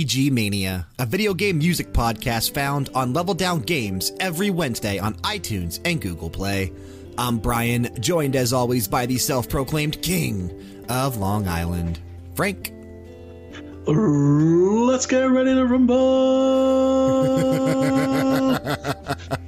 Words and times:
BG 0.00 0.30
Mania, 0.30 0.86
a 0.98 1.04
video 1.04 1.34
game 1.34 1.58
music 1.58 1.92
podcast 1.92 2.54
found 2.54 2.88
on 2.94 3.12
Level 3.12 3.34
Down 3.34 3.60
Games 3.60 4.12
every 4.18 4.48
Wednesday 4.48 4.98
on 4.98 5.12
iTunes 5.16 5.78
and 5.84 6.00
Google 6.00 6.30
Play. 6.30 6.72
I'm 7.18 7.36
Brian, 7.36 7.94
joined 8.00 8.34
as 8.34 8.54
always 8.54 8.88
by 8.88 9.04
the 9.04 9.18
self 9.18 9.46
proclaimed 9.46 10.00
king 10.00 10.86
of 10.88 11.18
Long 11.18 11.46
Island, 11.46 12.00
Frank. 12.34 12.72
Let's 13.86 15.04
get 15.04 15.24
ready 15.24 15.52
to 15.54 15.66
rumble. 15.66 15.96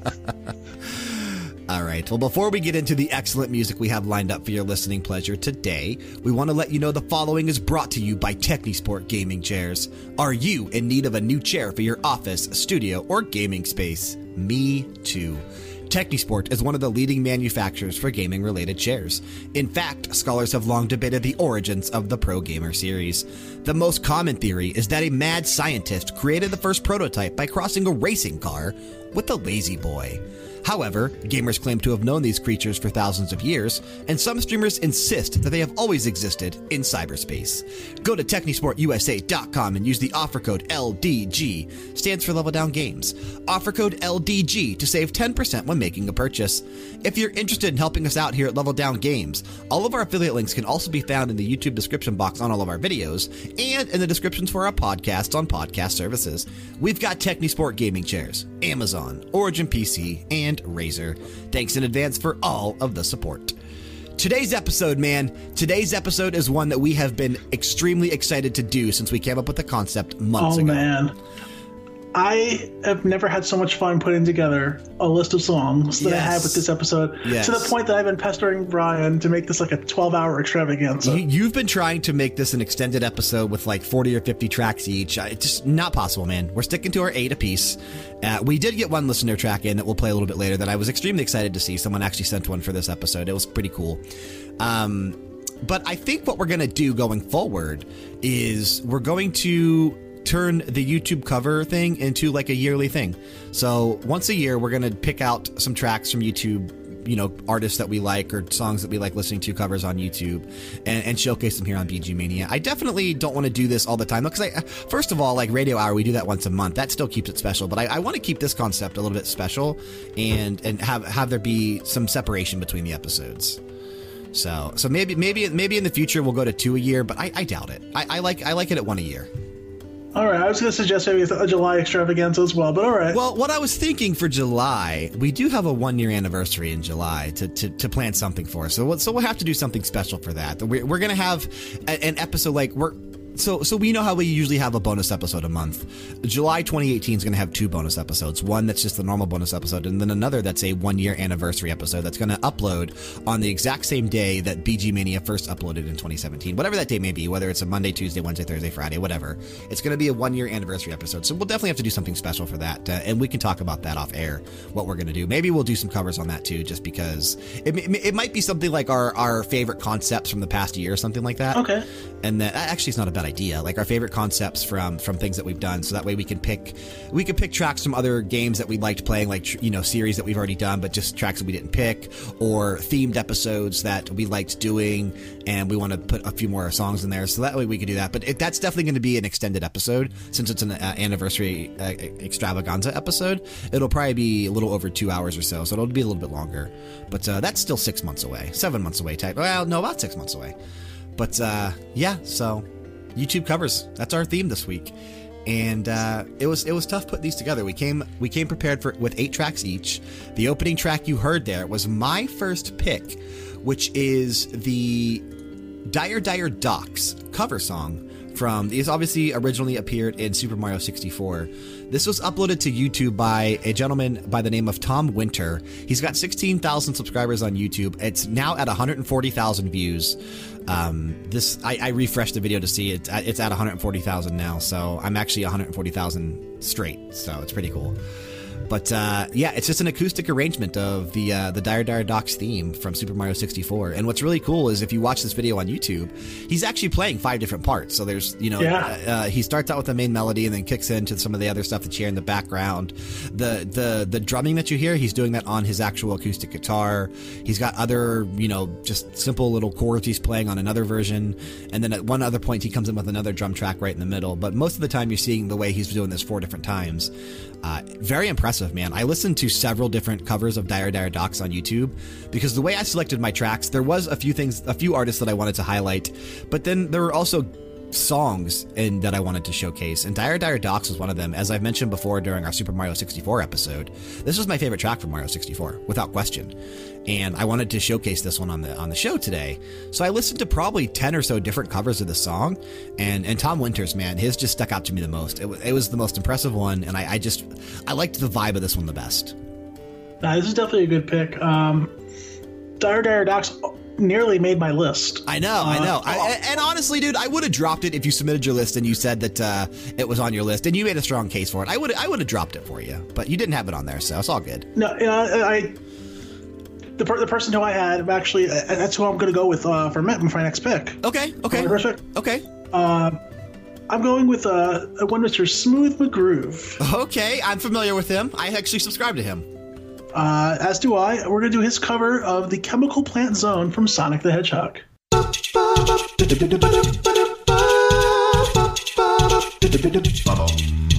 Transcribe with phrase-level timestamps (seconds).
[2.02, 2.10] Right.
[2.10, 5.02] Well, before we get into the excellent music we have lined up for your listening
[5.02, 8.34] pleasure today, we want to let you know the following is brought to you by
[8.34, 9.88] Technisport Gaming Chairs.
[10.18, 14.16] Are you in need of a new chair for your office, studio, or gaming space?
[14.34, 15.38] Me too.
[15.84, 19.22] Technisport is one of the leading manufacturers for gaming related chairs.
[19.54, 23.26] In fact, scholars have long debated the origins of the Pro Gamer series.
[23.62, 27.86] The most common theory is that a mad scientist created the first prototype by crossing
[27.86, 28.74] a racing car
[29.14, 30.20] with a La-Z-Boy.
[30.64, 34.78] However, gamers claim to have known these creatures for thousands of years, and some streamers
[34.78, 38.02] insist that they have always existed in cyberspace.
[38.02, 43.14] Go to TechnisportUSA.com and use the offer code LDG, stands for Level Down Games.
[43.48, 46.62] Offer code LDG to save 10% when making a purchase.
[47.04, 50.02] If you're interested in helping us out here at Level Down Games, all of our
[50.02, 52.78] affiliate links can also be found in the YouTube description box on all of our
[52.78, 53.28] videos
[53.58, 56.46] and in the descriptions for our podcasts on podcast services.
[56.80, 61.18] We've got Technisport gaming chairs, Amazon, Origin PC, and Razer.
[61.50, 63.52] Thanks in advance for all of the support.
[64.16, 68.92] Today's episode, man, today's episode is one that we have been extremely excited to do
[68.92, 70.74] since we came up with the concept months oh, ago.
[70.74, 71.16] man.
[72.14, 76.16] I have never had so much fun putting together a list of songs that I
[76.16, 77.46] have with this episode Yes.
[77.46, 80.38] to the point that I've been pestering Brian to make this like a 12 hour
[80.38, 81.18] extravaganza.
[81.18, 84.48] You, you've been trying to make this an extended episode with like 40 or 50
[84.48, 85.16] tracks each.
[85.18, 86.52] Uh, It's just not possible, man.
[86.54, 87.78] We're sticking to our eight apiece.
[88.22, 90.58] Uh, we did get one listener track in that we'll play a little bit later
[90.58, 91.78] that I was extremely excited to see.
[91.78, 93.28] Someone actually sent one for this episode.
[93.30, 93.98] It was pretty cool.
[94.60, 95.16] Um,
[95.66, 97.86] but I think what we're going to do going forward
[98.20, 103.16] is we're going to turn the YouTube cover thing into like a yearly thing.
[103.52, 107.32] So once a year, we're going to pick out some tracks from YouTube you know
[107.48, 110.44] artists that we like or songs that we like listening to covers on YouTube
[110.86, 112.46] and, and showcase them here on BG Mania.
[112.50, 115.34] I definitely don't want to do this all the time because I first of all
[115.34, 117.78] like Radio Hour we do that once a month that still keeps it special but
[117.78, 119.78] I, I want to keep this concept a little bit special
[120.16, 123.60] and and have have there be some separation between the episodes.
[124.32, 127.18] So so maybe maybe maybe in the future we'll go to two a year but
[127.18, 127.82] I, I doubt it.
[127.94, 129.28] I, I like I like it at one a year.
[130.14, 132.90] All right, I was going to suggest maybe a July extravaganza as well, but all
[132.96, 133.14] right.
[133.14, 136.82] Well, what I was thinking for July, we do have a one year anniversary in
[136.82, 138.68] July to, to, to plan something for.
[138.68, 140.62] So, what- so we'll have to do something special for that.
[140.62, 141.46] We're, we're going to have
[141.88, 142.92] an episode like we're.
[143.42, 145.84] So, so we know how we usually have a bonus episode a month.
[146.22, 148.40] July 2018 is going to have two bonus episodes.
[148.40, 151.72] One that's just the normal bonus episode, and then another that's a one year anniversary
[151.72, 152.96] episode that's going to upload
[153.26, 156.54] on the exact same day that BG Mania first uploaded in 2017.
[156.54, 159.36] Whatever that day may be, whether it's a Monday, Tuesday, Wednesday, Thursday, Friday, whatever.
[159.70, 161.26] It's going to be a one year anniversary episode.
[161.26, 162.88] So we'll definitely have to do something special for that.
[162.88, 164.40] Uh, and we can talk about that off air,
[164.72, 165.26] what we're going to do.
[165.26, 167.36] Maybe we'll do some covers on that too, just because
[167.66, 170.96] it, it might be something like our, our favorite concepts from the past year or
[170.96, 171.56] something like that.
[171.56, 171.84] Okay.
[172.22, 173.31] And that actually is not a bad idea.
[173.32, 176.38] Like our favorite concepts from from things that we've done, so that way we can
[176.38, 176.76] pick
[177.10, 180.16] we can pick tracks from other games that we liked playing, like you know series
[180.16, 184.10] that we've already done, but just tracks that we didn't pick, or themed episodes that
[184.10, 185.12] we liked doing,
[185.46, 187.26] and we want to put a few more songs in there.
[187.26, 188.12] So that way we can do that.
[188.12, 191.70] But it, that's definitely going to be an extended episode since it's an uh, anniversary
[191.78, 193.46] uh, extravaganza episode.
[193.72, 196.20] It'll probably be a little over two hours or so, so it'll be a little
[196.20, 196.70] bit longer.
[197.10, 199.36] But uh, that's still six months away, seven months away type.
[199.36, 200.56] Well, no, about six months away.
[201.16, 202.64] But uh, yeah, so
[203.16, 203.88] YouTube covers.
[203.94, 204.92] That's our theme this week,
[205.46, 207.64] and uh, it was it was tough putting these together.
[207.64, 210.00] We came we came prepared for with eight tracks each.
[210.34, 213.20] The opening track you heard there was my first pick,
[213.62, 215.22] which is the
[215.90, 221.48] Dire Dire Docks cover song from these obviously originally appeared in Super Mario 64.
[221.92, 225.60] This was uploaded to YouTube by a gentleman by the name of Tom Winter.
[225.86, 228.02] He's got 16,000 subscribers on YouTube.
[228.02, 230.16] It's now at 140,000 views.
[230.68, 233.10] Um, this I, I refreshed the video to see it.
[233.12, 237.14] It's at 140,000 now, so I'm actually 140,000 straight.
[237.14, 237.94] So it's pretty cool.
[238.68, 242.36] But uh, yeah, it's just an acoustic arrangement of the uh, the Dire Dire Docks
[242.36, 243.90] theme from Super Mario 64.
[243.92, 246.10] And what's really cool is if you watch this video on YouTube,
[246.48, 247.94] he's actually playing five different parts.
[247.94, 248.98] So there's you know Yeah.
[249.06, 251.48] uh, he starts out with the main melody and then kicks into some of the
[251.48, 252.92] other stuff that you hear in the background.
[253.34, 257.10] The the the drumming that you hear, he's doing that on his actual acoustic guitar.
[257.44, 261.36] He's got other you know just simple little chords he's playing on another version,
[261.72, 264.00] and then at one other point he comes in with another drum track right in
[264.00, 264.34] the middle.
[264.36, 267.10] But most of the time you're seeing the way he's doing this four different times.
[267.62, 268.92] Uh, very impressive, man.
[268.92, 271.96] I listened to several different covers of Dire Dire Docks on YouTube
[272.30, 275.20] because the way I selected my tracks, there was a few things, a few artists
[275.20, 276.10] that I wanted to highlight,
[276.50, 277.46] but then there were also
[277.90, 281.34] songs that I wanted to showcase, and Dire Dire Docks was one of them.
[281.34, 283.90] As I've mentioned before during our Super Mario 64 episode,
[284.24, 286.58] this was my favorite track from Mario 64, without question.
[287.06, 289.58] And I wanted to showcase this one on the on the show today.
[289.90, 292.56] So I listened to probably 10 or so different covers of the song,
[292.98, 295.40] and, and Tom Winters, man, his just stuck out to me the most.
[295.40, 297.44] It, it was the most impressive one, and I, I just
[297.86, 299.34] I liked the vibe of this one the best.
[300.22, 301.40] Nah, this is definitely a good pick.
[301.42, 301.90] Um,
[302.78, 303.52] Dire Dire Docks
[303.98, 305.22] nearly made my list.
[305.26, 306.00] I know, I know.
[306.04, 308.86] I, and honestly, dude, I would have dropped it if you submitted your list and
[308.86, 309.66] you said that uh,
[309.96, 311.68] it was on your list and you made a strong case for it.
[311.68, 313.86] I would I would have dropped it for you, but you didn't have it on
[313.86, 314.66] there, so it's all good.
[314.76, 315.74] No, you I
[317.02, 319.46] the, per, the person who I had actually uh, that's who I'm going to go
[319.46, 320.94] with uh, for my, for my next pick.
[321.04, 321.98] Okay, okay, first pick.
[322.16, 322.42] okay.
[322.72, 323.10] Uh,
[323.90, 325.48] I'm going with uh, one Mr.
[325.48, 326.80] Smooth McGroove.
[327.02, 328.30] Okay, I'm familiar with him.
[328.38, 329.44] I actually subscribe to him.
[330.14, 331.26] Uh, as do I.
[331.26, 334.78] We're going to do his cover of the Chemical Plant Zone from Sonic the Hedgehog.
[339.72, 340.91] And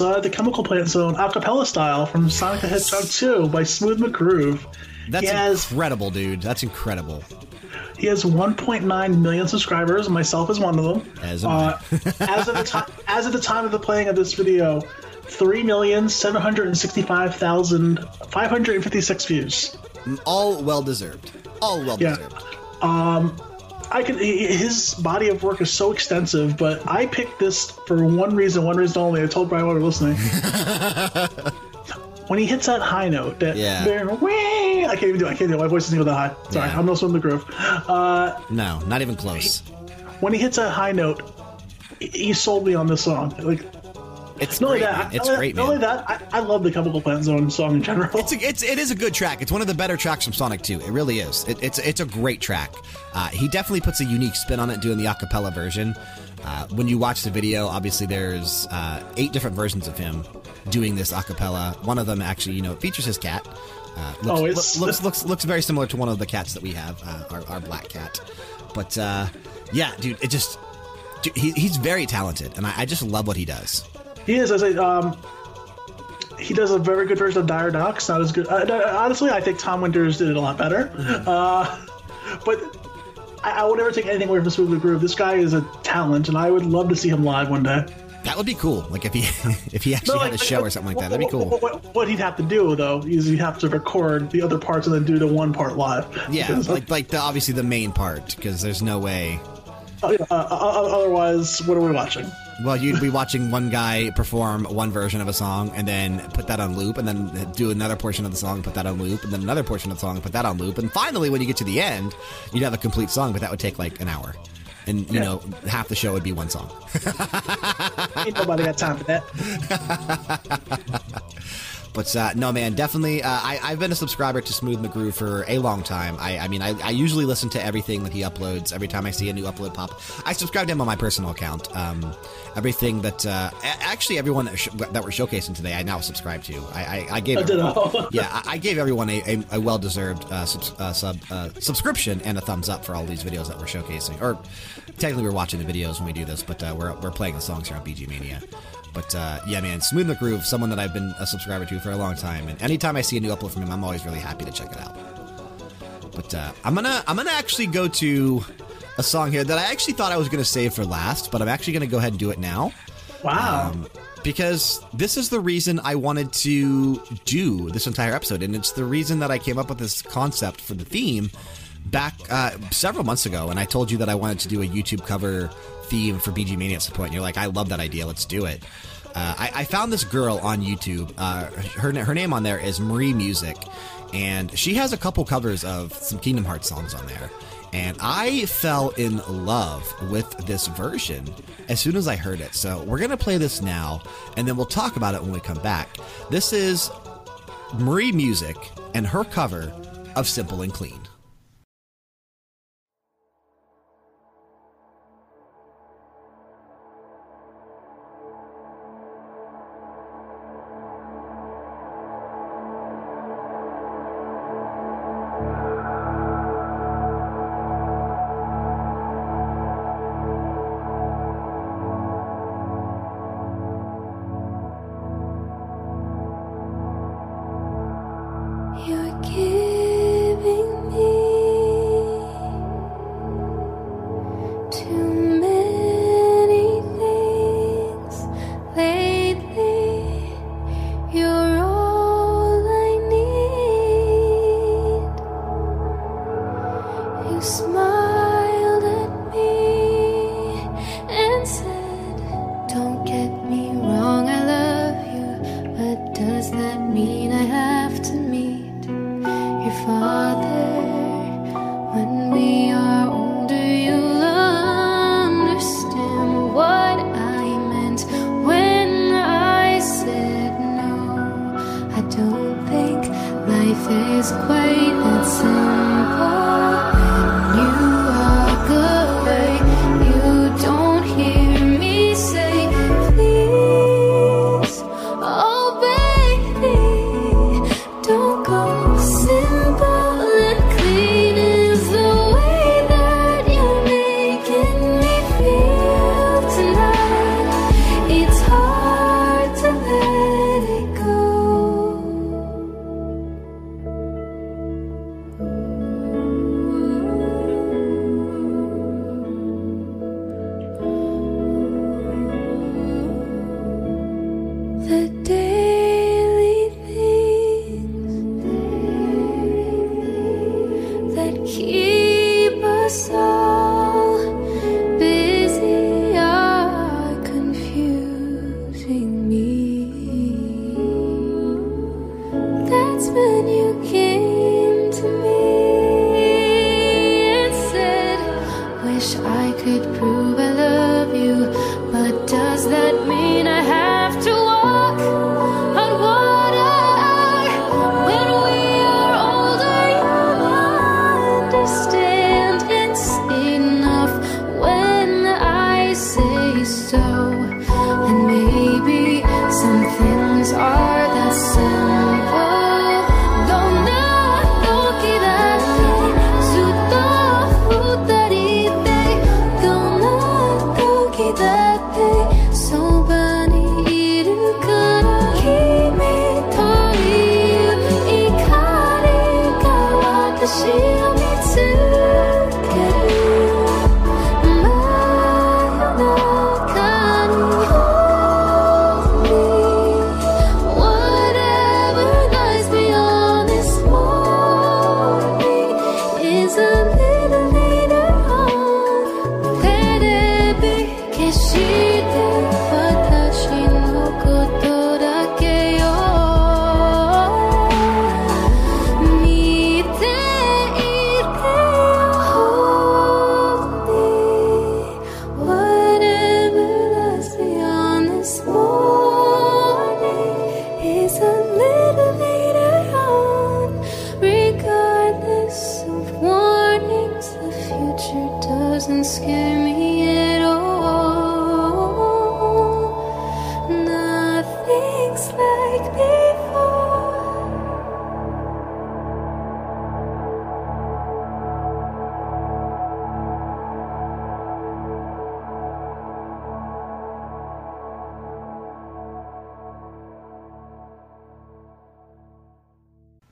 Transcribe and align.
was 0.00 0.16
uh, 0.16 0.20
the 0.20 0.30
Chemical 0.30 0.62
Plant 0.62 0.88
Zone 0.88 1.14
a 1.16 1.30
cappella 1.30 1.64
style 1.64 2.06
from 2.06 2.28
Sonic 2.28 2.60
the 2.60 2.68
Hedgehog 2.68 3.04
2 3.04 3.48
by 3.48 3.62
Smooth 3.62 4.00
McGroove. 4.00 4.64
That's 5.08 5.28
has, 5.30 5.70
incredible, 5.70 6.10
dude. 6.10 6.42
That's 6.42 6.62
incredible. 6.62 7.22
He 7.96 8.06
has 8.08 8.24
1.9 8.24 9.18
million 9.20 9.48
subscribers. 9.48 10.08
Myself 10.08 10.50
is 10.50 10.60
one 10.60 10.78
of 10.78 10.84
them. 10.84 11.12
As 11.22 11.44
uh, 11.44 11.80
as 12.20 12.48
of 12.48 12.56
the 12.56 12.64
time, 12.64 12.90
as 13.08 13.26
of 13.26 13.32
the 13.32 13.40
time 13.40 13.64
of 13.64 13.70
the 13.72 13.78
playing 13.78 14.08
of 14.08 14.16
this 14.16 14.34
video, 14.34 14.80
three 15.22 15.62
million 15.62 16.08
seven 16.08 16.42
hundred 16.42 16.76
sixty-five 16.76 17.34
thousand 17.36 18.04
five 18.28 18.50
hundred 18.50 18.82
fifty-six 18.82 19.24
views. 19.24 19.76
All 20.26 20.62
well 20.62 20.82
deserved. 20.82 21.30
All 21.62 21.78
well 21.78 21.96
Yeah. 21.98 22.16
deserved. 22.16 22.44
Um, 22.82 23.36
I 23.96 24.02
could. 24.02 24.16
His 24.16 24.94
body 24.94 25.28
of 25.28 25.42
work 25.42 25.60
is 25.60 25.72
so 25.72 25.90
extensive, 25.92 26.56
but 26.56 26.82
I 26.88 27.06
picked 27.06 27.38
this 27.38 27.70
for 27.86 28.04
one 28.04 28.34
reason, 28.36 28.62
one 28.64 28.76
reason 28.76 29.00
only. 29.00 29.22
I 29.22 29.26
told 29.26 29.48
Brian 29.48 29.64
while 29.66 29.74
we 29.74 29.80
were 29.80 29.86
listening. 29.86 30.16
when 32.28 32.38
he 32.38 32.46
hits 32.46 32.66
that 32.66 32.80
high 32.82 33.08
note, 33.08 33.38
that 33.40 33.56
Yeah. 33.56 33.82
I 33.82 33.86
can't 34.96 35.04
even 35.04 35.18
do. 35.20 35.26
it. 35.26 35.30
I 35.30 35.34
can't 35.34 35.48
do. 35.50 35.54
it. 35.54 35.58
My 35.58 35.66
voice 35.66 35.86
isn't 35.86 35.96
even 35.96 36.06
that 36.08 36.14
high. 36.14 36.34
Sorry, 36.50 36.68
Yeah. 36.68 36.78
I'm 36.78 36.86
no 36.86 36.94
Smooth 36.94 37.22
McGroove. 37.22 37.44
Uh, 37.88 38.38
No, 38.50 38.80
not 38.80 39.00
even 39.02 39.16
close. 39.16 39.60
when 40.20 40.32
he 40.32 40.38
hits 40.38 40.56
that 40.56 40.70
high 40.70 40.92
note, 40.92 41.22
he- 42.00 42.08
he 42.08 42.32
sold 42.32 42.66
me 42.66 42.74
on 42.74 42.86
this 42.86 43.00
song. 43.02 43.34
Like 43.38 43.75
It's 44.40 44.60
not 44.60 44.68
only 44.68 44.80
great. 44.80 44.90
that, 44.90 44.98
man. 45.08 45.16
It's 45.16 45.28
not, 45.28 45.38
great, 45.38 45.54
not 45.56 45.64
only 45.66 45.78
that, 45.78 46.10
I, 46.10 46.20
I 46.32 46.40
love 46.40 46.62
the 46.62 46.70
Chemical 46.70 47.00
Plant 47.00 47.24
Zone 47.24 47.50
song 47.50 47.76
in 47.76 47.82
general. 47.82 48.10
It's, 48.18 48.32
a, 48.32 48.36
it's 48.36 48.62
it 48.62 48.78
is 48.78 48.90
a 48.90 48.94
good 48.94 49.14
track. 49.14 49.40
It's 49.42 49.50
one 49.52 49.60
of 49.60 49.66
the 49.66 49.74
better 49.74 49.96
tracks 49.96 50.24
from 50.24 50.32
Sonic 50.34 50.62
2. 50.62 50.80
It 50.80 50.90
really 50.90 51.20
is. 51.20 51.44
It, 51.48 51.62
it's 51.62 51.78
it's 51.78 52.00
a 52.00 52.04
great 52.04 52.40
track. 52.40 52.72
Uh, 53.14 53.28
he 53.28 53.48
definitely 53.48 53.80
puts 53.80 54.00
a 54.00 54.04
unique 54.04 54.34
spin 54.36 54.60
on 54.60 54.68
it 54.70 54.80
doing 54.80 54.98
the 54.98 55.04
acapella 55.04 55.54
version. 55.54 55.94
Uh, 56.44 56.66
when 56.68 56.86
you 56.86 56.98
watch 56.98 57.22
the 57.22 57.30
video, 57.30 57.66
obviously 57.66 58.06
there's 58.06 58.66
uh, 58.70 59.02
eight 59.16 59.32
different 59.32 59.56
versions 59.56 59.88
of 59.88 59.96
him 59.98 60.22
doing 60.70 60.94
this 60.94 61.12
acapella. 61.12 61.82
One 61.84 61.98
of 61.98 62.06
them 62.06 62.20
actually, 62.22 62.56
you 62.56 62.62
know, 62.62 62.76
features 62.76 63.04
his 63.06 63.18
cat. 63.18 63.46
Uh, 63.96 64.14
looks, 64.22 64.40
Oh, 64.40 64.44
it's- 64.46 64.78
looks 64.78 65.02
looks 65.04 65.24
looks 65.24 65.44
very 65.44 65.62
similar 65.62 65.86
to 65.86 65.96
one 65.96 66.08
of 66.10 66.18
the 66.18 66.26
cats 66.26 66.52
that 66.54 66.62
we 66.62 66.72
have, 66.72 67.00
uh, 67.04 67.24
our, 67.30 67.46
our 67.48 67.60
black 67.60 67.88
cat. 67.88 68.20
But 68.74 68.96
uh, 68.98 69.26
yeah, 69.72 69.92
dude, 69.98 70.22
it 70.22 70.28
just 70.28 70.58
dude, 71.22 71.34
he, 71.36 71.52
he's 71.52 71.78
very 71.78 72.04
talented, 72.04 72.56
and 72.58 72.66
I, 72.66 72.74
I 72.80 72.84
just 72.84 73.02
love 73.02 73.26
what 73.26 73.36
he 73.38 73.46
does. 73.46 73.88
He 74.26 74.36
is. 74.36 74.50
As 74.50 74.62
a 74.62 74.82
um, 74.82 75.16
he 76.38 76.54
does 76.54 76.70
a 76.70 76.78
very 76.78 77.06
good 77.06 77.18
version 77.18 77.40
of 77.40 77.46
Dire 77.46 77.70
Ducks. 77.70 78.08
Not 78.08 78.20
as 78.20 78.32
good. 78.32 78.46
Uh, 78.48 78.94
honestly, 78.96 79.30
I 79.30 79.40
think 79.40 79.58
Tom 79.58 79.80
Winters 79.80 80.18
did 80.18 80.28
it 80.28 80.36
a 80.36 80.40
lot 80.40 80.58
better. 80.58 80.92
Mm-hmm. 80.94 81.28
Uh, 81.28 81.86
but 82.44 82.76
I, 83.42 83.60
I 83.60 83.64
will 83.64 83.76
never 83.76 83.90
take 83.90 84.06
anything 84.06 84.28
away 84.28 84.40
from 84.40 84.50
Smooth 84.50 84.82
McGroove. 84.82 85.00
This 85.00 85.14
guy 85.14 85.34
is 85.34 85.54
a 85.54 85.62
talent, 85.82 86.28
and 86.28 86.36
I 86.36 86.50
would 86.50 86.66
love 86.66 86.88
to 86.88 86.96
see 86.96 87.08
him 87.08 87.24
live 87.24 87.48
one 87.48 87.62
day. 87.62 87.86
That 88.24 88.36
would 88.36 88.46
be 88.46 88.54
cool. 88.54 88.84
Like 88.90 89.04
if 89.04 89.14
he 89.14 89.20
if 89.72 89.84
he 89.84 89.94
actually 89.94 90.16
no, 90.16 90.20
like, 90.22 90.32
had 90.32 90.40
a 90.40 90.44
show 90.44 90.60
or 90.60 90.68
something 90.68 90.94
like 90.94 90.98
that, 91.00 91.10
that'd 91.10 91.24
be 91.24 91.30
cool. 91.30 91.48
What, 91.48 91.62
what, 91.62 91.94
what, 91.94 92.08
he'd 92.08 92.18
have 92.18 92.36
to 92.36 92.42
do 92.42 92.74
though 92.74 93.00
is 93.06 93.26
he'd 93.26 93.38
have 93.38 93.56
to 93.60 93.68
record 93.68 94.30
the 94.32 94.42
other 94.42 94.58
parts 94.58 94.88
and 94.88 94.94
then 94.96 95.04
do 95.04 95.16
the 95.18 95.28
one 95.28 95.52
part 95.52 95.76
live. 95.76 96.06
Yeah, 96.28 96.48
because, 96.48 96.68
like 96.68 96.90
like 96.90 97.08
the 97.08 97.18
obviously 97.18 97.54
the 97.54 97.62
main 97.62 97.92
part 97.92 98.34
because 98.34 98.62
there's 98.62 98.82
no 98.82 98.98
way. 98.98 99.38
Uh, 100.02 100.08
uh, 100.08 100.26
uh, 100.30 100.96
otherwise, 100.98 101.62
what 101.66 101.76
are 101.76 101.80
we 101.80 101.92
watching? 101.92 102.26
Well, 102.64 102.76
you'd 102.76 103.00
be 103.00 103.10
watching 103.10 103.50
one 103.50 103.70
guy 103.70 104.10
perform 104.10 104.64
one 104.64 104.90
version 104.90 105.20
of 105.20 105.28
a 105.28 105.32
song 105.32 105.70
and 105.74 105.86
then 105.86 106.20
put 106.30 106.46
that 106.46 106.58
on 106.58 106.76
loop, 106.76 106.96
and 106.96 107.06
then 107.06 107.52
do 107.52 107.70
another 107.70 107.96
portion 107.96 108.24
of 108.24 108.30
the 108.30 108.36
song, 108.36 108.62
put 108.62 108.74
that 108.74 108.86
on 108.86 108.98
loop, 108.98 109.24
and 109.24 109.32
then 109.32 109.42
another 109.42 109.62
portion 109.62 109.90
of 109.90 109.98
the 109.98 110.00
song, 110.00 110.20
put 110.20 110.32
that 110.32 110.46
on 110.46 110.56
loop, 110.56 110.78
and 110.78 110.90
finally, 110.90 111.28
when 111.28 111.40
you 111.40 111.46
get 111.46 111.56
to 111.58 111.64
the 111.64 111.80
end, 111.80 112.14
you'd 112.52 112.62
have 112.62 112.72
a 112.74 112.78
complete 112.78 113.10
song, 113.10 113.32
but 113.32 113.40
that 113.42 113.50
would 113.50 113.60
take 113.60 113.78
like 113.78 114.00
an 114.00 114.08
hour 114.08 114.34
and 114.86 115.00
you 115.08 115.16
yeah. 115.16 115.24
know 115.24 115.42
half 115.66 115.88
the 115.88 115.94
show 115.94 116.12
would 116.12 116.22
be 116.22 116.32
one 116.32 116.48
song. 116.48 116.70
Ain't 118.24 118.36
nobody 118.36 118.64
got 118.64 118.78
time 118.78 118.96
for 118.96 119.04
that. 119.04 119.24
But 121.96 122.14
uh, 122.14 122.32
no, 122.34 122.52
man, 122.52 122.74
definitely. 122.74 123.22
Uh, 123.22 123.30
I, 123.30 123.58
I've 123.62 123.78
been 123.78 123.90
a 123.90 123.94
subscriber 123.94 124.42
to 124.42 124.52
Smooth 124.52 124.84
McGroove 124.84 125.14
for 125.14 125.46
a 125.48 125.56
long 125.56 125.82
time. 125.82 126.18
I, 126.20 126.36
I 126.36 126.46
mean, 126.46 126.60
I, 126.60 126.78
I, 126.82 126.90
usually 126.90 127.24
listen 127.24 127.48
to 127.50 127.64
everything 127.64 128.04
that 128.04 128.12
he 128.12 128.20
uploads. 128.20 128.70
Every 128.70 128.86
time 128.86 129.06
I 129.06 129.10
see 129.10 129.30
a 129.30 129.32
new 129.32 129.44
upload 129.44 129.72
pop, 129.72 129.98
I 130.26 130.34
subscribe 130.34 130.66
to 130.66 130.72
him 130.72 130.82
on 130.82 130.86
my 130.86 130.94
personal 130.94 131.30
account. 131.30 131.74
Um, 131.74 132.14
everything 132.54 133.00
that 133.00 133.24
uh, 133.24 133.50
actually 133.62 134.18
everyone 134.18 134.44
that, 134.44 134.92
that, 134.92 135.04
we're 135.04 135.08
showcasing 135.08 135.56
today, 135.56 135.72
I 135.72 135.82
now 135.84 136.00
subscribe 136.00 136.42
to. 136.44 136.58
I, 136.74 136.84
I, 136.84 137.06
I 137.12 137.20
gave 137.20 137.48
yeah, 138.12 138.42
I, 138.44 138.58
gave 138.58 138.76
everyone 138.76 139.08
a, 139.08 139.22
a, 139.26 139.44
a 139.52 139.60
well 139.60 139.78
deserved 139.78 140.30
uh, 140.30 140.44
sub, 140.44 140.78
uh, 140.78 140.92
sub 140.92 141.16
uh, 141.30 141.48
subscription 141.60 142.20
and 142.26 142.36
a 142.36 142.42
thumbs 142.42 142.68
up 142.68 142.84
for 142.84 142.94
all 142.94 143.06
these 143.06 143.24
videos 143.24 143.48
that 143.48 143.56
we're 143.56 143.64
showcasing. 143.64 144.20
Or 144.20 144.38
technically, 144.98 145.22
we're 145.22 145.32
watching 145.32 145.64
the 145.64 145.72
videos 145.72 145.98
when 145.98 146.08
we 146.08 146.12
do 146.12 146.26
this, 146.26 146.42
but 146.42 146.60
we're 146.76 146.94
we're 147.00 147.10
playing 147.10 147.36
the 147.36 147.40
songs 147.40 147.68
here 147.68 147.78
on 147.78 147.86
BG 147.86 148.06
Mania. 148.06 148.42
But 148.96 149.14
uh, 149.14 149.40
yeah, 149.46 149.60
man, 149.60 149.82
Smooth 149.82 150.08
McGroove, 150.08 150.42
someone 150.42 150.70
that 150.70 150.78
I've 150.78 150.94
been 150.94 151.14
a 151.18 151.26
subscriber 151.26 151.66
to 151.66 151.78
for 151.80 151.90
a 151.90 151.96
long 151.98 152.16
time, 152.16 152.48
and 152.48 152.60
anytime 152.62 152.96
I 152.96 153.02
see 153.02 153.18
a 153.18 153.20
new 153.20 153.28
upload 153.28 153.50
from 153.50 153.62
him, 153.62 153.70
I'm 153.70 153.84
always 153.84 154.06
really 154.06 154.18
happy 154.18 154.46
to 154.46 154.50
check 154.50 154.72
it 154.72 154.80
out. 154.80 154.96
But 156.12 156.34
uh, 156.34 156.52
I'm 156.64 156.74
gonna 156.74 157.04
I'm 157.06 157.14
gonna 157.14 157.30
actually 157.30 157.66
go 157.66 157.88
to 157.88 158.42
a 158.96 159.02
song 159.02 159.30
here 159.30 159.44
that 159.44 159.58
I 159.58 159.70
actually 159.70 159.92
thought 159.92 160.12
I 160.12 160.16
was 160.16 160.30
gonna 160.30 160.46
save 160.46 160.72
for 160.72 160.86
last, 160.86 161.30
but 161.30 161.42
I'm 161.42 161.48
actually 161.48 161.74
gonna 161.74 161.86
go 161.86 161.98
ahead 161.98 162.14
and 162.14 162.18
do 162.18 162.30
it 162.30 162.38
now. 162.38 162.72
Wow. 163.22 163.72
Um, 163.72 163.86
because 164.24 164.82
this 164.94 165.18
is 165.18 165.28
the 165.28 165.40
reason 165.40 165.78
I 165.84 165.94
wanted 165.94 166.32
to 166.32 166.96
do 167.26 167.68
this 167.68 167.86
entire 167.86 168.14
episode, 168.14 168.42
and 168.42 168.56
it's 168.56 168.72
the 168.72 168.86
reason 168.86 169.18
that 169.18 169.30
I 169.30 169.38
came 169.38 169.58
up 169.58 169.68
with 169.68 169.78
this 169.78 170.00
concept 170.00 170.62
for 170.62 170.72
the 170.72 170.86
theme 170.86 171.30
back 171.84 172.14
uh, 172.30 172.52
several 172.70 173.04
months 173.04 173.26
ago. 173.26 173.50
And 173.50 173.60
I 173.60 173.66
told 173.66 173.90
you 173.90 173.98
that 173.98 174.08
I 174.08 174.14
wanted 174.14 174.38
to 174.40 174.48
do 174.48 174.62
a 174.62 174.66
YouTube 174.66 175.06
cover 175.06 175.50
theme 175.86 176.18
for 176.18 176.30
BG 176.30 176.56
Mania 176.56 176.76
at 176.76 176.82
some 176.82 176.94
point. 176.94 177.08
And 177.08 177.14
you're 177.14 177.22
like, 177.22 177.38
I 177.38 177.46
love 177.46 177.68
that 177.70 177.80
idea. 177.80 178.06
Let's 178.06 178.24
do 178.24 178.44
it. 178.44 178.62
Uh, 179.14 179.34
I, 179.38 179.50
I, 179.54 179.64
found 179.64 179.90
this 179.90 180.04
girl 180.04 180.38
on 180.42 180.60
YouTube. 180.60 181.10
Uh, 181.16 181.46
her 181.80 181.90
her 182.04 182.14
name 182.14 182.34
on 182.34 182.42
there 182.42 182.58
is 182.58 182.78
Marie 182.80 183.14
Music, 183.14 183.56
and 184.12 184.56
she 184.58 184.74
has 184.74 184.92
a 184.92 184.98
couple 184.98 185.24
covers 185.24 185.64
of 185.64 185.94
some 185.94 186.18
Kingdom 186.18 186.44
Hearts 186.44 186.68
songs 186.68 186.92
on 186.92 187.06
there. 187.06 187.30
And 187.72 187.96
I 188.00 188.44
fell 188.44 188.90
in 188.90 189.22
love 189.26 189.90
with 190.10 190.30
this 190.46 190.66
version 190.66 191.32
as 191.70 191.80
soon 191.80 191.96
as 191.96 192.06
I 192.06 192.16
heard 192.16 192.40
it. 192.40 192.54
So 192.54 192.82
we're 192.84 192.98
gonna 192.98 193.16
play 193.16 193.38
this 193.38 193.62
now, 193.62 194.02
and 194.36 194.46
then 194.46 194.54
we'll 194.54 194.66
talk 194.66 194.96
about 194.96 195.14
it 195.14 195.22
when 195.22 195.32
we 195.32 195.40
come 195.40 195.62
back. 195.62 195.88
This 196.30 196.52
is 196.52 196.90
Marie 197.74 198.12
Music 198.12 198.56
and 198.94 199.06
her 199.06 199.24
cover 199.24 199.72
of 200.14 200.28
Simple 200.28 200.60
and 200.60 200.72
Clean. 200.72 201.00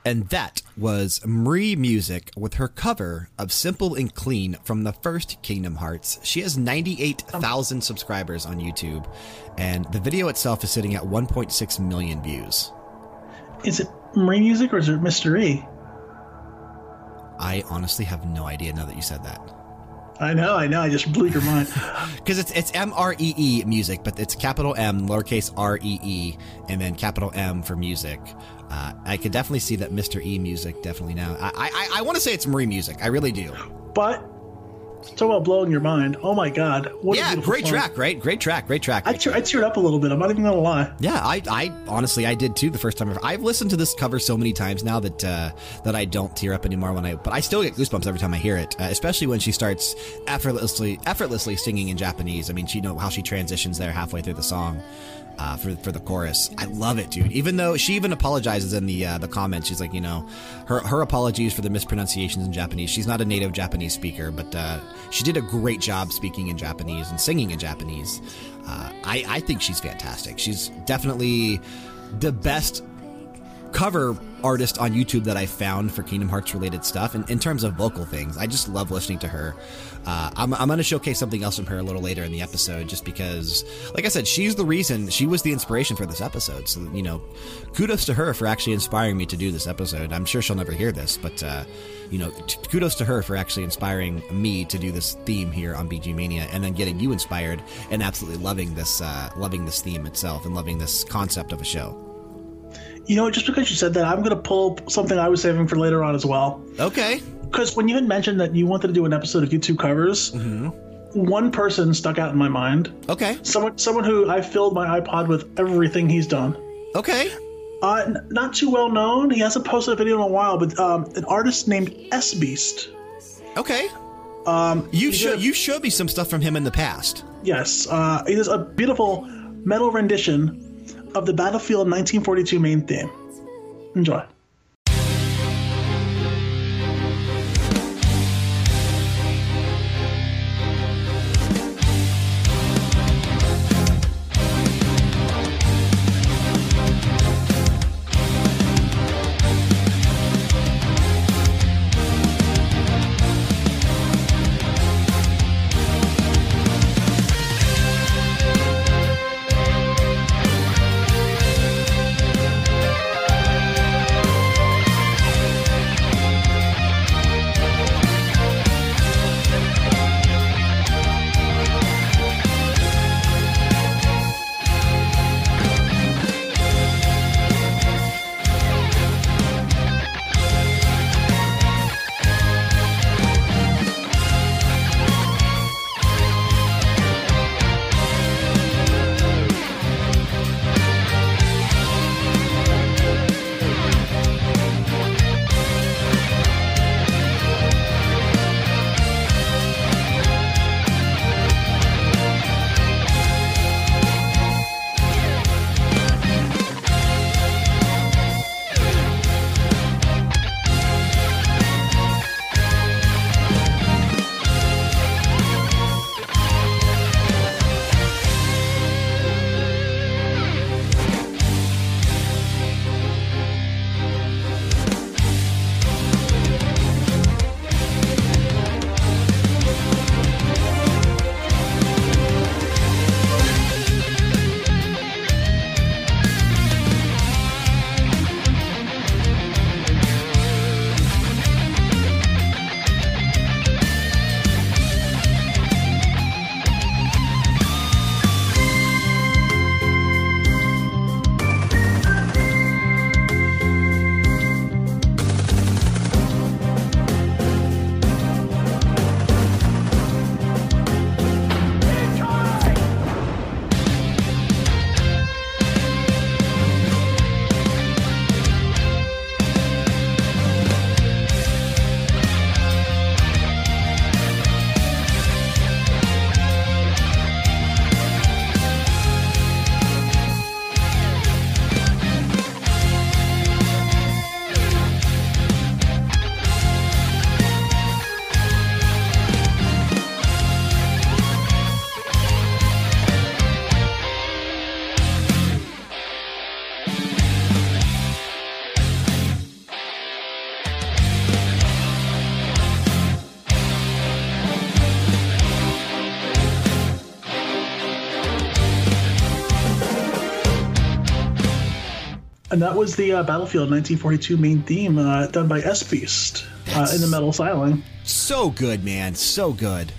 And 0.06 0.28
that 0.28 0.60
was 0.76 1.22
Marie 1.24 1.76
Music 1.76 2.30
with 2.36 2.54
her 2.54 2.68
cover 2.68 3.30
of 3.38 3.50
Simple 3.50 3.94
and 3.94 4.14
Clean 4.14 4.54
from 4.62 4.84
the 4.84 4.92
first 4.92 5.40
Kingdom 5.40 5.76
Hearts. 5.76 6.20
She 6.22 6.42
has 6.42 6.58
98,000 6.58 7.80
subscribers 7.80 8.44
on 8.44 8.60
YouTube, 8.60 9.10
and 9.56 9.90
the 9.92 10.00
video 10.00 10.28
itself 10.28 10.62
is 10.62 10.70
sitting 10.70 10.94
at 10.94 11.02
1.6 11.02 11.80
million 11.80 12.22
views. 12.22 12.70
Is 13.64 13.80
it 13.80 13.88
Marie 14.14 14.40
Music 14.40 14.74
or 14.74 14.78
is 14.78 14.90
it 14.90 15.00
Mr. 15.00 15.42
E? 15.42 15.64
I 17.38 17.64
honestly 17.70 18.04
have 18.04 18.26
no 18.26 18.44
idea 18.44 18.74
now 18.74 18.84
that 18.84 18.96
you 18.96 19.02
said 19.02 19.24
that. 19.24 19.40
I 20.20 20.32
know, 20.34 20.54
I 20.54 20.66
know. 20.66 20.80
I 20.80 20.88
just 20.88 21.12
blew 21.12 21.26
your 21.26 21.42
mind. 21.42 21.68
Because 22.16 22.38
it's 22.38 22.52
it's 22.52 22.72
M 22.74 22.92
R 22.94 23.14
E 23.18 23.34
E 23.36 23.64
music, 23.66 24.02
but 24.02 24.18
it's 24.18 24.34
capital 24.34 24.74
M, 24.76 25.08
lowercase 25.08 25.52
R 25.56 25.78
E 25.82 25.98
E, 26.02 26.36
and 26.68 26.80
then 26.80 26.94
capital 26.94 27.30
M 27.34 27.62
for 27.62 27.76
music. 27.76 28.20
Uh, 28.70 28.92
I 29.04 29.18
could 29.18 29.30
definitely 29.32 29.58
see 29.58 29.76
that 29.76 29.90
Mr. 29.90 30.24
E 30.24 30.38
music 30.38 30.82
definitely 30.82 31.14
now. 31.14 31.36
I 31.38 31.50
I, 31.92 31.98
I 31.98 32.02
want 32.02 32.16
to 32.16 32.20
say 32.20 32.32
it's 32.32 32.46
Marie 32.46 32.66
music. 32.66 32.98
I 33.02 33.08
really 33.08 33.32
do. 33.32 33.52
But 33.94 34.24
Talk 35.16 35.28
about 35.28 35.44
blowing 35.44 35.70
your 35.70 35.80
mind. 35.80 36.16
Oh 36.22 36.34
my 36.34 36.50
God. 36.50 36.92
What 37.00 37.16
yeah, 37.16 37.34
great 37.36 37.64
song. 37.64 37.72
track, 37.72 37.98
right? 37.98 38.18
Great 38.18 38.40
track, 38.40 38.66
great 38.66 38.82
track. 38.82 39.04
Great 39.04 39.14
I, 39.14 39.18
te- 39.18 39.30
I, 39.30 39.40
teared 39.40 39.62
up 39.62 39.76
a 39.76 39.80
little 39.80 39.98
bit. 39.98 40.10
I'm 40.10 40.18
not 40.18 40.30
even 40.30 40.42
going 40.42 40.54
to 40.54 40.60
lie. 40.60 40.92
Yeah, 40.98 41.14
I, 41.14 41.42
I 41.48 41.72
honestly, 41.86 42.26
I 42.26 42.34
did 42.34 42.56
too 42.56 42.70
the 42.70 42.78
first 42.78 42.98
time. 42.98 43.16
I've 43.22 43.42
listened 43.42 43.70
to 43.70 43.76
this 43.76 43.94
cover 43.94 44.18
so 44.18 44.36
many 44.36 44.52
times 44.52 44.82
now 44.82 45.00
that 45.00 45.24
uh, 45.24 45.52
that 45.84 45.94
I 45.94 46.04
don't 46.04 46.34
tear 46.36 46.52
up 46.52 46.66
anymore 46.66 46.92
when 46.92 47.06
I, 47.06 47.14
but 47.14 47.32
I 47.32 47.40
still 47.40 47.62
get 47.62 47.74
goosebumps 47.74 48.06
every 48.06 48.20
time 48.20 48.34
I 48.34 48.38
hear 48.38 48.56
it, 48.56 48.74
uh, 48.80 48.84
especially 48.84 49.26
when 49.26 49.40
she 49.40 49.52
starts 49.52 49.94
effortlessly, 50.26 50.98
effortlessly 51.06 51.56
singing 51.56 51.88
in 51.88 51.96
Japanese. 51.96 52.50
I 52.50 52.52
mean, 52.52 52.66
she 52.66 52.78
you 52.78 52.82
know 52.82 52.98
how 52.98 53.08
she 53.08 53.22
transitions 53.22 53.78
there 53.78 53.92
halfway 53.92 54.20
through 54.20 54.34
the 54.34 54.42
song 54.42 54.82
uh, 55.38 55.56
for 55.56 55.74
for 55.76 55.92
the 55.92 56.00
chorus. 56.00 56.50
I 56.58 56.66
love 56.66 56.98
it, 56.98 57.10
dude. 57.10 57.32
Even 57.32 57.56
though 57.56 57.76
she 57.76 57.94
even 57.94 58.12
apologizes 58.12 58.72
in 58.72 58.86
the 58.86 59.06
uh, 59.06 59.18
the 59.18 59.28
comments, 59.28 59.68
she's 59.68 59.80
like, 59.80 59.92
you 59.92 60.00
know, 60.00 60.28
her 60.66 60.80
her 60.80 61.00
apologies 61.00 61.52
for 61.52 61.62
the 61.62 61.70
mispronunciations 61.70 62.44
in 62.44 62.52
Japanese. 62.52 62.90
She's 62.90 63.06
not 63.06 63.20
a 63.20 63.24
native 63.24 63.52
Japanese 63.52 63.92
speaker, 63.92 64.30
but 64.30 64.54
uh, 64.54 64.80
she 65.10 65.24
did 65.24 65.36
a 65.36 65.42
great 65.42 65.80
job 65.80 66.12
speaking 66.12 66.48
in 66.48 66.58
Japanese 66.58 67.10
and 67.10 67.20
singing 67.20 67.50
in 67.50 67.58
Japanese. 67.58 68.20
Uh, 68.66 68.92
I 69.04 69.24
I 69.28 69.40
think 69.40 69.60
she's 69.60 69.80
fantastic. 69.80 70.38
She's 70.38 70.68
definitely 70.86 71.60
the 72.20 72.32
best 72.32 72.82
cover 73.74 74.16
artist 74.44 74.78
on 74.78 74.92
YouTube 74.92 75.24
that 75.24 75.36
I 75.36 75.46
found 75.46 75.92
for 75.92 76.02
Kingdom 76.02 76.28
Hearts 76.28 76.54
related 76.54 76.84
stuff. 76.84 77.14
And 77.14 77.28
in 77.28 77.38
terms 77.38 77.64
of 77.64 77.74
vocal 77.74 78.04
things, 78.04 78.38
I 78.38 78.46
just 78.46 78.68
love 78.68 78.90
listening 78.90 79.18
to 79.20 79.28
her. 79.28 79.56
Uh, 80.06 80.30
I'm, 80.36 80.54
I'm 80.54 80.68
going 80.68 80.78
to 80.78 80.84
showcase 80.84 81.18
something 81.18 81.42
else 81.42 81.56
from 81.56 81.66
her 81.66 81.78
a 81.78 81.82
little 81.82 82.02
later 82.02 82.22
in 82.22 82.30
the 82.30 82.40
episode, 82.40 82.88
just 82.88 83.04
because, 83.04 83.64
like 83.94 84.04
I 84.04 84.08
said, 84.08 84.28
she's 84.28 84.54
the 84.54 84.64
reason, 84.64 85.08
she 85.08 85.26
was 85.26 85.42
the 85.42 85.50
inspiration 85.50 85.96
for 85.96 86.06
this 86.06 86.20
episode. 86.20 86.68
So, 86.68 86.80
you 86.92 87.02
know, 87.02 87.20
kudos 87.74 88.04
to 88.04 88.14
her 88.14 88.32
for 88.32 88.46
actually 88.46 88.74
inspiring 88.74 89.16
me 89.16 89.26
to 89.26 89.36
do 89.36 89.50
this 89.50 89.66
episode. 89.66 90.12
I'm 90.12 90.26
sure 90.26 90.40
she'll 90.40 90.56
never 90.56 90.72
hear 90.72 90.92
this, 90.92 91.16
but, 91.16 91.42
uh, 91.42 91.64
you 92.10 92.18
know, 92.18 92.30
kudos 92.70 92.94
to 92.96 93.04
her 93.04 93.22
for 93.22 93.34
actually 93.34 93.64
inspiring 93.64 94.22
me 94.30 94.66
to 94.66 94.78
do 94.78 94.92
this 94.92 95.14
theme 95.24 95.50
here 95.50 95.74
on 95.74 95.88
BG 95.88 96.14
Mania 96.14 96.46
and 96.52 96.62
then 96.62 96.74
getting 96.74 97.00
you 97.00 97.12
inspired 97.12 97.62
and 97.90 98.02
absolutely 98.02 98.42
loving 98.42 98.74
this, 98.74 99.00
uh, 99.00 99.30
loving 99.36 99.64
this 99.64 99.80
theme 99.80 100.06
itself 100.06 100.44
and 100.44 100.54
loving 100.54 100.78
this 100.78 101.02
concept 101.02 101.50
of 101.50 101.60
a 101.62 101.64
show. 101.64 102.03
You 103.06 103.16
know, 103.16 103.30
just 103.30 103.46
because 103.46 103.68
you 103.70 103.76
said 103.76 103.94
that, 103.94 104.04
I'm 104.04 104.18
going 104.18 104.30
to 104.30 104.42
pull 104.42 104.78
something 104.88 105.18
I 105.18 105.28
was 105.28 105.42
saving 105.42 105.68
for 105.68 105.76
later 105.76 106.02
on 106.02 106.14
as 106.14 106.24
well. 106.24 106.64
Okay. 106.80 107.22
Because 107.42 107.76
when 107.76 107.86
you 107.88 107.94
had 107.94 108.08
mentioned 108.08 108.40
that 108.40 108.54
you 108.54 108.66
wanted 108.66 108.88
to 108.88 108.92
do 108.92 109.04
an 109.04 109.12
episode 109.12 109.42
of 109.42 109.50
YouTube 109.50 109.78
covers, 109.78 110.32
mm-hmm. 110.32 110.68
one 111.12 111.52
person 111.52 111.92
stuck 111.92 112.18
out 112.18 112.32
in 112.32 112.38
my 112.38 112.48
mind. 112.48 112.92
Okay. 113.08 113.38
Someone, 113.42 113.76
someone 113.78 114.04
who 114.04 114.30
I 114.30 114.40
filled 114.40 114.74
my 114.74 114.98
iPod 115.00 115.28
with 115.28 115.48
everything 115.58 116.08
he's 116.08 116.26
done. 116.26 116.56
Okay. 116.94 117.30
Uh, 117.82 118.04
n- 118.06 118.26
not 118.30 118.54
too 118.54 118.70
well 118.70 118.88
known. 118.88 119.30
He 119.30 119.40
hasn't 119.40 119.66
posted 119.66 119.92
a 119.92 119.96
video 119.96 120.16
in 120.16 120.22
a 120.22 120.26
while, 120.26 120.56
but 120.58 120.78
um, 120.78 121.04
an 121.16 121.24
artist 121.26 121.68
named 121.68 121.94
S 122.12 122.32
Beast. 122.32 122.88
Okay. 123.56 123.88
Um, 124.46 124.88
you 124.92 125.12
showed 125.12 125.40
you 125.40 125.52
showed 125.52 125.82
me 125.82 125.90
some 125.90 126.08
stuff 126.08 126.28
from 126.28 126.40
him 126.40 126.56
in 126.56 126.64
the 126.64 126.70
past. 126.70 127.24
Yes, 127.42 127.86
uh, 127.90 128.24
it 128.26 128.38
is 128.38 128.48
a 128.48 128.58
beautiful 128.58 129.22
metal 129.64 129.90
rendition 129.90 130.63
of 131.14 131.26
the 131.26 131.32
Battlefield 131.32 131.90
1942 131.90 132.58
main 132.58 132.86
theme. 132.86 133.10
Enjoy. 133.94 134.24
And 312.54 312.62
that 312.62 312.76
was 312.76 312.94
the 312.94 313.10
uh, 313.10 313.24
Battlefield 313.24 313.68
1942 313.68 314.36
main 314.36 314.62
theme 314.62 314.96
uh, 314.96 315.26
done 315.26 315.48
by 315.48 315.58
S 315.58 315.82
Beast 315.82 316.46
uh, 316.68 316.86
in 316.94 317.00
the 317.00 317.08
Metal 317.08 317.32
Siling. 317.32 317.82
So 318.04 318.50
good, 318.50 318.84
man. 318.84 319.16
So 319.16 319.52
good. 319.52 319.90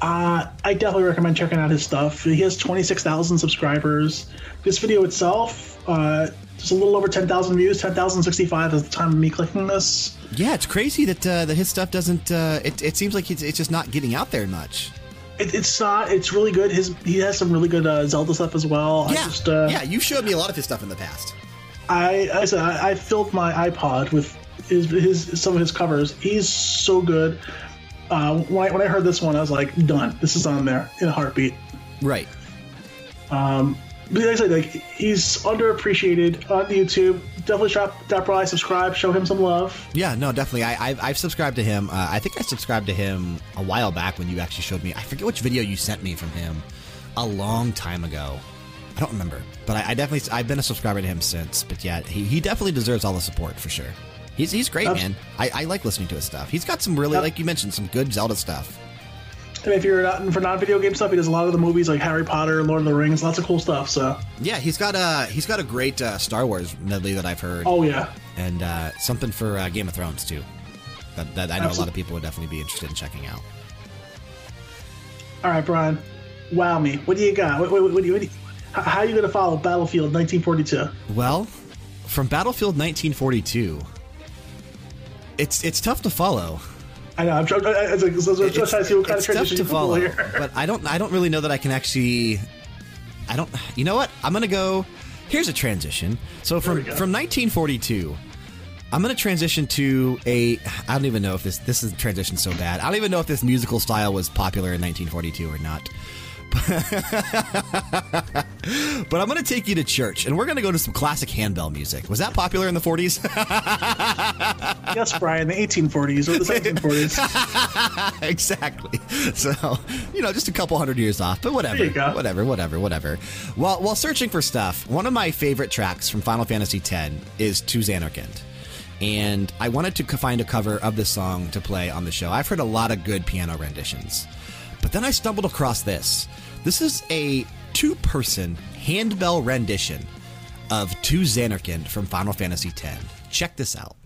Uh, 0.00 0.46
I 0.64 0.72
definitely 0.72 1.02
recommend 1.02 1.36
checking 1.36 1.58
out 1.58 1.70
his 1.70 1.84
stuff. 1.84 2.24
He 2.24 2.40
has 2.40 2.56
26,000 2.56 3.36
subscribers. 3.36 4.30
This 4.62 4.78
video 4.78 5.04
itself, 5.04 5.78
uh, 5.86 6.28
just 6.56 6.70
a 6.70 6.74
little 6.74 6.96
over 6.96 7.06
10,000 7.06 7.54
views, 7.54 7.82
10,065 7.82 8.72
at 8.72 8.82
the 8.82 8.88
time 8.88 9.10
of 9.10 9.16
me 9.16 9.28
clicking 9.28 9.66
this. 9.66 10.16
Yeah, 10.34 10.54
it's 10.54 10.64
crazy 10.64 11.04
that 11.04 11.26
uh, 11.26 11.44
that 11.44 11.54
his 11.54 11.68
stuff 11.68 11.90
doesn't. 11.90 12.32
Uh, 12.32 12.60
it, 12.64 12.80
it 12.80 12.96
seems 12.96 13.14
like 13.14 13.30
it's, 13.30 13.42
it's 13.42 13.58
just 13.58 13.70
not 13.70 13.90
getting 13.90 14.14
out 14.14 14.30
there 14.30 14.46
much. 14.46 14.90
It, 15.38 15.54
it's 15.54 15.80
not. 15.80 16.10
It's 16.10 16.32
really 16.32 16.52
good. 16.52 16.70
His 16.70 16.94
he 17.04 17.18
has 17.18 17.38
some 17.38 17.52
really 17.52 17.68
good 17.68 17.86
uh, 17.86 18.06
Zelda 18.06 18.34
stuff 18.34 18.54
as 18.54 18.66
well. 18.66 19.08
Yeah, 19.10 19.20
I 19.20 19.24
just, 19.24 19.48
uh, 19.48 19.68
yeah. 19.70 19.82
You 19.82 20.00
showed 20.00 20.24
me 20.24 20.32
a 20.32 20.38
lot 20.38 20.50
of 20.50 20.56
his 20.56 20.64
stuff 20.64 20.82
in 20.82 20.88
the 20.88 20.96
past. 20.96 21.34
I 21.88 22.30
I 22.32 22.44
said 22.44 22.60
I, 22.60 22.90
I 22.90 22.94
filled 22.94 23.32
my 23.32 23.70
iPod 23.70 24.12
with 24.12 24.36
his, 24.68 24.90
his 24.90 25.40
some 25.40 25.54
of 25.54 25.60
his 25.60 25.72
covers. 25.72 26.12
He's 26.20 26.48
so 26.48 27.00
good. 27.02 27.38
Uh, 28.10 28.40
when, 28.40 28.68
I, 28.68 28.72
when 28.72 28.82
I 28.82 28.86
heard 28.86 29.04
this 29.04 29.22
one, 29.22 29.36
I 29.36 29.40
was 29.40 29.50
like, 29.50 29.74
done. 29.86 30.18
This 30.20 30.36
is 30.36 30.46
on 30.46 30.66
there 30.66 30.90
in 31.00 31.08
a 31.08 31.12
heartbeat. 31.12 31.54
Right. 32.02 32.28
Um, 33.30 33.76
but 34.10 34.22
like 34.22 34.28
I 34.28 34.34
said, 34.34 34.50
like 34.50 34.66
he's 34.66 35.38
underappreciated 35.38 36.50
on 36.50 36.66
YouTube. 36.66 37.20
Definitely 37.44 37.70
drop 37.70 38.08
that 38.08 38.24
by, 38.24 38.44
subscribe, 38.44 38.94
show 38.94 39.10
him 39.10 39.26
some 39.26 39.40
love. 39.40 39.88
Yeah, 39.94 40.14
no, 40.14 40.30
definitely. 40.30 40.62
I, 40.62 40.90
I've, 40.90 41.02
I've 41.02 41.18
subscribed 41.18 41.56
to 41.56 41.64
him. 41.64 41.90
Uh, 41.90 42.08
I 42.10 42.20
think 42.20 42.38
I 42.38 42.42
subscribed 42.42 42.86
to 42.86 42.92
him 42.92 43.38
a 43.56 43.62
while 43.62 43.90
back 43.90 44.18
when 44.18 44.28
you 44.28 44.38
actually 44.38 44.62
showed 44.62 44.84
me. 44.84 44.94
I 44.94 45.02
forget 45.02 45.26
which 45.26 45.40
video 45.40 45.62
you 45.62 45.76
sent 45.76 46.02
me 46.04 46.14
from 46.14 46.30
him 46.30 46.62
a 47.16 47.26
long 47.26 47.72
time 47.72 48.04
ago. 48.04 48.38
I 48.96 49.00
don't 49.00 49.10
remember, 49.10 49.42
but 49.66 49.76
I, 49.76 49.90
I 49.90 49.94
definitely 49.94 50.30
I've 50.30 50.46
been 50.46 50.58
a 50.58 50.62
subscriber 50.62 51.00
to 51.00 51.06
him 51.06 51.20
since. 51.20 51.64
But 51.64 51.84
yeah, 51.84 52.00
he, 52.02 52.24
he 52.24 52.40
definitely 52.40 52.72
deserves 52.72 53.04
all 53.04 53.14
the 53.14 53.20
support 53.20 53.58
for 53.58 53.68
sure. 53.68 53.86
He's 54.36 54.50
he's 54.50 54.68
great, 54.68 54.86
man. 54.86 55.16
I, 55.38 55.50
I 55.52 55.64
like 55.64 55.84
listening 55.84 56.08
to 56.08 56.14
his 56.14 56.24
stuff. 56.24 56.48
He's 56.48 56.64
got 56.64 56.80
some 56.80 56.98
really, 56.98 57.18
like 57.18 57.38
you 57.38 57.44
mentioned, 57.44 57.74
some 57.74 57.86
good 57.88 58.12
Zelda 58.12 58.36
stuff. 58.36 58.78
If 59.64 59.84
you're 59.84 60.02
not 60.02 60.32
for 60.32 60.40
non-video 60.40 60.80
game 60.80 60.94
stuff, 60.94 61.10
he 61.10 61.16
does 61.16 61.28
a 61.28 61.30
lot 61.30 61.46
of 61.46 61.52
the 61.52 61.58
movies 61.58 61.88
like 61.88 62.00
Harry 62.00 62.24
Potter, 62.24 62.64
Lord 62.64 62.80
of 62.80 62.84
the 62.84 62.94
Rings, 62.94 63.22
lots 63.22 63.38
of 63.38 63.44
cool 63.44 63.60
stuff. 63.60 63.88
So, 63.88 64.18
Yeah, 64.40 64.58
he's 64.58 64.76
got 64.76 64.94
a 64.96 65.26
he's 65.30 65.46
got 65.46 65.60
a 65.60 65.62
great 65.62 66.02
uh, 66.02 66.18
Star 66.18 66.46
Wars 66.46 66.76
medley 66.80 67.12
that 67.12 67.24
I've 67.24 67.40
heard, 67.40 67.64
oh 67.66 67.82
yeah, 67.84 68.12
and 68.36 68.62
uh, 68.62 68.90
something 68.98 69.30
for 69.30 69.58
uh, 69.58 69.68
Game 69.68 69.86
of 69.86 69.94
Thrones 69.94 70.24
too. 70.24 70.42
That, 71.16 71.34
that 71.34 71.50
I 71.50 71.58
know 71.58 71.70
a 71.70 71.74
lot 71.74 71.88
of 71.88 71.94
people 71.94 72.14
would 72.14 72.22
definitely 72.22 72.56
be 72.56 72.60
interested 72.60 72.88
in 72.88 72.94
checking 72.96 73.26
out. 73.26 73.40
all 75.44 75.50
right, 75.50 75.64
Brian, 75.64 75.98
wow 76.52 76.78
me. 76.78 76.96
What 77.04 77.16
do 77.18 77.22
you 77.22 77.34
got? 77.34 77.60
What, 77.60 77.70
what, 77.70 77.82
what, 77.82 78.02
do 78.02 78.06
you, 78.06 78.14
what 78.14 78.28
how, 78.72 78.82
how 78.82 78.98
are 79.00 79.04
you 79.04 79.12
going 79.12 79.22
to 79.22 79.28
follow 79.28 79.56
Battlefield 79.56 80.14
1942? 80.14 80.88
Well, 81.14 81.44
from 82.06 82.26
Battlefield 82.26 82.78
1942, 82.78 83.78
it's 85.38 85.64
it's 85.64 85.80
tough 85.80 86.02
to 86.02 86.10
follow. 86.10 86.60
I 87.22 87.26
know. 87.26 87.32
I'm 87.32 87.46
trying, 87.46 87.64
I, 87.66 87.70
I, 87.70 87.84
I, 87.84 87.92
was 87.92 88.02
like, 88.02 88.12
so- 88.14 88.34
so 88.34 88.42
It's, 88.44 88.56
trying 88.56 88.82
to 88.82 88.84
see 88.84 88.94
what 88.94 89.06
kind 89.06 89.18
of 89.18 89.18
it's 89.18 89.26
tough 89.26 89.34
transition 89.36 89.56
to 89.58 89.62
you 89.62 89.68
can 89.68 89.70
pull 89.70 89.88
follow, 89.88 89.94
here. 90.00 90.32
but 90.38 90.50
I 90.56 90.66
don't 90.66 90.84
I 90.86 90.98
don't 90.98 91.12
really 91.12 91.28
know 91.28 91.40
that 91.40 91.50
I 91.50 91.56
can 91.58 91.70
actually. 91.70 92.40
I 93.28 93.36
don't. 93.36 93.48
You 93.76 93.84
know 93.84 93.94
what? 93.94 94.10
I'm 94.24 94.32
gonna 94.32 94.46
go. 94.48 94.84
Here's 95.28 95.48
a 95.48 95.52
transition. 95.52 96.18
So 96.42 96.60
from 96.60 96.78
from 96.84 97.12
1942. 97.12 98.16
I'm 98.94 99.00
gonna 99.00 99.14
transition 99.14 99.66
to 99.68 100.18
a. 100.26 100.58
I 100.86 100.92
don't 100.94 101.06
even 101.06 101.22
know 101.22 101.34
if 101.34 101.42
this 101.42 101.56
this 101.58 101.82
is 101.82 101.92
transition 101.94 102.36
so 102.36 102.50
bad. 102.52 102.80
I 102.80 102.84
don't 102.86 102.96
even 102.96 103.10
know 103.10 103.20
if 103.20 103.26
this 103.26 103.42
musical 103.42 103.80
style 103.80 104.12
was 104.12 104.28
popular 104.28 104.74
in 104.74 104.82
1942 104.82 105.48
or 105.50 105.56
not. 105.58 105.88
But 109.10 109.20
I'm 109.20 109.26
going 109.26 109.38
to 109.38 109.44
take 109.44 109.66
you 109.66 109.74
to 109.74 109.82
church, 109.84 110.26
and 110.26 110.38
we're 110.38 110.44
going 110.44 110.56
to 110.56 110.62
go 110.62 110.70
to 110.70 110.78
some 110.78 110.94
classic 110.94 111.28
handbell 111.28 111.70
music. 111.70 112.08
Was 112.08 112.20
that 112.20 112.32
popular 112.32 112.68
in 112.68 112.74
the 112.74 112.80
40s? 112.80 113.24
yes, 114.94 115.18
Brian, 115.18 115.48
the 115.48 115.54
1840s 115.54 116.28
or 116.28 116.38
the 116.38 116.44
1740s. 116.44 118.22
exactly. 118.30 119.00
So, 119.34 119.78
you 120.14 120.22
know, 120.22 120.32
just 120.32 120.46
a 120.46 120.52
couple 120.52 120.78
hundred 120.78 120.98
years 120.98 121.20
off, 121.20 121.42
but 121.42 121.52
whatever. 121.52 121.78
There 121.78 121.86
you 121.86 121.92
go. 121.92 122.14
Whatever, 122.14 122.44
whatever, 122.44 122.78
whatever. 122.78 123.16
While, 123.56 123.82
while 123.82 123.96
searching 123.96 124.30
for 124.30 124.40
stuff, 124.40 124.88
one 124.88 125.06
of 125.06 125.12
my 125.12 125.32
favorite 125.32 125.72
tracks 125.72 126.08
from 126.08 126.20
Final 126.20 126.44
Fantasy 126.44 126.78
X 126.78 127.12
is 127.38 127.60
To 127.62 127.80
Zanarkand. 127.80 128.42
And 129.00 129.52
I 129.58 129.70
wanted 129.70 129.96
to 129.96 130.04
find 130.16 130.40
a 130.40 130.44
cover 130.44 130.78
of 130.78 130.94
this 130.94 131.08
song 131.08 131.50
to 131.50 131.60
play 131.60 131.90
on 131.90 132.04
the 132.04 132.12
show. 132.12 132.30
I've 132.30 132.46
heard 132.46 132.60
a 132.60 132.64
lot 132.64 132.92
of 132.92 133.02
good 133.02 133.26
piano 133.26 133.56
renditions. 133.56 134.28
But 134.80 134.92
then 134.92 135.04
I 135.04 135.10
stumbled 135.10 135.44
across 135.44 135.82
this. 135.82 136.28
This 136.64 136.80
is 136.80 137.02
a 137.10 137.44
two 137.72 137.96
person 137.96 138.54
handbell 138.76 139.42
rendition 139.42 140.06
of 140.70 140.90
To 141.02 141.22
Zanarkand 141.22 141.88
from 141.88 142.06
Final 142.06 142.32
Fantasy 142.32 142.68
X. 142.68 142.98
Check 143.30 143.56
this 143.56 143.76
out. 143.76 143.96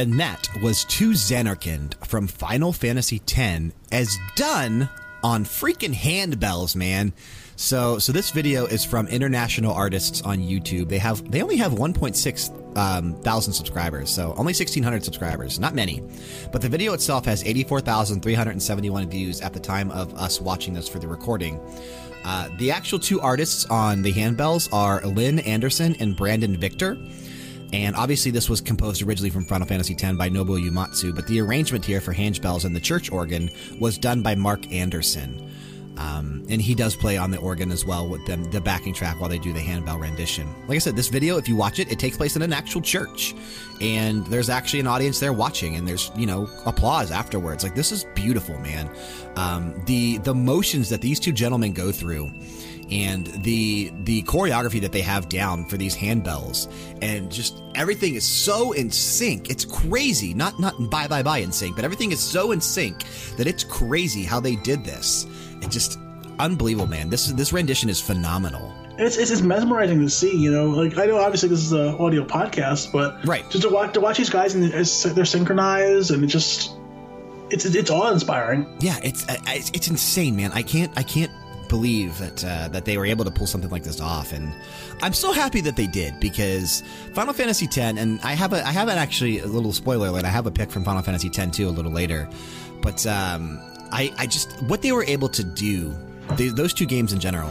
And 0.00 0.18
that 0.18 0.48
was 0.62 0.86
To 0.86 1.10
Zanarkand 1.10 2.02
from 2.06 2.26
Final 2.26 2.72
Fantasy 2.72 3.20
X 3.20 3.74
as 3.92 4.16
done 4.34 4.88
on 5.22 5.44
freaking 5.44 5.92
handbells, 5.92 6.74
man. 6.74 7.12
So, 7.56 7.98
so 7.98 8.10
this 8.10 8.30
video 8.30 8.64
is 8.64 8.82
from 8.82 9.08
international 9.08 9.74
artists 9.74 10.22
on 10.22 10.38
YouTube. 10.38 10.88
They 10.88 10.96
have 10.96 11.30
they 11.30 11.42
only 11.42 11.58
have 11.58 11.72
1.6 11.72 12.78
um, 12.78 13.14
thousand 13.20 13.52
subscribers, 13.52 14.08
so 14.08 14.30
only 14.38 14.54
1,600 14.54 15.04
subscribers, 15.04 15.60
not 15.60 15.74
many. 15.74 16.02
But 16.50 16.62
the 16.62 16.70
video 16.70 16.94
itself 16.94 17.26
has 17.26 17.44
84,371 17.44 19.10
views 19.10 19.42
at 19.42 19.52
the 19.52 19.60
time 19.60 19.90
of 19.90 20.14
us 20.14 20.40
watching 20.40 20.72
this 20.72 20.88
for 20.88 20.98
the 20.98 21.08
recording. 21.08 21.60
Uh, 22.24 22.48
the 22.56 22.70
actual 22.70 22.98
two 22.98 23.20
artists 23.20 23.66
on 23.66 24.00
the 24.00 24.14
handbells 24.14 24.72
are 24.72 25.02
Lynn 25.02 25.40
Anderson 25.40 25.94
and 26.00 26.16
Brandon 26.16 26.56
Victor. 26.56 26.96
And 27.72 27.94
obviously, 27.94 28.30
this 28.30 28.48
was 28.48 28.60
composed 28.60 29.02
originally 29.02 29.30
from 29.30 29.44
Final 29.44 29.66
Fantasy 29.66 29.94
X 29.94 30.16
by 30.16 30.28
Nobuo 30.28 30.60
Uematsu, 30.60 31.14
but 31.14 31.26
the 31.26 31.40
arrangement 31.40 31.84
here 31.84 32.00
for 32.00 32.12
handbells 32.12 32.64
and 32.64 32.74
the 32.74 32.80
church 32.80 33.12
organ 33.12 33.50
was 33.78 33.96
done 33.96 34.22
by 34.22 34.34
Mark 34.34 34.70
Anderson. 34.72 35.50
Um, 35.96 36.46
and 36.48 36.62
he 36.62 36.74
does 36.74 36.96
play 36.96 37.18
on 37.18 37.30
the 37.30 37.36
organ 37.38 37.70
as 37.70 37.84
well 37.84 38.08
with 38.08 38.24
them, 38.24 38.44
the 38.44 38.60
backing 38.60 38.94
track 38.94 39.20
while 39.20 39.28
they 39.28 39.38
do 39.38 39.52
the 39.52 39.60
handbell 39.60 39.98
rendition. 39.98 40.48
Like 40.66 40.76
I 40.76 40.78
said, 40.78 40.96
this 40.96 41.08
video, 41.08 41.36
if 41.36 41.46
you 41.46 41.56
watch 41.56 41.78
it, 41.78 41.92
it 41.92 41.98
takes 41.98 42.16
place 42.16 42.36
in 42.36 42.42
an 42.42 42.54
actual 42.54 42.80
church. 42.80 43.34
And 43.82 44.26
there's 44.28 44.48
actually 44.48 44.80
an 44.80 44.86
audience 44.86 45.20
there 45.20 45.34
watching, 45.34 45.76
and 45.76 45.86
there's, 45.86 46.10
you 46.16 46.26
know, 46.26 46.48
applause 46.64 47.10
afterwards. 47.10 47.62
Like, 47.62 47.74
this 47.74 47.92
is 47.92 48.04
beautiful, 48.14 48.58
man. 48.60 48.90
Um, 49.36 49.80
the, 49.84 50.18
the 50.18 50.34
motions 50.34 50.88
that 50.88 51.02
these 51.02 51.20
two 51.20 51.32
gentlemen 51.32 51.72
go 51.72 51.92
through 51.92 52.30
and 52.90 53.26
the 53.26 53.92
the 54.04 54.22
choreography 54.22 54.80
that 54.80 54.92
they 54.92 55.00
have 55.00 55.28
down 55.28 55.64
for 55.64 55.76
these 55.76 55.96
handbells 55.96 56.72
and 57.02 57.30
just 57.30 57.62
everything 57.74 58.14
is 58.14 58.26
so 58.26 58.72
in 58.72 58.90
sync 58.90 59.50
it's 59.50 59.64
crazy 59.64 60.34
not 60.34 60.58
not 60.58 60.74
bye 60.90 61.06
bye 61.06 61.22
bye 61.22 61.38
in 61.38 61.52
sync 61.52 61.76
but 61.76 61.84
everything 61.84 62.12
is 62.12 62.20
so 62.20 62.52
in 62.52 62.60
sync 62.60 63.04
that 63.36 63.46
it's 63.46 63.64
crazy 63.64 64.24
how 64.24 64.40
they 64.40 64.56
did 64.56 64.84
this 64.84 65.26
it 65.62 65.70
just 65.70 65.98
unbelievable, 66.40 66.86
man. 66.88 67.10
This 67.10 67.26
this 67.28 67.52
rendition 67.52 67.88
is 67.88 68.00
phenomenal. 68.00 68.74
It's, 68.98 69.16
it's, 69.16 69.30
it's 69.30 69.40
mesmerizing 69.40 70.00
to 70.00 70.10
see, 70.10 70.36
you 70.36 70.50
know. 70.50 70.66
Like 70.66 70.98
I 70.98 71.06
know, 71.06 71.18
obviously, 71.18 71.48
this 71.48 71.60
is 71.60 71.72
an 71.72 71.94
audio 71.96 72.24
podcast, 72.24 72.92
but 72.92 73.24
right, 73.26 73.48
just 73.50 73.62
to 73.62 73.68
watch 73.68 73.94
to 73.94 74.00
watch 74.00 74.18
these 74.18 74.30
guys 74.30 74.54
and 74.54 74.64
they're 74.64 75.24
synchronized 75.24 76.10
and 76.10 76.24
it 76.24 76.26
just 76.26 76.72
it's 77.50 77.64
it's 77.64 77.90
awe 77.90 78.10
inspiring. 78.10 78.66
Yeah, 78.80 78.98
it's, 79.02 79.24
it's 79.28 79.70
it's 79.70 79.88
insane, 79.88 80.36
man. 80.36 80.52
I 80.52 80.62
can't 80.62 80.92
I 80.96 81.02
can't 81.02 81.30
believe 81.70 82.18
that 82.18 82.44
uh, 82.44 82.68
that 82.68 82.84
they 82.84 82.98
were 82.98 83.06
able 83.06 83.24
to 83.24 83.30
pull 83.30 83.46
something 83.46 83.70
like 83.70 83.84
this 83.84 84.00
off, 84.00 84.34
and 84.34 84.52
I'm 85.00 85.14
so 85.14 85.32
happy 85.32 85.62
that 85.62 85.76
they 85.76 85.86
did 85.86 86.20
because 86.20 86.82
Final 87.14 87.32
Fantasy 87.32 87.64
X, 87.64 87.78
and 87.78 88.20
I 88.22 88.34
have 88.34 88.52
a 88.52 88.66
I 88.66 88.72
have 88.72 88.88
an 88.88 88.98
actually 88.98 89.38
a 89.38 89.46
little 89.46 89.72
spoiler 89.72 90.08
alert. 90.08 90.26
I 90.26 90.28
have 90.28 90.46
a 90.46 90.50
pick 90.50 90.70
from 90.70 90.84
Final 90.84 91.02
Fantasy 91.02 91.30
X 91.34 91.56
too 91.56 91.68
a 91.68 91.70
little 91.70 91.92
later, 91.92 92.28
but 92.82 93.06
um, 93.06 93.58
I, 93.92 94.12
I 94.18 94.26
just, 94.26 94.60
what 94.62 94.82
they 94.82 94.92
were 94.92 95.04
able 95.04 95.28
to 95.30 95.44
do, 95.44 95.94
they, 96.36 96.48
those 96.48 96.72
two 96.72 96.86
games 96.86 97.12
in 97.12 97.20
general, 97.20 97.50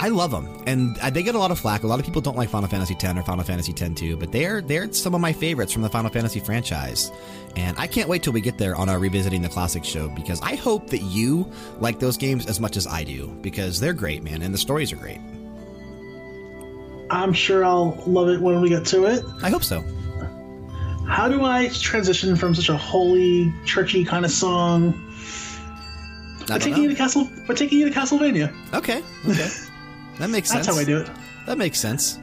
I 0.00 0.08
love 0.10 0.30
them, 0.30 0.62
and 0.66 0.96
uh, 0.98 1.10
they 1.10 1.24
get 1.24 1.34
a 1.34 1.38
lot 1.38 1.50
of 1.50 1.58
flack. 1.58 1.82
A 1.82 1.86
lot 1.86 1.98
of 1.98 2.04
people 2.04 2.20
don't 2.20 2.36
like 2.36 2.48
Final 2.48 2.68
Fantasy 2.68 2.94
X 2.94 3.04
or 3.04 3.22
Final 3.22 3.44
Fantasy 3.44 3.72
X 3.72 4.00
2, 4.00 4.16
but 4.16 4.30
they're 4.30 4.60
they're 4.60 4.92
some 4.92 5.14
of 5.14 5.20
my 5.20 5.32
favorites 5.32 5.72
from 5.72 5.82
the 5.82 5.88
Final 5.88 6.10
Fantasy 6.10 6.38
franchise. 6.38 7.10
And 7.56 7.76
I 7.78 7.88
can't 7.88 8.08
wait 8.08 8.22
till 8.22 8.32
we 8.32 8.40
get 8.40 8.58
there 8.58 8.76
on 8.76 8.88
our 8.88 9.00
revisiting 9.00 9.42
the 9.42 9.48
classic 9.48 9.84
show 9.84 10.08
because 10.08 10.40
I 10.40 10.54
hope 10.54 10.88
that 10.90 11.02
you 11.02 11.50
like 11.80 11.98
those 11.98 12.16
games 12.16 12.46
as 12.46 12.60
much 12.60 12.76
as 12.76 12.86
I 12.86 13.02
do 13.02 13.26
because 13.42 13.80
they're 13.80 13.92
great, 13.92 14.22
man, 14.22 14.42
and 14.42 14.54
the 14.54 14.58
stories 14.58 14.92
are 14.92 14.96
great. 14.96 15.20
I'm 17.10 17.32
sure 17.32 17.64
I'll 17.64 18.00
love 18.06 18.28
it 18.28 18.40
when 18.40 18.60
we 18.60 18.68
get 18.68 18.86
to 18.86 19.06
it. 19.06 19.24
I 19.42 19.50
hope 19.50 19.64
so. 19.64 19.82
How 21.08 21.26
do 21.26 21.42
I 21.42 21.68
transition 21.68 22.36
from 22.36 22.54
such 22.54 22.68
a 22.68 22.76
holy, 22.76 23.52
churchy 23.64 24.04
kind 24.04 24.24
of 24.24 24.30
song 24.30 25.08
we're 26.48 26.58
taking 26.58 26.72
know. 26.74 26.82
you 26.84 26.88
to 26.90 26.94
Castle. 26.94 27.28
We're 27.46 27.54
taking 27.54 27.78
you 27.78 27.90
to 27.90 27.94
Castlevania. 27.94 28.54
Okay. 28.74 29.02
Okay. 29.28 29.48
That 30.18 30.30
makes 30.30 30.48
sense. 30.50 30.66
That's 30.66 30.76
how 30.76 30.80
I 30.80 30.84
do 30.84 30.98
it. 30.98 31.10
That 31.46 31.58
makes 31.58 31.78
sense. 31.78 32.18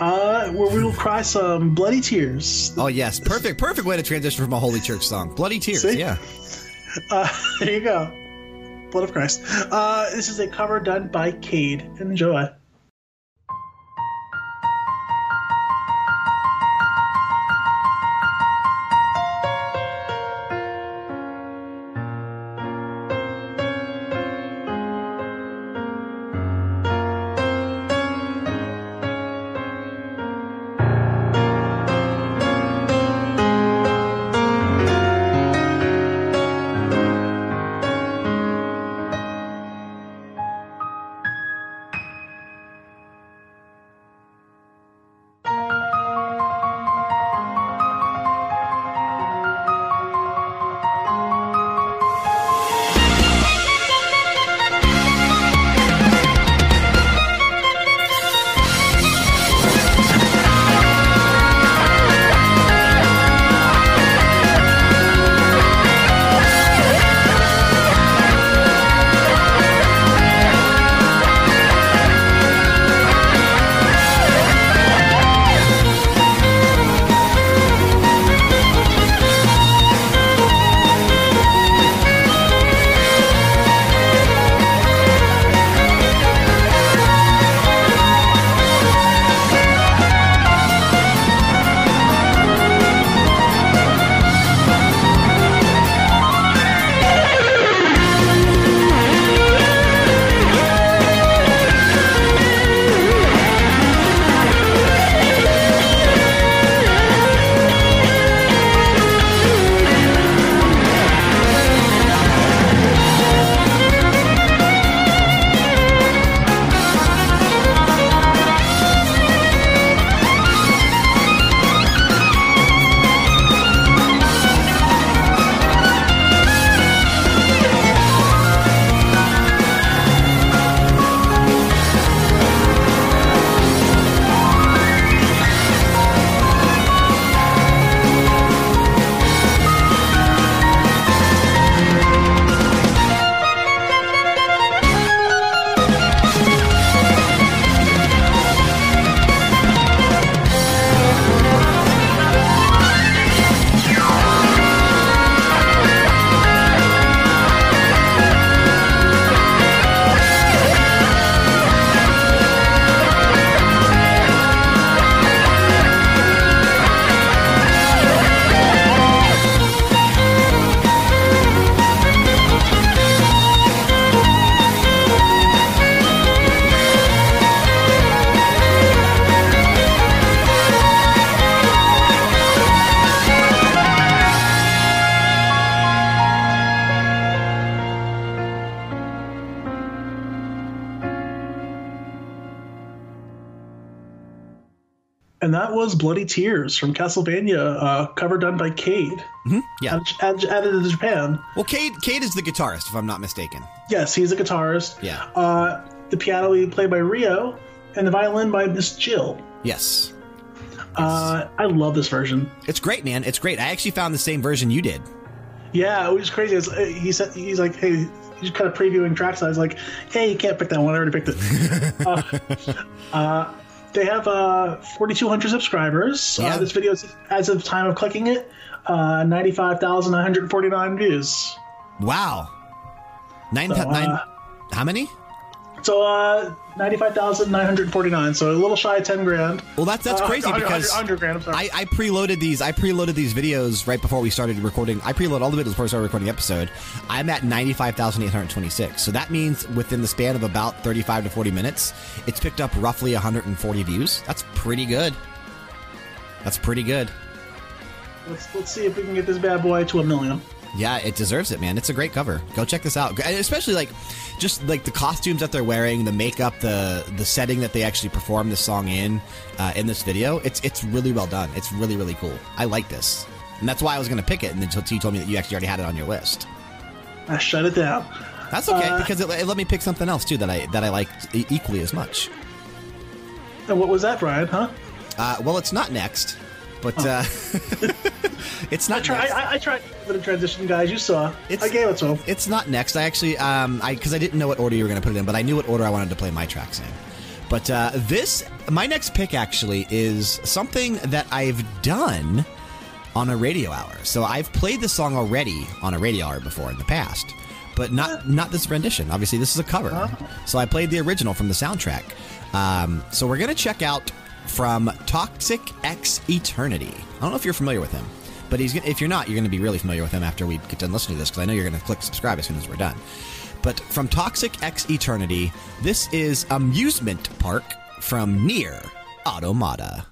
Uh, 0.00 0.50
where 0.52 0.74
we 0.74 0.82
will 0.82 0.94
cry 0.94 1.20
some 1.20 1.74
bloody 1.74 2.00
tears. 2.00 2.72
Oh 2.78 2.86
yes, 2.86 3.20
perfect, 3.20 3.58
perfect 3.58 3.86
way 3.86 3.96
to 3.96 4.02
transition 4.02 4.42
from 4.42 4.52
a 4.54 4.58
holy 4.58 4.80
church 4.80 5.06
song. 5.06 5.34
Bloody 5.34 5.58
tears. 5.58 5.82
See? 5.82 5.98
Yeah. 5.98 6.16
Uh, 7.08 7.28
there 7.60 7.70
you 7.70 7.80
go. 7.80 8.10
Blood 8.90 9.04
of 9.04 9.12
Christ. 9.12 9.40
Uh, 9.70 10.10
this 10.10 10.28
is 10.28 10.40
a 10.40 10.48
cover 10.48 10.80
done 10.80 11.06
by 11.06 11.30
Cade. 11.30 11.88
Enjoy. 12.00 12.48
And 195.50 195.54
that 195.56 195.72
was 195.72 195.96
Bloody 195.96 196.24
Tears 196.24 196.76
from 196.76 196.94
Castlevania, 196.94 197.76
uh, 197.82 198.06
cover 198.12 198.38
done 198.38 198.56
by 198.56 198.70
Cade. 198.70 199.24
Yeah. 199.82 199.98
Added, 200.22 200.44
added 200.44 200.70
to 200.70 200.88
Japan. 200.88 201.40
Well, 201.56 201.64
Cade, 201.64 202.00
Cade 202.02 202.22
is 202.22 202.34
the 202.34 202.40
guitarist, 202.40 202.86
if 202.86 202.94
I'm 202.94 203.04
not 203.04 203.20
mistaken. 203.20 203.64
Yes, 203.90 204.14
he's 204.14 204.30
a 204.30 204.36
guitarist. 204.36 205.02
Yeah. 205.02 205.24
Uh, 205.34 205.84
the 206.10 206.16
piano 206.16 206.50
we 206.50 206.68
played 206.68 206.88
by 206.88 206.98
Rio, 206.98 207.58
and 207.96 208.06
the 208.06 208.12
violin 208.12 208.52
by 208.52 208.66
Miss 208.66 208.94
Jill. 208.94 209.42
Yes. 209.64 210.12
Uh, 210.94 211.48
I 211.58 211.64
love 211.64 211.96
this 211.96 212.06
version. 212.06 212.48
It's 212.68 212.78
great, 212.78 213.04
man. 213.04 213.24
It's 213.24 213.40
great. 213.40 213.58
I 213.58 213.70
actually 213.70 213.90
found 213.90 214.14
the 214.14 214.18
same 214.18 214.40
version 214.40 214.70
you 214.70 214.82
did. 214.82 215.02
Yeah, 215.72 216.08
it 216.08 216.14
was 216.14 216.30
crazy. 216.30 216.54
It's, 216.54 216.68
uh, 216.68 216.84
he 216.84 217.10
said 217.10 217.32
he's 217.34 217.58
like, 217.58 217.74
hey, 217.74 218.06
he's 218.40 218.50
kind 218.50 218.70
of 218.70 218.78
previewing 218.78 219.16
tracks. 219.16 219.42
I 219.42 219.48
was 219.48 219.58
like, 219.58 219.78
hey, 220.12 220.30
you 220.30 220.38
can't 220.38 220.56
pick 220.56 220.68
that 220.68 220.80
one. 220.80 220.94
I 220.94 220.98
already 220.98 221.10
picked 221.10 221.28
it. 221.28 222.06
uh, 222.06 222.22
uh, 223.12 223.54
they 223.92 224.04
have 224.04 224.26
uh, 224.28 224.76
4,200 224.76 225.50
subscribers. 225.50 226.38
Yeah. 226.40 226.54
Uh, 226.54 226.58
this 226.58 226.72
video, 226.72 226.92
is, 226.92 227.14
as 227.30 227.48
of 227.48 227.64
time 227.64 227.86
of 227.86 227.94
clicking 227.96 228.26
it, 228.28 228.50
uh, 228.86 229.24
95,949 229.24 230.98
views. 230.98 231.56
Wow. 232.00 232.48
Nine, 233.52 233.70
So, 233.70 233.90
nine 233.90 234.08
uh, 234.08 234.24
how 234.72 234.84
many? 234.84 235.08
So, 235.82 236.02
uh, 236.02 236.54
95,949. 236.76 238.34
So 238.34 238.50
a 238.50 238.52
little 238.52 238.76
shy 238.76 238.96
of 238.96 239.04
10 239.04 239.24
grand. 239.24 239.62
Well, 239.76 239.86
that's 239.86 240.04
that's 240.04 240.20
Uh, 240.20 240.26
crazy 240.26 240.46
100, 240.46 240.64
because 240.66 240.88
100 240.90 241.18
grand. 241.18 241.36
I'm 241.38 241.42
sorry. 241.42 241.70
I, 241.72 241.80
I 241.80 241.84
preloaded 241.86 242.40
these. 242.40 242.60
I 242.62 242.72
preloaded 242.72 243.14
these 243.14 243.34
videos 243.34 243.86
right 243.86 244.00
before 244.00 244.20
we 244.20 244.30
started 244.30 244.58
recording. 244.58 245.00
I 245.04 245.12
preloaded 245.12 245.42
all 245.42 245.50
the 245.50 245.56
videos 245.62 245.70
before 245.70 245.84
we 245.84 245.88
started 245.88 246.04
recording 246.04 246.26
the 246.26 246.32
episode. 246.32 246.70
I'm 247.08 247.28
at 247.30 247.44
ninety 247.44 247.72
five 247.72 247.96
thousand 247.96 248.22
eight 248.22 248.30
hundred 248.30 248.50
twenty 248.50 248.68
six. 248.68 249.02
So 249.02 249.10
that 249.12 249.30
means 249.30 249.68
within 249.70 250.00
the 250.02 250.08
span 250.08 250.36
of 250.36 250.42
about 250.42 250.82
thirty 250.82 251.02
five 251.02 251.24
to 251.24 251.30
forty 251.30 251.50
minutes, 251.50 251.92
it's 252.26 252.40
picked 252.40 252.60
up 252.60 252.70
roughly 252.76 253.12
one 253.14 253.22
hundred 253.22 253.46
and 253.46 253.58
forty 253.58 253.82
views. 253.82 254.22
That's 254.26 254.44
pretty 254.54 254.86
good. 254.86 255.14
That's 256.44 256.56
pretty 256.58 256.82
good. 256.82 257.10
let's, 258.28 258.54
let's 258.54 258.70
see 258.72 258.86
if 258.86 258.96
we 258.96 259.02
can 259.02 259.14
get 259.14 259.26
this 259.26 259.38
bad 259.38 259.62
boy 259.62 259.84
to 259.84 260.00
a 260.00 260.04
million. 260.04 260.40
Yeah, 260.76 260.98
it 260.98 261.16
deserves 261.16 261.50
it, 261.50 261.60
man. 261.60 261.76
It's 261.76 261.88
a 261.88 261.92
great 261.92 262.12
cover. 262.12 262.40
Go 262.54 262.64
check 262.64 262.82
this 262.82 262.96
out. 262.96 263.18
Especially 263.18 263.74
like 263.74 263.90
just 264.38 264.64
like 264.68 264.84
the 264.84 264.90
costumes 264.90 265.40
that 265.40 265.50
they're 265.52 265.64
wearing, 265.64 266.04
the 266.04 266.12
makeup, 266.12 266.58
the 266.60 267.04
the 267.16 267.24
setting 267.24 267.60
that 267.60 267.72
they 267.72 267.82
actually 267.82 268.10
perform 268.10 268.50
this 268.50 268.60
song 268.60 268.88
in 268.88 269.20
uh, 269.58 269.72
in 269.74 269.86
this 269.86 270.02
video. 270.02 270.38
It's 270.38 270.60
it's 270.60 270.84
really 270.84 271.12
well 271.12 271.26
done. 271.26 271.50
It's 271.56 271.72
really 271.72 271.96
really 271.96 272.14
cool. 272.14 272.34
I 272.56 272.66
like 272.66 272.88
this, 272.88 273.26
and 273.58 273.68
that's 273.68 273.82
why 273.82 273.96
I 273.96 273.98
was 273.98 274.08
going 274.08 274.20
to 274.20 274.26
pick 274.26 274.44
it. 274.44 274.52
And 274.52 274.62
then 274.62 274.70
you 274.88 274.98
told 274.98 275.14
me 275.14 275.20
that 275.20 275.28
you 275.28 275.36
actually 275.36 275.56
already 275.56 275.66
had 275.66 275.80
it 275.80 275.86
on 275.86 275.96
your 275.96 276.06
list. 276.06 276.46
I 277.28 277.38
shut 277.38 277.64
it 277.64 277.74
down. 277.74 278.06
That's 278.50 278.68
okay 278.68 278.88
Uh, 278.88 278.98
because 278.98 279.20
it, 279.20 279.28
it 279.30 279.46
let 279.46 279.56
me 279.56 279.64
pick 279.64 279.82
something 279.82 280.08
else 280.08 280.24
too 280.24 280.36
that 280.38 280.50
I 280.50 280.66
that 280.66 280.84
I 280.84 280.88
liked 280.88 281.34
equally 281.34 281.80
as 281.80 281.92
much. 281.92 282.30
And 283.68 283.78
what 283.78 283.88
was 283.88 284.02
that, 284.02 284.18
Brian? 284.20 284.48
Huh? 284.48 284.68
Uh, 285.18 285.36
well, 285.44 285.58
it's 285.58 285.72
not 285.72 285.92
next, 285.92 286.36
but 286.82 286.98
uh, 287.06 287.22
it's 288.70 288.88
not. 288.88 288.98
I 289.00 289.02
tried. 289.02 289.30
I, 289.30 289.52
I 289.52 289.58
tried 289.58 289.80
for 289.82 290.12
the 290.12 290.20
transition, 290.20 290.66
guys. 290.66 290.90
You 290.90 290.98
saw. 290.98 291.32
It's- 291.48 291.62
I 291.62 291.68
gave 291.72 291.88
it 291.88 291.96
to 291.98 292.14
him. 292.14 292.18
It's 292.26 292.46
not 292.48 292.68
next. 292.68 292.96
I 292.96 293.02
actually, 293.02 293.36
um, 293.38 293.80
I 293.82 293.94
because 293.94 294.14
I 294.14 294.18
didn't 294.18 294.38
know 294.38 294.48
what 294.48 294.58
order 294.58 294.76
you 294.76 294.84
were 294.84 294.88
going 294.88 295.00
to 295.00 295.06
put 295.06 295.14
it 295.14 295.18
in, 295.18 295.24
but 295.24 295.34
I 295.34 295.42
knew 295.42 295.56
what 295.56 295.68
order 295.68 295.84
I 295.84 295.90
wanted 295.90 296.10
to 296.10 296.16
play 296.16 296.30
my 296.30 296.46
tracks 296.46 296.80
in. 296.80 296.86
But 297.48 297.68
uh, 297.70 297.90
this, 297.94 298.44
my 298.70 298.86
next 298.86 299.12
pick 299.14 299.34
actually 299.34 299.86
is 299.90 300.40
something 300.44 300.94
that 301.06 301.26
I've 301.32 301.64
done 301.82 302.44
on 303.16 303.28
a 303.28 303.36
radio 303.36 303.72
hour. 303.72 303.92
So 304.04 304.22
I've 304.22 304.52
played 304.52 304.80
this 304.80 304.92
song 304.92 305.16
already 305.16 305.66
on 305.82 305.94
a 305.94 305.98
radio 305.98 306.26
hour 306.26 306.38
before 306.38 306.70
in 306.70 306.78
the 306.78 306.84
past, 306.84 307.34
but 307.74 307.90
not 307.92 308.28
not 308.28 308.52
this 308.52 308.70
rendition. 308.70 309.10
Obviously, 309.10 309.38
this 309.38 309.52
is 309.52 309.58
a 309.58 309.64
cover. 309.64 310.08
So 310.46 310.58
I 310.58 310.66
played 310.66 310.90
the 310.90 311.00
original 311.00 311.34
from 311.34 311.48
the 311.48 311.54
soundtrack. 311.54 312.04
Um, 312.54 313.02
so 313.10 313.26
we're 313.26 313.36
gonna 313.38 313.54
check 313.54 313.82
out 313.82 314.10
from 314.46 314.90
Toxic 315.06 315.60
X 315.84 316.20
Eternity. 316.28 316.94
I 317.16 317.20
don't 317.20 317.30
know 317.30 317.36
if 317.36 317.44
you're 317.44 317.54
familiar 317.54 317.80
with 317.80 317.92
him, 317.92 318.04
but 318.48 318.60
he's 318.60 318.74
if 318.74 319.00
you're 319.00 319.08
not, 319.08 319.28
you're 319.28 319.36
going 319.36 319.44
to 319.44 319.50
be 319.50 319.60
really 319.60 319.78
familiar 319.78 320.02
with 320.02 320.12
him 320.12 320.22
after 320.22 320.46
we 320.46 320.58
get 320.68 320.78
done 320.78 320.92
listening 320.92 321.16
to 321.16 321.20
this 321.20 321.30
because 321.30 321.42
I 321.42 321.46
know 321.46 321.52
you're 321.52 321.68
going 321.68 321.78
to 321.78 321.86
click 321.86 322.02
subscribe 322.02 322.38
as 322.38 322.46
soon 322.46 322.56
as 322.56 322.68
we're 322.68 322.76
done. 322.76 322.96
But 323.62 323.78
from 323.78 324.08
Toxic 324.08 324.62
X 324.62 324.90
Eternity, 324.90 325.52
this 325.82 326.12
is 326.12 326.46
Amusement 326.50 327.38
Park 327.38 327.64
from 328.00 328.48
NieR 328.48 328.88
Automata. 329.26 330.06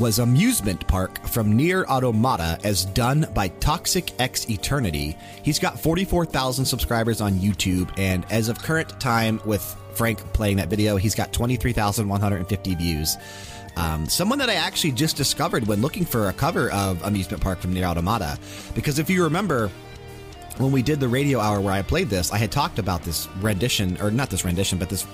Was 0.00 0.18
Amusement 0.18 0.88
Park 0.88 1.22
from 1.26 1.52
NieR 1.52 1.84
Automata 1.84 2.58
as 2.64 2.86
done 2.86 3.26
by 3.34 3.48
Toxic 3.48 4.18
X 4.18 4.48
Eternity. 4.48 5.14
He's 5.42 5.58
got 5.58 5.78
44,000 5.78 6.64
subscribers 6.64 7.20
on 7.20 7.34
YouTube, 7.34 7.92
and 7.98 8.24
as 8.30 8.48
of 8.48 8.58
current 8.58 8.98
time, 8.98 9.42
with 9.44 9.62
Frank 9.92 10.20
playing 10.32 10.56
that 10.56 10.70
video, 10.70 10.96
he's 10.96 11.14
got 11.14 11.34
23,150 11.34 12.74
views. 12.76 13.18
Um, 13.76 14.08
someone 14.08 14.38
that 14.38 14.48
I 14.48 14.54
actually 14.54 14.92
just 14.92 15.18
discovered 15.18 15.66
when 15.66 15.82
looking 15.82 16.06
for 16.06 16.30
a 16.30 16.32
cover 16.32 16.70
of 16.72 17.02
Amusement 17.02 17.42
Park 17.42 17.58
from 17.58 17.74
NieR 17.74 17.84
Automata. 17.84 18.38
Because 18.74 18.98
if 18.98 19.10
you 19.10 19.22
remember, 19.22 19.70
when 20.56 20.72
we 20.72 20.80
did 20.80 20.98
the 20.98 21.08
radio 21.08 21.40
hour 21.40 21.60
where 21.60 21.74
I 21.74 21.82
played 21.82 22.08
this, 22.08 22.32
I 22.32 22.38
had 22.38 22.50
talked 22.50 22.78
about 22.78 23.02
this 23.02 23.28
rendition, 23.40 24.00
or 24.00 24.10
not 24.10 24.30
this 24.30 24.46
rendition, 24.46 24.78
but 24.78 24.88
this 24.88 25.06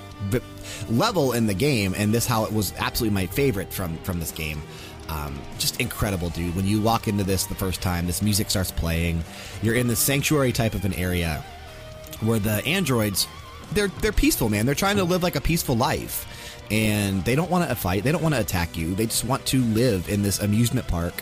level 0.89 1.33
in 1.33 1.47
the 1.47 1.53
game, 1.53 1.93
and 1.97 2.13
this 2.13 2.25
how 2.25 2.45
it 2.45 2.53
was 2.53 2.73
absolutely 2.77 3.13
my 3.13 3.27
favorite 3.27 3.71
from 3.73 3.97
from 3.99 4.19
this 4.19 4.31
game. 4.31 4.61
Um, 5.09 5.39
just 5.57 5.79
incredible, 5.79 6.29
dude. 6.29 6.55
When 6.55 6.65
you 6.65 6.81
walk 6.81 7.07
into 7.07 7.23
this 7.23 7.45
the 7.45 7.55
first 7.55 7.81
time, 7.81 8.07
this 8.07 8.21
music 8.21 8.49
starts 8.49 8.71
playing. 8.71 9.23
You're 9.61 9.75
in 9.75 9.87
the 9.87 9.95
sanctuary 9.95 10.51
type 10.51 10.73
of 10.73 10.83
an 10.83 10.93
area 10.93 11.43
where 12.21 12.39
the 12.39 12.65
androids, 12.65 13.27
they're 13.71 13.87
they're 14.01 14.11
peaceful, 14.11 14.49
man. 14.49 14.65
They're 14.65 14.75
trying 14.75 14.97
to 14.97 15.03
live 15.03 15.23
like 15.23 15.35
a 15.35 15.41
peaceful 15.41 15.75
life, 15.75 16.25
and 16.71 17.23
they 17.23 17.35
don't 17.35 17.49
want 17.49 17.69
to 17.69 17.75
fight. 17.75 18.03
They 18.03 18.11
don't 18.11 18.23
want 18.23 18.35
to 18.35 18.41
attack 18.41 18.75
you. 18.75 18.95
They 18.95 19.05
just 19.05 19.25
want 19.25 19.45
to 19.47 19.61
live 19.61 20.09
in 20.09 20.23
this 20.23 20.39
amusement 20.39 20.87
park 20.87 21.21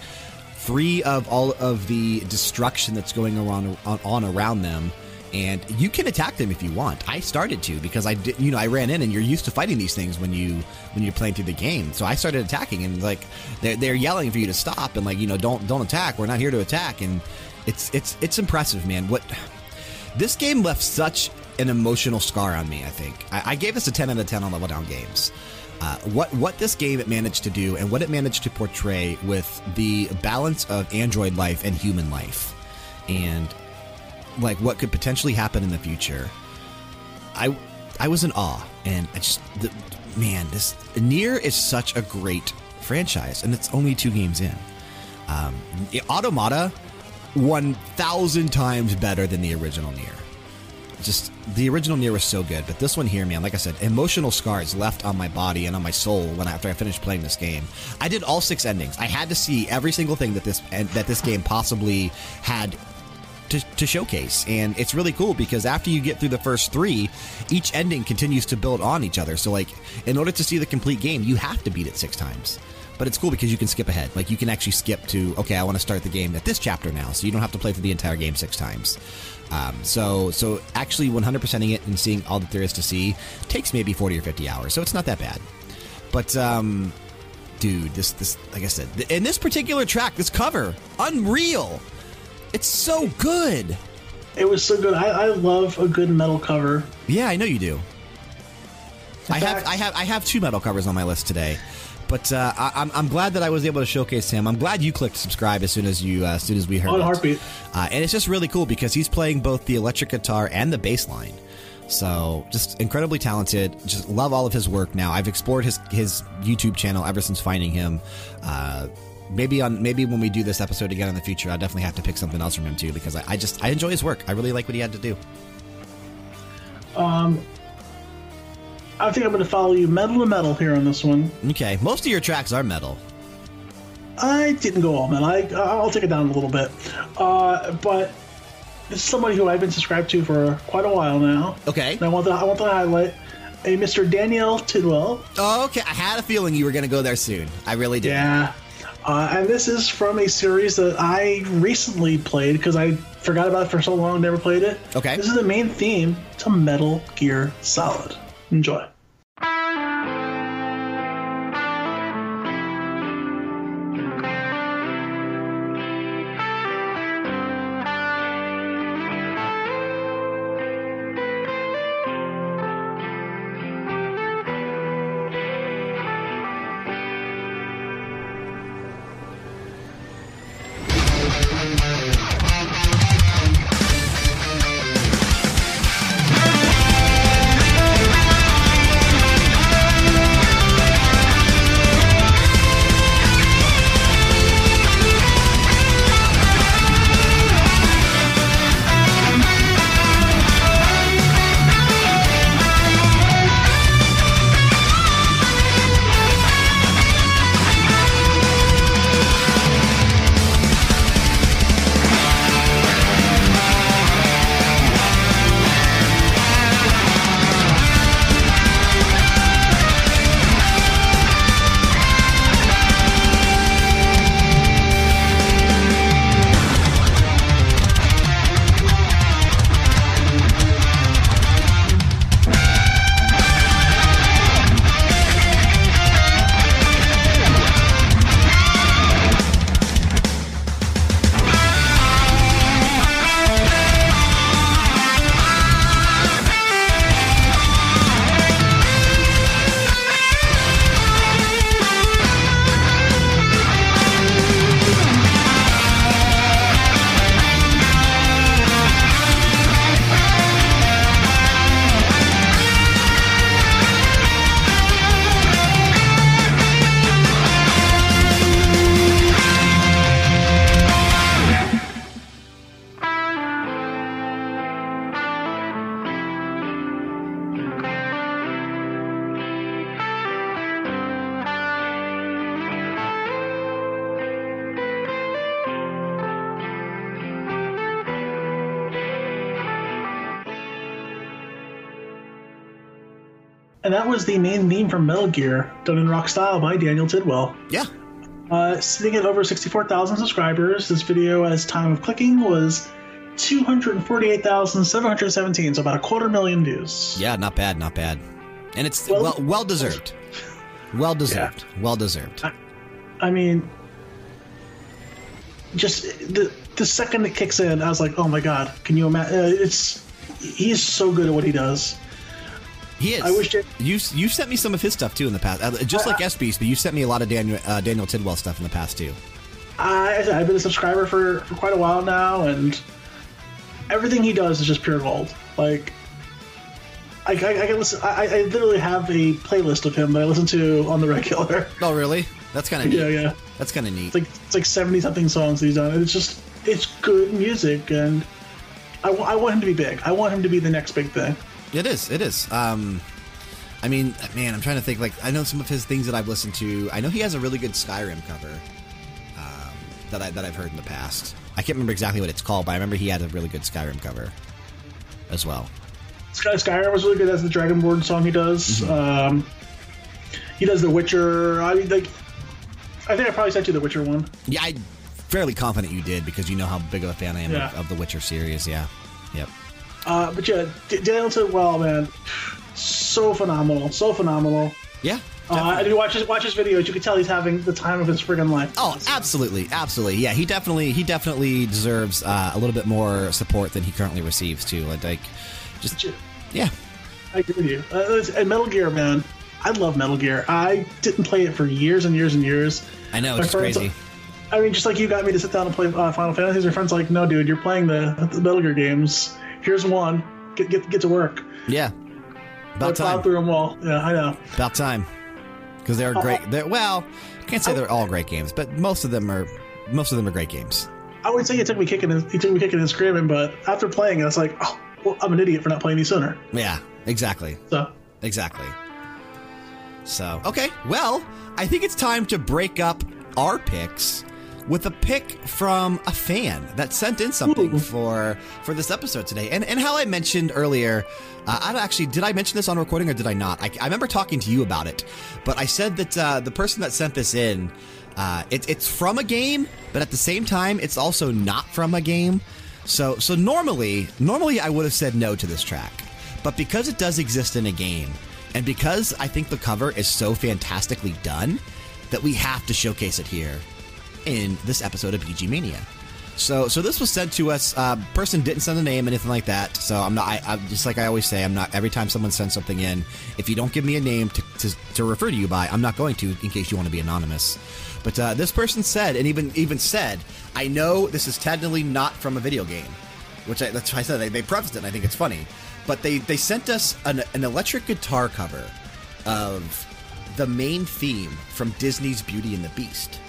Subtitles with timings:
[0.56, 4.92] free of all of the destruction that's going around on, on around them
[5.36, 7.08] and you can attack them if you want.
[7.10, 9.52] I started to because I did, you know, I ran in and you're used to
[9.52, 10.64] fighting these things when you
[10.94, 11.92] when you're playing through the game.
[11.92, 13.20] So I started attacking and like
[13.60, 16.18] they're they're yelling for you to stop and like you know don't don't attack.
[16.18, 17.20] We're not here to attack and
[17.68, 19.10] it's it's it's impressive, man.
[19.10, 19.24] What
[20.16, 21.30] this game left such
[21.60, 22.86] an emotional scar on me.
[22.86, 25.34] I think I, I gave this a 10 out of 10 on level down games.
[25.82, 29.62] Uh, what what this game managed to do and what it managed to portray with
[29.76, 32.56] the balance of android life and human life,
[33.10, 33.54] and
[34.40, 36.30] like what could potentially happen in the future.
[37.36, 37.56] I
[38.00, 39.72] I was in awe, and I just the,
[40.18, 44.56] man, this NieR is such a great franchise, and it's only two games in.
[45.28, 45.56] Um,
[46.10, 46.72] Automata,
[47.34, 50.14] one thousand times better than the original NieR.
[51.02, 53.76] just the original NieR was so good, but this one here, man, like I said,
[53.82, 57.22] emotional scars left on my body and on my soul when after I finished playing
[57.22, 57.64] this game.
[58.02, 58.98] I did all six endings.
[58.98, 62.08] I had to see every single thing that this that this game possibly
[62.42, 62.76] had
[63.50, 64.46] to, to, showcase.
[64.48, 67.10] And it's really cool because after you get through the first three,
[67.50, 69.38] each ending continues to build on each other.
[69.38, 69.70] So, like,
[70.06, 72.60] in order to see the complete game, you have to beat it six times.
[72.98, 74.16] But it's cool because you can skip ahead.
[74.16, 76.60] Like, you can actually skip to, okay, I want to start the game at this
[76.60, 77.12] chapter now.
[77.12, 78.98] So you don't have to play through the entire game six times.
[79.52, 83.16] Um, so, so actually 100%ing it and seeing all that there is to see
[83.48, 84.74] takes maybe 40 or 50 hours.
[84.74, 85.40] So it's not that bad.
[86.12, 86.94] But, um,
[87.60, 91.82] dude, this, this, like I said, in this particular track, this cover, unreal.
[92.56, 93.78] It's so good.
[94.38, 94.94] It was so good.
[94.94, 96.86] I, I love a good metal cover.
[97.06, 97.82] Yeah, I know you do.
[99.30, 101.58] I have, I have, I have two metal covers on my list today.
[102.08, 104.48] But uh, I, am I'm, I'm glad that I was able to showcase him.
[104.48, 106.92] I'm glad you clicked subscribe as soon as you uh, as soon as we heard
[106.92, 107.04] on it.
[107.04, 107.42] heartbeat.
[107.74, 110.78] Uh, and it's just really cool because he's playing both the electric guitar and the
[110.78, 111.34] bass line.
[111.90, 113.76] So just incredibly talented.
[113.86, 114.96] Just love all of his work.
[114.96, 118.00] Now I've explored his his YouTube channel ever since finding him.
[119.36, 121.96] Maybe on maybe when we do this episode again in the future, I definitely have
[121.96, 124.24] to pick something else from him too because I, I just I enjoy his work.
[124.28, 125.18] I really like what he had to do.
[126.96, 127.46] Um,
[129.00, 131.30] I think I'm going to follow you metal to metal here on this one.
[131.50, 132.98] Okay, most of your tracks are metal.
[134.18, 135.26] I didn't go all metal.
[135.26, 136.72] I, I'll take it down a little bit.
[137.18, 138.12] Uh, but
[138.88, 141.58] this is somebody who I've been subscribed to for quite a while now.
[141.68, 141.94] Okay.
[141.94, 143.14] And I want to, I want to highlight
[143.66, 144.10] a Mr.
[144.10, 145.22] Daniel Tidwell.
[145.38, 145.82] Oh, okay.
[145.82, 147.50] I had a feeling you were going to go there soon.
[147.66, 148.10] I really did.
[148.10, 148.54] Yeah.
[149.06, 153.68] Uh, and this is from a series that I recently played because I forgot about
[153.68, 154.80] it for so long, never played it.
[154.96, 155.16] Okay.
[155.16, 158.16] This is the main theme to Metal Gear Solid.
[158.50, 158.88] Enjoy.
[294.16, 297.54] Was the main theme from Metal Gear, done in rock style by Daniel Tidwell.
[297.70, 297.84] Yeah.
[298.50, 302.88] Uh, sitting at over 64,000 subscribers, this video, as time of clicking, was
[303.36, 307.18] 248,717, so about a quarter million views.
[307.20, 308.18] Yeah, not bad, not bad.
[308.78, 310.14] And it's well well, well deserved.
[310.94, 311.66] Well deserved.
[311.76, 311.82] Yeah.
[311.82, 312.46] Well deserved.
[312.46, 312.54] I,
[313.20, 313.70] I mean,
[315.76, 316.04] just
[316.34, 319.40] the the second it kicks in, I was like, oh my god, can you imagine?
[319.40, 320.06] Uh, it's
[320.40, 321.98] he's so good at what he does.
[323.00, 323.22] He is.
[323.24, 325.62] I wish it- you you sent me some of his stuff too in the past,
[325.62, 327.82] uh, just like I- S Beast, but you sent me a lot of Daniel uh,
[327.82, 329.14] Daniel Tidwell stuff in the past too.
[329.78, 332.80] I, I've been a subscriber for, for quite a while now, and
[333.90, 335.34] everything he does is just pure gold.
[335.58, 335.92] Like,
[337.26, 338.00] I, I, I can listen.
[338.04, 341.68] I, I literally have a playlist of him that I listen to on the regular.
[341.82, 342.26] Oh, really?
[342.54, 343.00] That's kind of neat.
[343.00, 343.34] yeah, yeah.
[343.58, 344.06] That's kind of neat.
[344.08, 347.92] It's like it's like seventy something songs he's done, and it's just it's good music,
[347.92, 348.26] and
[349.04, 350.00] I, I want him to be big.
[350.06, 351.36] I want him to be the next big thing.
[351.76, 352.10] It is.
[352.10, 352.52] It is.
[352.52, 353.02] Um,
[353.84, 355.00] I mean, man, I'm trying to think.
[355.00, 356.90] Like, I know some of his things that I've listened to.
[356.92, 358.50] I know he has a really good Skyrim cover
[359.38, 359.74] um,
[360.12, 361.36] that I that I've heard in the past.
[361.58, 363.62] I can't remember exactly what it's called, but I remember he had a really good
[363.62, 364.32] Skyrim cover
[365.30, 365.70] as well.
[366.34, 368.82] Sky, Skyrim was really good as the Dragonborn song he does.
[368.82, 368.92] Mm-hmm.
[368.92, 369.46] Um,
[370.60, 371.62] he does The Witcher.
[371.62, 372.08] I mean, like,
[373.08, 374.28] I think I probably sent you the Witcher one.
[374.48, 374.78] Yeah, I'm
[375.30, 377.72] fairly confident you did because you know how big of a fan I am Yeah.
[377.72, 378.68] of, of the Witcher series.
[378.68, 378.88] Yeah.
[379.34, 379.48] Yep.
[380.06, 382.08] Uh, but yeah, D- Daniel Tidwell, man,
[382.76, 384.72] so phenomenal, so phenomenal.
[385.02, 385.20] Yeah.
[385.50, 388.00] Uh, and you watch his watch his videos, you can tell he's having the time
[388.00, 388.74] of his friggin' life.
[388.78, 390.16] Oh, absolutely, absolutely.
[390.16, 394.22] Yeah, he definitely, he definitely deserves uh, a little bit more support than he currently
[394.22, 394.86] receives too.
[394.86, 395.20] Like,
[395.82, 396.04] just
[396.52, 396.70] yeah,
[397.34, 397.84] I agree with you.
[397.92, 399.24] Uh, and Metal Gear, man,
[399.62, 400.46] I love Metal Gear.
[400.48, 402.84] I didn't play it for years and years and years.
[403.14, 403.92] I know it's crazy.
[404.52, 406.62] I mean, just like you got me to sit down and play uh, Final Fantasy,
[406.62, 409.38] your friends like, no, dude, you're playing the, the Metal Gear games.
[409.66, 410.24] Here's one.
[410.56, 411.44] Get get get to work.
[411.68, 411.92] Yeah,
[412.76, 413.22] about time.
[413.24, 413.78] through them all.
[413.84, 414.38] Yeah, I know.
[414.54, 415.06] About time.
[415.80, 416.42] Because they're great.
[416.42, 417.04] Uh, they're, well,
[417.48, 419.48] can't say they're all great games, but most of them are.
[419.92, 420.88] Most of them are great games.
[421.24, 423.54] I would say it took me kicking, and- it took me kicking and screaming, but
[423.68, 426.10] after playing it, I was like, oh, well, I'm an idiot for not playing these
[426.10, 426.38] sooner.
[426.54, 427.92] Yeah, exactly, So
[428.22, 428.68] exactly.
[430.04, 431.26] So okay, well,
[431.58, 433.04] I think it's time to break up
[433.38, 434.24] our picks
[434.68, 437.80] with a pick from a fan that sent in something Ooh.
[437.80, 439.50] for for this episode today.
[439.50, 441.06] And and how I mentioned earlier,
[441.48, 443.62] uh, I don't actually did I mention this on recording or did I not?
[443.62, 445.06] I, I remember talking to you about it,
[445.44, 447.72] but I said that uh, the person that sent this in,
[448.18, 451.94] uh, it, it's from a game, but at the same time, it's also not from
[451.94, 452.42] a game.
[452.86, 455.92] So so normally normally I would have said no to this track,
[456.44, 458.10] but because it does exist in a game,
[458.56, 461.60] and because I think the cover is so fantastically done,
[462.10, 463.60] that we have to showcase it here
[464.26, 465.80] in this episode of BG Mania.
[466.38, 467.76] So, so this was sent to us.
[467.78, 469.78] Uh, person didn't send a name, anything like that.
[469.78, 470.28] So I'm not.
[470.28, 471.44] I, I'm just like I always say.
[471.44, 471.74] I'm not.
[471.74, 473.06] Every time someone sends something in,
[473.38, 475.82] if you don't give me a name to, to, to refer to you by, I'm
[475.82, 477.58] not going to, in case you want to be anonymous.
[478.04, 480.20] But uh, this person said, and even even said,
[480.56, 482.92] I know this is technically not from a video game,
[483.46, 484.80] which I, that's why I said they, they prefaced it.
[484.80, 485.48] and I think it's funny,
[485.88, 488.70] but they they sent us an, an electric guitar cover
[489.26, 489.88] of
[490.36, 493.20] the main theme from Disney's Beauty and the Beast.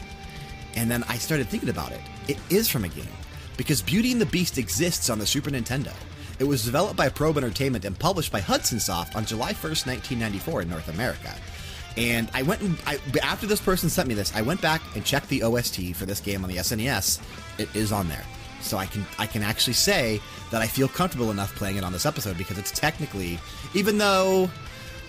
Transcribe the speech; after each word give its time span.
And 0.76 0.90
then 0.90 1.02
I 1.08 1.16
started 1.16 1.48
thinking 1.48 1.70
about 1.70 1.92
it. 1.92 2.00
It 2.28 2.38
is 2.50 2.68
from 2.68 2.84
a 2.84 2.88
game 2.88 3.08
because 3.56 3.82
Beauty 3.82 4.12
and 4.12 4.20
the 4.20 4.26
Beast 4.26 4.58
exists 4.58 5.10
on 5.10 5.18
the 5.18 5.26
Super 5.26 5.50
Nintendo. 5.50 5.92
It 6.38 6.44
was 6.44 6.64
developed 6.64 6.96
by 6.96 7.08
Probe 7.08 7.38
Entertainment 7.38 7.84
and 7.86 7.98
published 7.98 8.30
by 8.30 8.40
Hudson 8.40 8.78
Soft 8.78 9.16
on 9.16 9.24
July 9.24 9.52
1st, 9.52 9.86
1994 9.86 10.62
in 10.62 10.68
North 10.68 10.88
America. 10.88 11.34
And 11.96 12.30
I 12.34 12.42
went 12.42 12.60
and 12.60 12.76
I, 12.86 12.98
after 13.22 13.46
this 13.46 13.60
person 13.60 13.88
sent 13.88 14.06
me 14.06 14.14
this, 14.14 14.34
I 14.36 14.42
went 14.42 14.60
back 14.60 14.82
and 14.94 15.04
checked 15.04 15.28
the 15.30 15.42
OST 15.42 15.96
for 15.96 16.04
this 16.04 16.20
game 16.20 16.44
on 16.44 16.50
the 16.50 16.56
SNES. 16.56 17.20
It 17.58 17.74
is 17.74 17.90
on 17.90 18.08
there. 18.08 18.24
So 18.60 18.76
I 18.76 18.84
can 18.84 19.06
I 19.18 19.26
can 19.26 19.42
actually 19.42 19.74
say 19.74 20.20
that 20.50 20.60
I 20.60 20.66
feel 20.66 20.88
comfortable 20.88 21.30
enough 21.30 21.54
playing 21.54 21.76
it 21.76 21.84
on 21.84 21.92
this 21.92 22.04
episode 22.04 22.36
because 22.36 22.58
it's 22.58 22.70
technically 22.70 23.38
even 23.74 23.96
though 23.96 24.50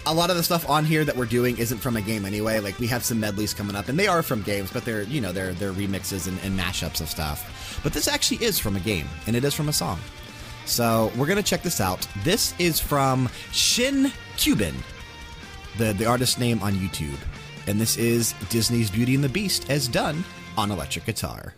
a 0.08 0.14
lot 0.14 0.30
of 0.30 0.38
the 0.38 0.44
stuff 0.44 0.68
on 0.70 0.86
here 0.86 1.04
that 1.04 1.16
we're 1.16 1.26
doing 1.26 1.58
isn't 1.58 1.80
from 1.80 1.98
a 1.98 2.02
game 2.02 2.26
anyway. 2.26 2.60
Like 2.60 2.80
we 2.80 2.88
have 2.88 3.04
some 3.04 3.20
medleys 3.20 3.54
coming 3.54 3.76
up, 3.76 3.90
and 3.90 4.00
they 4.00 4.08
are 4.08 4.24
from 4.24 4.42
games, 4.42 4.72
but 4.72 4.86
they're 4.86 5.04
you 5.04 5.22
know 5.22 5.32
they're 5.32 5.54
they're 5.54 5.74
remixes 5.74 6.28
and, 6.28 6.40
and 6.44 6.58
mashups 6.58 7.02
of 7.02 7.10
stuff. 7.10 7.80
But 7.84 7.94
this 7.94 8.08
actually 8.08 8.44
is 8.44 8.58
from 8.58 8.76
a 8.76 8.80
game, 8.80 9.08
and 9.28 9.36
it 9.36 9.44
is 9.44 9.54
from 9.54 9.70
a 9.70 9.74
song. 9.74 10.00
So 10.66 11.12
we're 11.18 11.28
gonna 11.28 11.44
check 11.44 11.62
this 11.62 11.82
out. 11.82 12.08
This 12.24 12.54
is 12.60 12.80
from 12.80 13.30
Shin 13.52 14.12
Cuban, 14.38 14.76
the 15.78 15.94
the 15.94 16.06
artist 16.06 16.40
name 16.40 16.62
on 16.62 16.74
YouTube, 16.74 17.20
and 17.68 17.80
this 17.80 17.98
is 17.98 18.34
Disney's 18.50 18.90
Beauty 18.90 19.16
and 19.16 19.24
the 19.24 19.30
Beast 19.30 19.70
as 19.70 19.88
done 19.88 20.24
on 20.58 20.72
electric 20.72 21.06
guitar. 21.06 21.54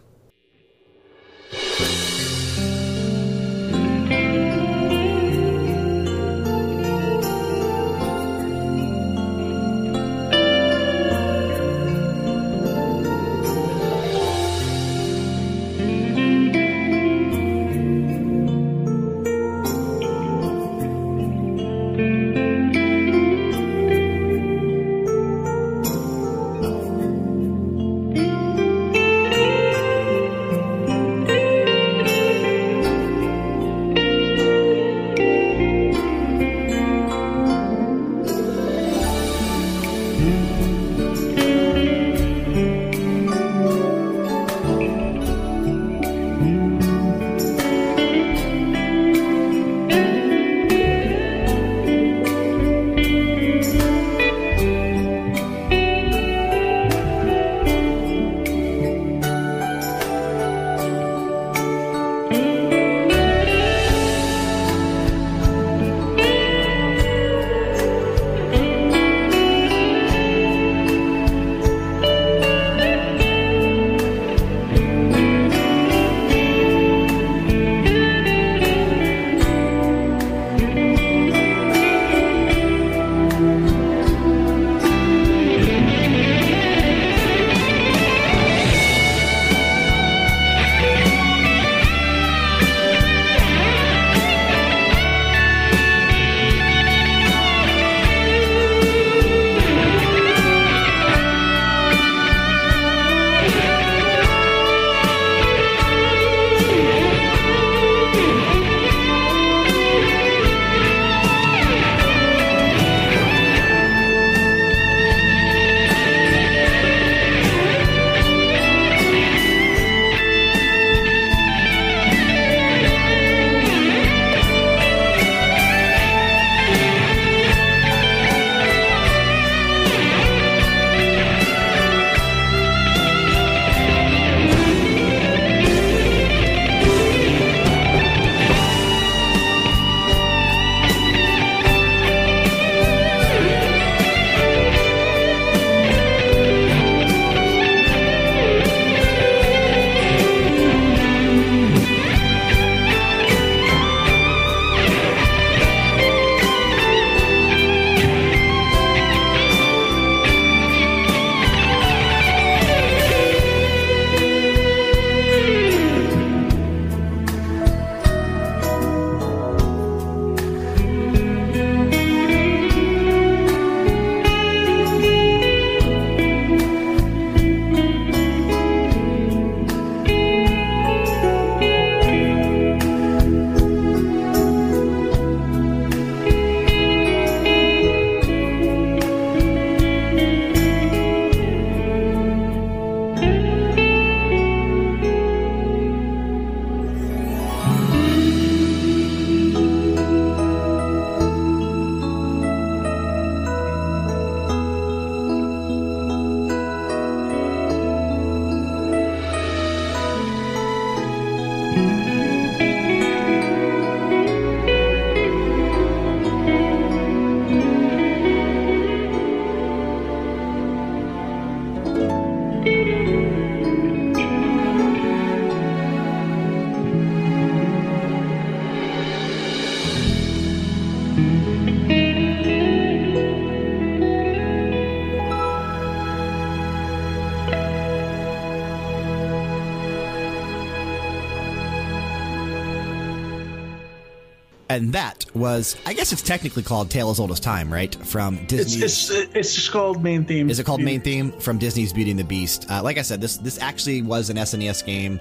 And 244.80 244.94
that 244.94 245.26
was, 245.36 245.76
I 245.86 245.94
guess 245.94 246.14
it's 246.14 246.22
technically 246.22 246.64
called 246.64 246.90
Tale 246.90 247.10
as 247.10 247.20
Old 247.20 247.32
as 247.32 247.42
Time, 247.42 247.72
right? 247.72 247.94
From 247.94 248.46
Disney. 248.46 248.86
It's, 248.86 249.10
it's 249.10 249.36
it's 249.36 249.54
just 249.54 249.72
called 249.72 250.02
main 250.02 250.24
theme. 250.24 250.50
Is 250.50 250.58
it 250.58 250.66
called 250.66 250.82
main 250.82 251.02
theme 251.02 251.34
from 251.34 251.58
Disney's 251.58 251.92
Beauty 251.92 252.12
and 252.12 252.20
the 252.20 252.24
Beast? 252.24 252.66
Uh, 252.72 252.82
like 252.82 252.98
I 252.98 253.02
said, 253.02 253.20
this 253.20 253.36
this 253.36 253.60
actually 253.62 254.02
was 254.02 254.30
an 254.30 254.38
SNES 254.38 254.86
game 254.86 255.20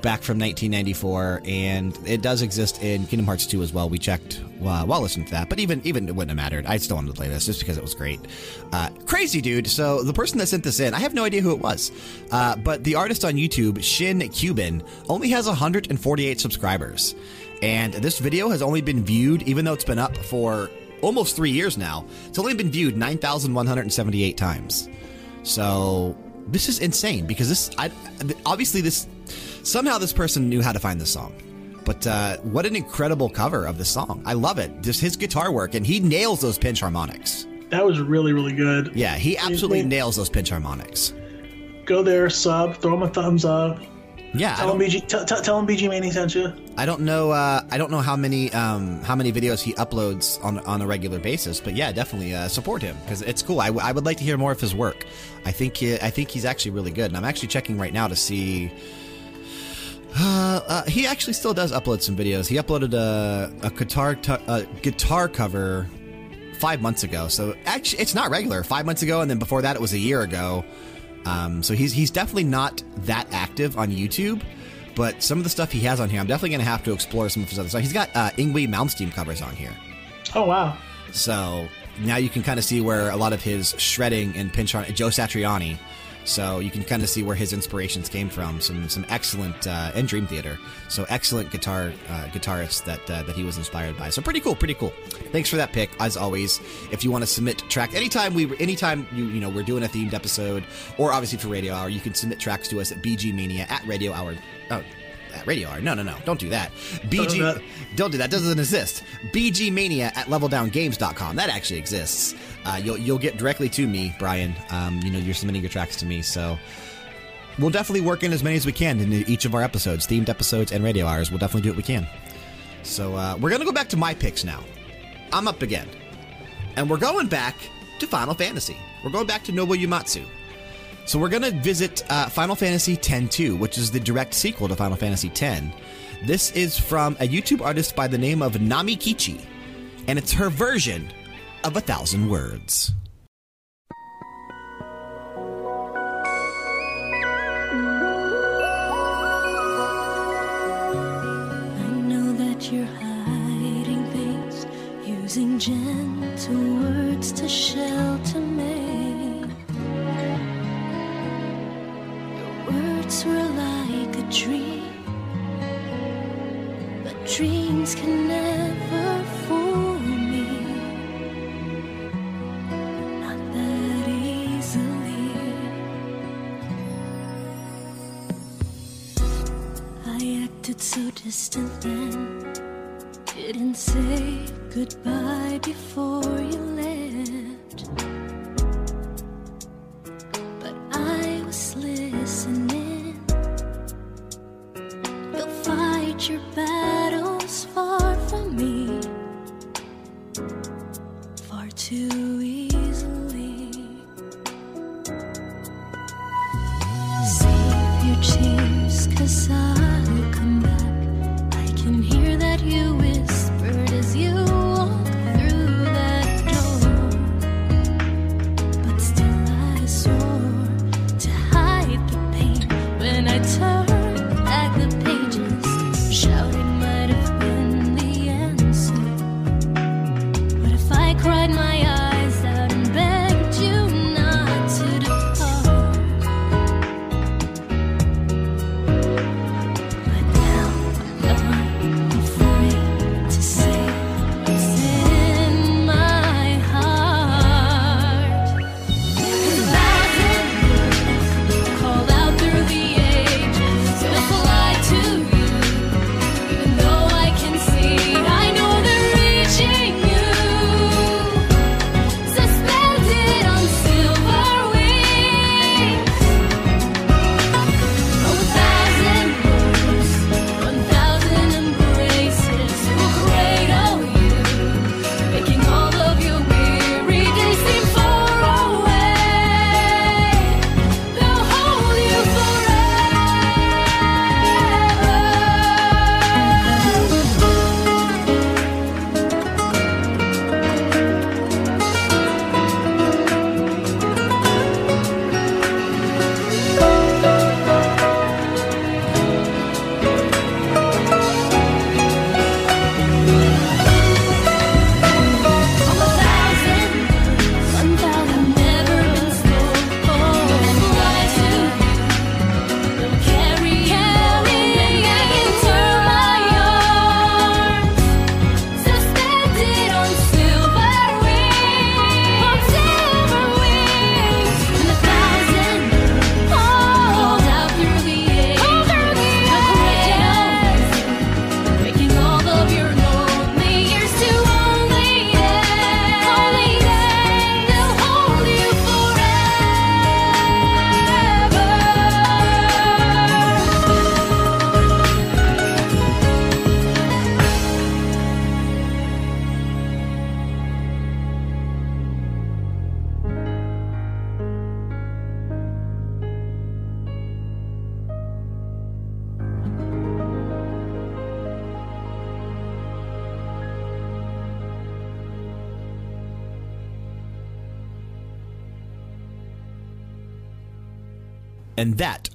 back 0.00 0.22
from 0.22 0.38
1994, 0.38 1.42
and 1.46 1.98
it 2.06 2.22
does 2.22 2.42
exist 2.42 2.82
in 2.82 3.06
Kingdom 3.06 3.26
Hearts 3.26 3.46
2 3.46 3.62
as 3.62 3.72
well. 3.72 3.88
We 3.88 3.98
checked 3.98 4.42
uh, 4.62 4.84
while 4.84 5.00
listening 5.00 5.26
to 5.26 5.32
that, 5.32 5.48
but 5.50 5.58
even 5.58 5.80
even 5.84 6.08
it 6.08 6.14
wouldn't 6.14 6.30
have 6.30 6.36
mattered. 6.36 6.64
I 6.64 6.78
still 6.78 6.96
wanted 6.96 7.08
to 7.08 7.14
play 7.14 7.28
this 7.28 7.44
just 7.44 7.60
because 7.60 7.76
it 7.76 7.82
was 7.82 7.94
great. 7.94 8.20
Uh, 8.72 8.88
crazy 9.06 9.40
dude. 9.40 9.66
So 9.66 10.02
the 10.02 10.12
person 10.14 10.38
that 10.38 10.46
sent 10.46 10.64
this 10.64 10.80
in, 10.80 10.94
I 10.94 11.00
have 11.00 11.12
no 11.12 11.24
idea 11.24 11.42
who 11.42 11.52
it 11.52 11.58
was, 11.58 11.92
uh, 12.30 12.56
but 12.56 12.84
the 12.84 12.94
artist 12.94 13.24
on 13.24 13.34
YouTube, 13.34 13.82
Shin 13.82 14.26
Cuban, 14.30 14.82
only 15.08 15.28
has 15.28 15.46
148 15.46 16.40
subscribers, 16.40 17.14
and 17.64 17.94
this 17.94 18.18
video 18.18 18.50
has 18.50 18.60
only 18.60 18.82
been 18.82 19.02
viewed, 19.02 19.42
even 19.44 19.64
though 19.64 19.72
it's 19.72 19.86
been 19.86 19.98
up 19.98 20.14
for 20.18 20.70
almost 21.00 21.34
three 21.34 21.50
years 21.50 21.78
now. 21.78 22.04
It's 22.28 22.38
only 22.38 22.52
been 22.52 22.70
viewed 22.70 22.94
9,178 22.94 24.36
times. 24.36 24.86
So 25.44 26.14
this 26.48 26.68
is 26.68 26.80
insane 26.80 27.26
because 27.26 27.48
this, 27.48 27.70
I, 27.78 27.90
obviously, 28.44 28.82
this 28.82 29.08
somehow 29.62 29.96
this 29.96 30.12
person 30.12 30.50
knew 30.50 30.60
how 30.60 30.72
to 30.72 30.78
find 30.78 31.00
this 31.00 31.10
song. 31.10 31.32
But 31.86 32.06
uh, 32.06 32.36
what 32.38 32.66
an 32.66 32.76
incredible 32.76 33.30
cover 33.30 33.64
of 33.64 33.78
the 33.78 33.84
song! 33.86 34.22
I 34.26 34.34
love 34.34 34.58
it. 34.58 34.82
Just 34.82 35.00
his 35.00 35.16
guitar 35.16 35.50
work, 35.50 35.74
and 35.74 35.86
he 35.86 36.00
nails 36.00 36.42
those 36.42 36.58
pinch 36.58 36.80
harmonics. 36.80 37.46
That 37.70 37.84
was 37.84 37.98
really, 37.98 38.34
really 38.34 38.54
good. 38.54 38.92
Yeah, 38.94 39.16
he 39.16 39.38
absolutely 39.38 39.84
nails 39.84 40.16
those 40.16 40.28
pinch 40.28 40.50
harmonics. 40.50 41.14
Go 41.86 42.02
there, 42.02 42.28
sub, 42.28 42.76
throw 42.76 42.94
him 42.94 43.02
a 43.02 43.08
thumbs 43.08 43.46
up. 43.46 43.80
Yeah, 44.34 44.56
tell 44.56 44.72
him 44.72 44.80
BG, 44.80 45.06
t- 45.06 45.24
t- 45.24 45.42
tell 45.42 45.58
him 45.58 45.66
BG 45.66 45.88
Mania 45.88 46.10
sent 46.10 46.34
you. 46.34 46.52
I 46.76 46.86
don't 46.86 47.02
know. 47.02 47.30
Uh, 47.30 47.62
I 47.70 47.78
don't 47.78 47.90
know 47.90 48.00
how 48.00 48.16
many 48.16 48.52
um, 48.52 49.00
how 49.02 49.14
many 49.14 49.32
videos 49.32 49.62
he 49.62 49.74
uploads 49.74 50.42
on 50.44 50.58
on 50.60 50.82
a 50.82 50.86
regular 50.86 51.20
basis, 51.20 51.60
but 51.60 51.74
yeah, 51.74 51.92
definitely 51.92 52.34
uh, 52.34 52.48
support 52.48 52.82
him 52.82 52.96
because 53.04 53.22
it's 53.22 53.42
cool. 53.42 53.60
I, 53.60 53.68
I 53.68 53.92
would 53.92 54.04
like 54.04 54.16
to 54.18 54.24
hear 54.24 54.36
more 54.36 54.50
of 54.50 54.60
his 54.60 54.74
work. 54.74 55.06
I 55.44 55.52
think 55.52 55.76
he, 55.76 55.94
I 55.94 56.10
think 56.10 56.30
he's 56.30 56.44
actually 56.44 56.72
really 56.72 56.90
good, 56.90 57.06
and 57.06 57.16
I'm 57.16 57.24
actually 57.24 57.48
checking 57.48 57.78
right 57.78 57.92
now 57.92 58.08
to 58.08 58.16
see. 58.16 58.70
Uh, 60.16 60.60
uh, 60.68 60.84
he 60.84 61.08
actually 61.08 61.32
still 61.32 61.52
does 61.52 61.72
upload 61.72 62.00
some 62.00 62.14
videos. 62.14 62.46
He 62.46 62.54
uploaded 62.54 62.94
a, 62.94 63.52
a 63.66 63.70
guitar 63.70 64.16
a 64.46 64.62
guitar 64.80 65.28
cover 65.28 65.88
five 66.60 66.80
months 66.80 67.02
ago. 67.02 67.26
So 67.26 67.56
actually, 67.66 68.02
it's 68.02 68.14
not 68.14 68.30
regular. 68.30 68.62
Five 68.62 68.86
months 68.86 69.02
ago, 69.02 69.22
and 69.22 69.28
then 69.28 69.40
before 69.40 69.62
that, 69.62 69.74
it 69.74 69.82
was 69.82 69.92
a 69.92 69.98
year 69.98 70.22
ago. 70.22 70.64
Um, 71.26 71.62
so 71.62 71.74
he's 71.74 71.92
he's 71.92 72.10
definitely 72.10 72.44
not 72.44 72.82
that 72.98 73.26
active 73.32 73.78
on 73.78 73.90
YouTube. 73.90 74.42
But 74.94 75.22
some 75.22 75.38
of 75.38 75.44
the 75.44 75.50
stuff 75.50 75.72
he 75.72 75.80
has 75.80 75.98
on 75.98 76.08
here, 76.08 76.20
I'm 76.20 76.26
definitely 76.28 76.50
going 76.50 76.60
to 76.60 76.66
have 76.66 76.84
to 76.84 76.92
explore 76.92 77.28
some 77.28 77.42
of 77.42 77.48
his 77.48 77.58
other 77.58 77.68
stuff. 77.68 77.80
He's 77.80 77.92
got 77.92 78.10
uh, 78.14 78.30
Yngwie 78.30 78.68
Malmsteen 78.68 79.12
covers 79.12 79.42
on 79.42 79.56
here. 79.56 79.72
Oh 80.36 80.44
wow! 80.44 80.76
So 81.12 81.66
now 82.00 82.16
you 82.16 82.28
can 82.28 82.42
kind 82.42 82.58
of 82.58 82.64
see 82.64 82.80
where 82.80 83.10
a 83.10 83.16
lot 83.16 83.32
of 83.32 83.42
his 83.42 83.74
shredding 83.78 84.36
and 84.36 84.52
pinch 84.52 84.74
on 84.74 84.84
Joe 84.86 85.08
Satriani 85.08 85.78
so 86.24 86.58
you 86.58 86.70
can 86.70 86.82
kind 86.84 87.02
of 87.02 87.08
see 87.08 87.22
where 87.22 87.36
his 87.36 87.52
inspirations 87.52 88.08
came 88.08 88.28
from. 88.28 88.60
Some 88.60 88.88
some 88.88 89.04
excellent 89.08 89.66
uh, 89.66 89.92
and 89.94 90.08
Dream 90.08 90.26
Theater. 90.26 90.58
So 90.88 91.04
excellent 91.08 91.50
guitar 91.50 91.92
uh, 92.08 92.24
guitarists 92.32 92.84
that 92.84 93.10
uh, 93.10 93.22
that 93.24 93.36
he 93.36 93.44
was 93.44 93.58
inspired 93.58 93.96
by. 93.96 94.10
So 94.10 94.22
pretty 94.22 94.40
cool, 94.40 94.54
pretty 94.54 94.74
cool. 94.74 94.92
Thanks 95.32 95.48
for 95.48 95.56
that 95.56 95.72
pick. 95.72 95.90
As 96.00 96.16
always, 96.16 96.60
if 96.90 97.04
you 97.04 97.10
want 97.10 97.22
to 97.22 97.26
submit 97.26 97.58
track 97.68 97.94
anytime 97.94 98.34
we 98.34 98.56
anytime 98.58 99.06
you 99.12 99.26
you 99.26 99.40
know 99.40 99.48
we're 99.48 99.62
doing 99.62 99.84
a 99.84 99.88
themed 99.88 100.14
episode 100.14 100.64
or 100.98 101.12
obviously 101.12 101.38
for 101.38 101.48
Radio 101.48 101.74
Hour, 101.74 101.88
you 101.88 102.00
can 102.00 102.14
submit 102.14 102.40
tracks 102.40 102.68
to 102.68 102.80
us 102.80 102.92
at 102.92 102.98
BG 102.98 103.34
Mania 103.34 103.66
at 103.68 103.86
Radio 103.86 104.12
Hour. 104.12 104.34
Oh, 104.70 104.82
at 105.34 105.46
Radio 105.46 105.68
Hour. 105.68 105.80
No, 105.80 105.94
no, 105.94 106.02
no. 106.02 106.16
Don't 106.24 106.40
do 106.40 106.48
that. 106.50 106.72
BG. 107.08 107.38
Don't, 107.38 107.62
don't 107.96 108.10
do 108.10 108.18
that. 108.18 108.30
Doesn't 108.30 108.58
exist. 108.58 109.04
BG 109.32 109.72
Mania 109.72 110.12
at 110.14 110.26
leveldowngames.com. 110.26 111.36
That 111.36 111.50
actually 111.50 111.78
exists. 111.78 112.34
Uh, 112.64 112.80
you'll, 112.82 112.98
you'll 112.98 113.18
get 113.18 113.36
directly 113.36 113.68
to 113.70 113.86
me, 113.86 114.14
Brian. 114.18 114.54
Um, 114.70 115.00
you 115.02 115.10
know, 115.10 115.18
you're 115.18 115.34
submitting 115.34 115.62
your 115.62 115.70
tracks 115.70 115.96
to 115.96 116.06
me. 116.06 116.22
So 116.22 116.58
we'll 117.58 117.70
definitely 117.70 118.00
work 118.00 118.22
in 118.22 118.32
as 118.32 118.42
many 118.42 118.56
as 118.56 118.66
we 118.66 118.72
can 118.72 119.00
in 119.00 119.12
each 119.12 119.44
of 119.44 119.54
our 119.54 119.62
episodes, 119.62 120.06
themed 120.06 120.28
episodes 120.28 120.72
and 120.72 120.82
radio 120.82 121.06
hours. 121.06 121.30
We'll 121.30 121.38
definitely 121.38 121.62
do 121.62 121.70
what 121.70 121.76
we 121.76 121.82
can. 121.82 122.06
So 122.82 123.14
uh, 123.16 123.36
we're 123.40 123.50
going 123.50 123.60
to 123.60 123.66
go 123.66 123.72
back 123.72 123.88
to 123.90 123.96
my 123.96 124.14
picks 124.14 124.44
now. 124.44 124.62
I'm 125.32 125.48
up 125.48 125.62
again. 125.62 125.88
And 126.76 126.90
we're 126.90 126.98
going 126.98 127.28
back 127.28 127.56
to 128.00 128.06
Final 128.06 128.34
Fantasy. 128.34 128.76
We're 129.04 129.10
going 129.10 129.26
back 129.26 129.44
to 129.44 129.52
Nobuo 129.52 129.76
Uematsu. 129.76 130.24
So 131.06 131.18
we're 131.18 131.28
going 131.28 131.42
to 131.42 131.50
visit 131.50 132.02
uh, 132.10 132.28
Final 132.30 132.56
Fantasy 132.56 132.94
X-2, 132.94 133.58
which 133.58 133.76
is 133.76 133.90
the 133.90 134.00
direct 134.00 134.32
sequel 134.32 134.68
to 134.68 134.76
Final 134.76 134.96
Fantasy 134.96 135.30
X. 135.30 135.66
This 136.24 136.50
is 136.52 136.78
from 136.78 137.14
a 137.20 137.28
YouTube 137.28 137.60
artist 137.60 137.94
by 137.94 138.08
the 138.08 138.16
name 138.16 138.40
of 138.40 138.60
Nami 138.60 138.96
Kichi, 138.96 139.44
and 140.08 140.18
it's 140.18 140.32
her 140.32 140.48
version 140.48 141.10
of 141.62 141.76
A 141.76 141.80
Thousand 141.80 142.28
Words. 142.28 142.92
Using 155.04 155.58
gentle 155.58 156.74
words 156.76 157.32
to 157.32 157.48
shelter 157.48 158.40
me. 158.40 158.83
Words 163.04 163.24
were 163.26 163.34
like 163.34 164.16
a 164.16 164.22
dream, 164.30 164.82
but 167.04 167.14
dreams 167.26 167.94
can 167.94 168.28
never 168.28 169.24
fool 169.44 169.98
me. 169.98 170.48
Not 173.20 173.38
that 173.52 174.08
easily. 174.08 175.32
I 180.06 180.44
acted 180.44 180.80
so 180.80 181.10
distant 181.10 181.82
then. 181.82 182.54
Didn't 183.26 183.74
say 183.74 184.46
goodbye 184.74 185.60
before 185.62 186.40
you 186.40 186.62
left. 186.80 188.13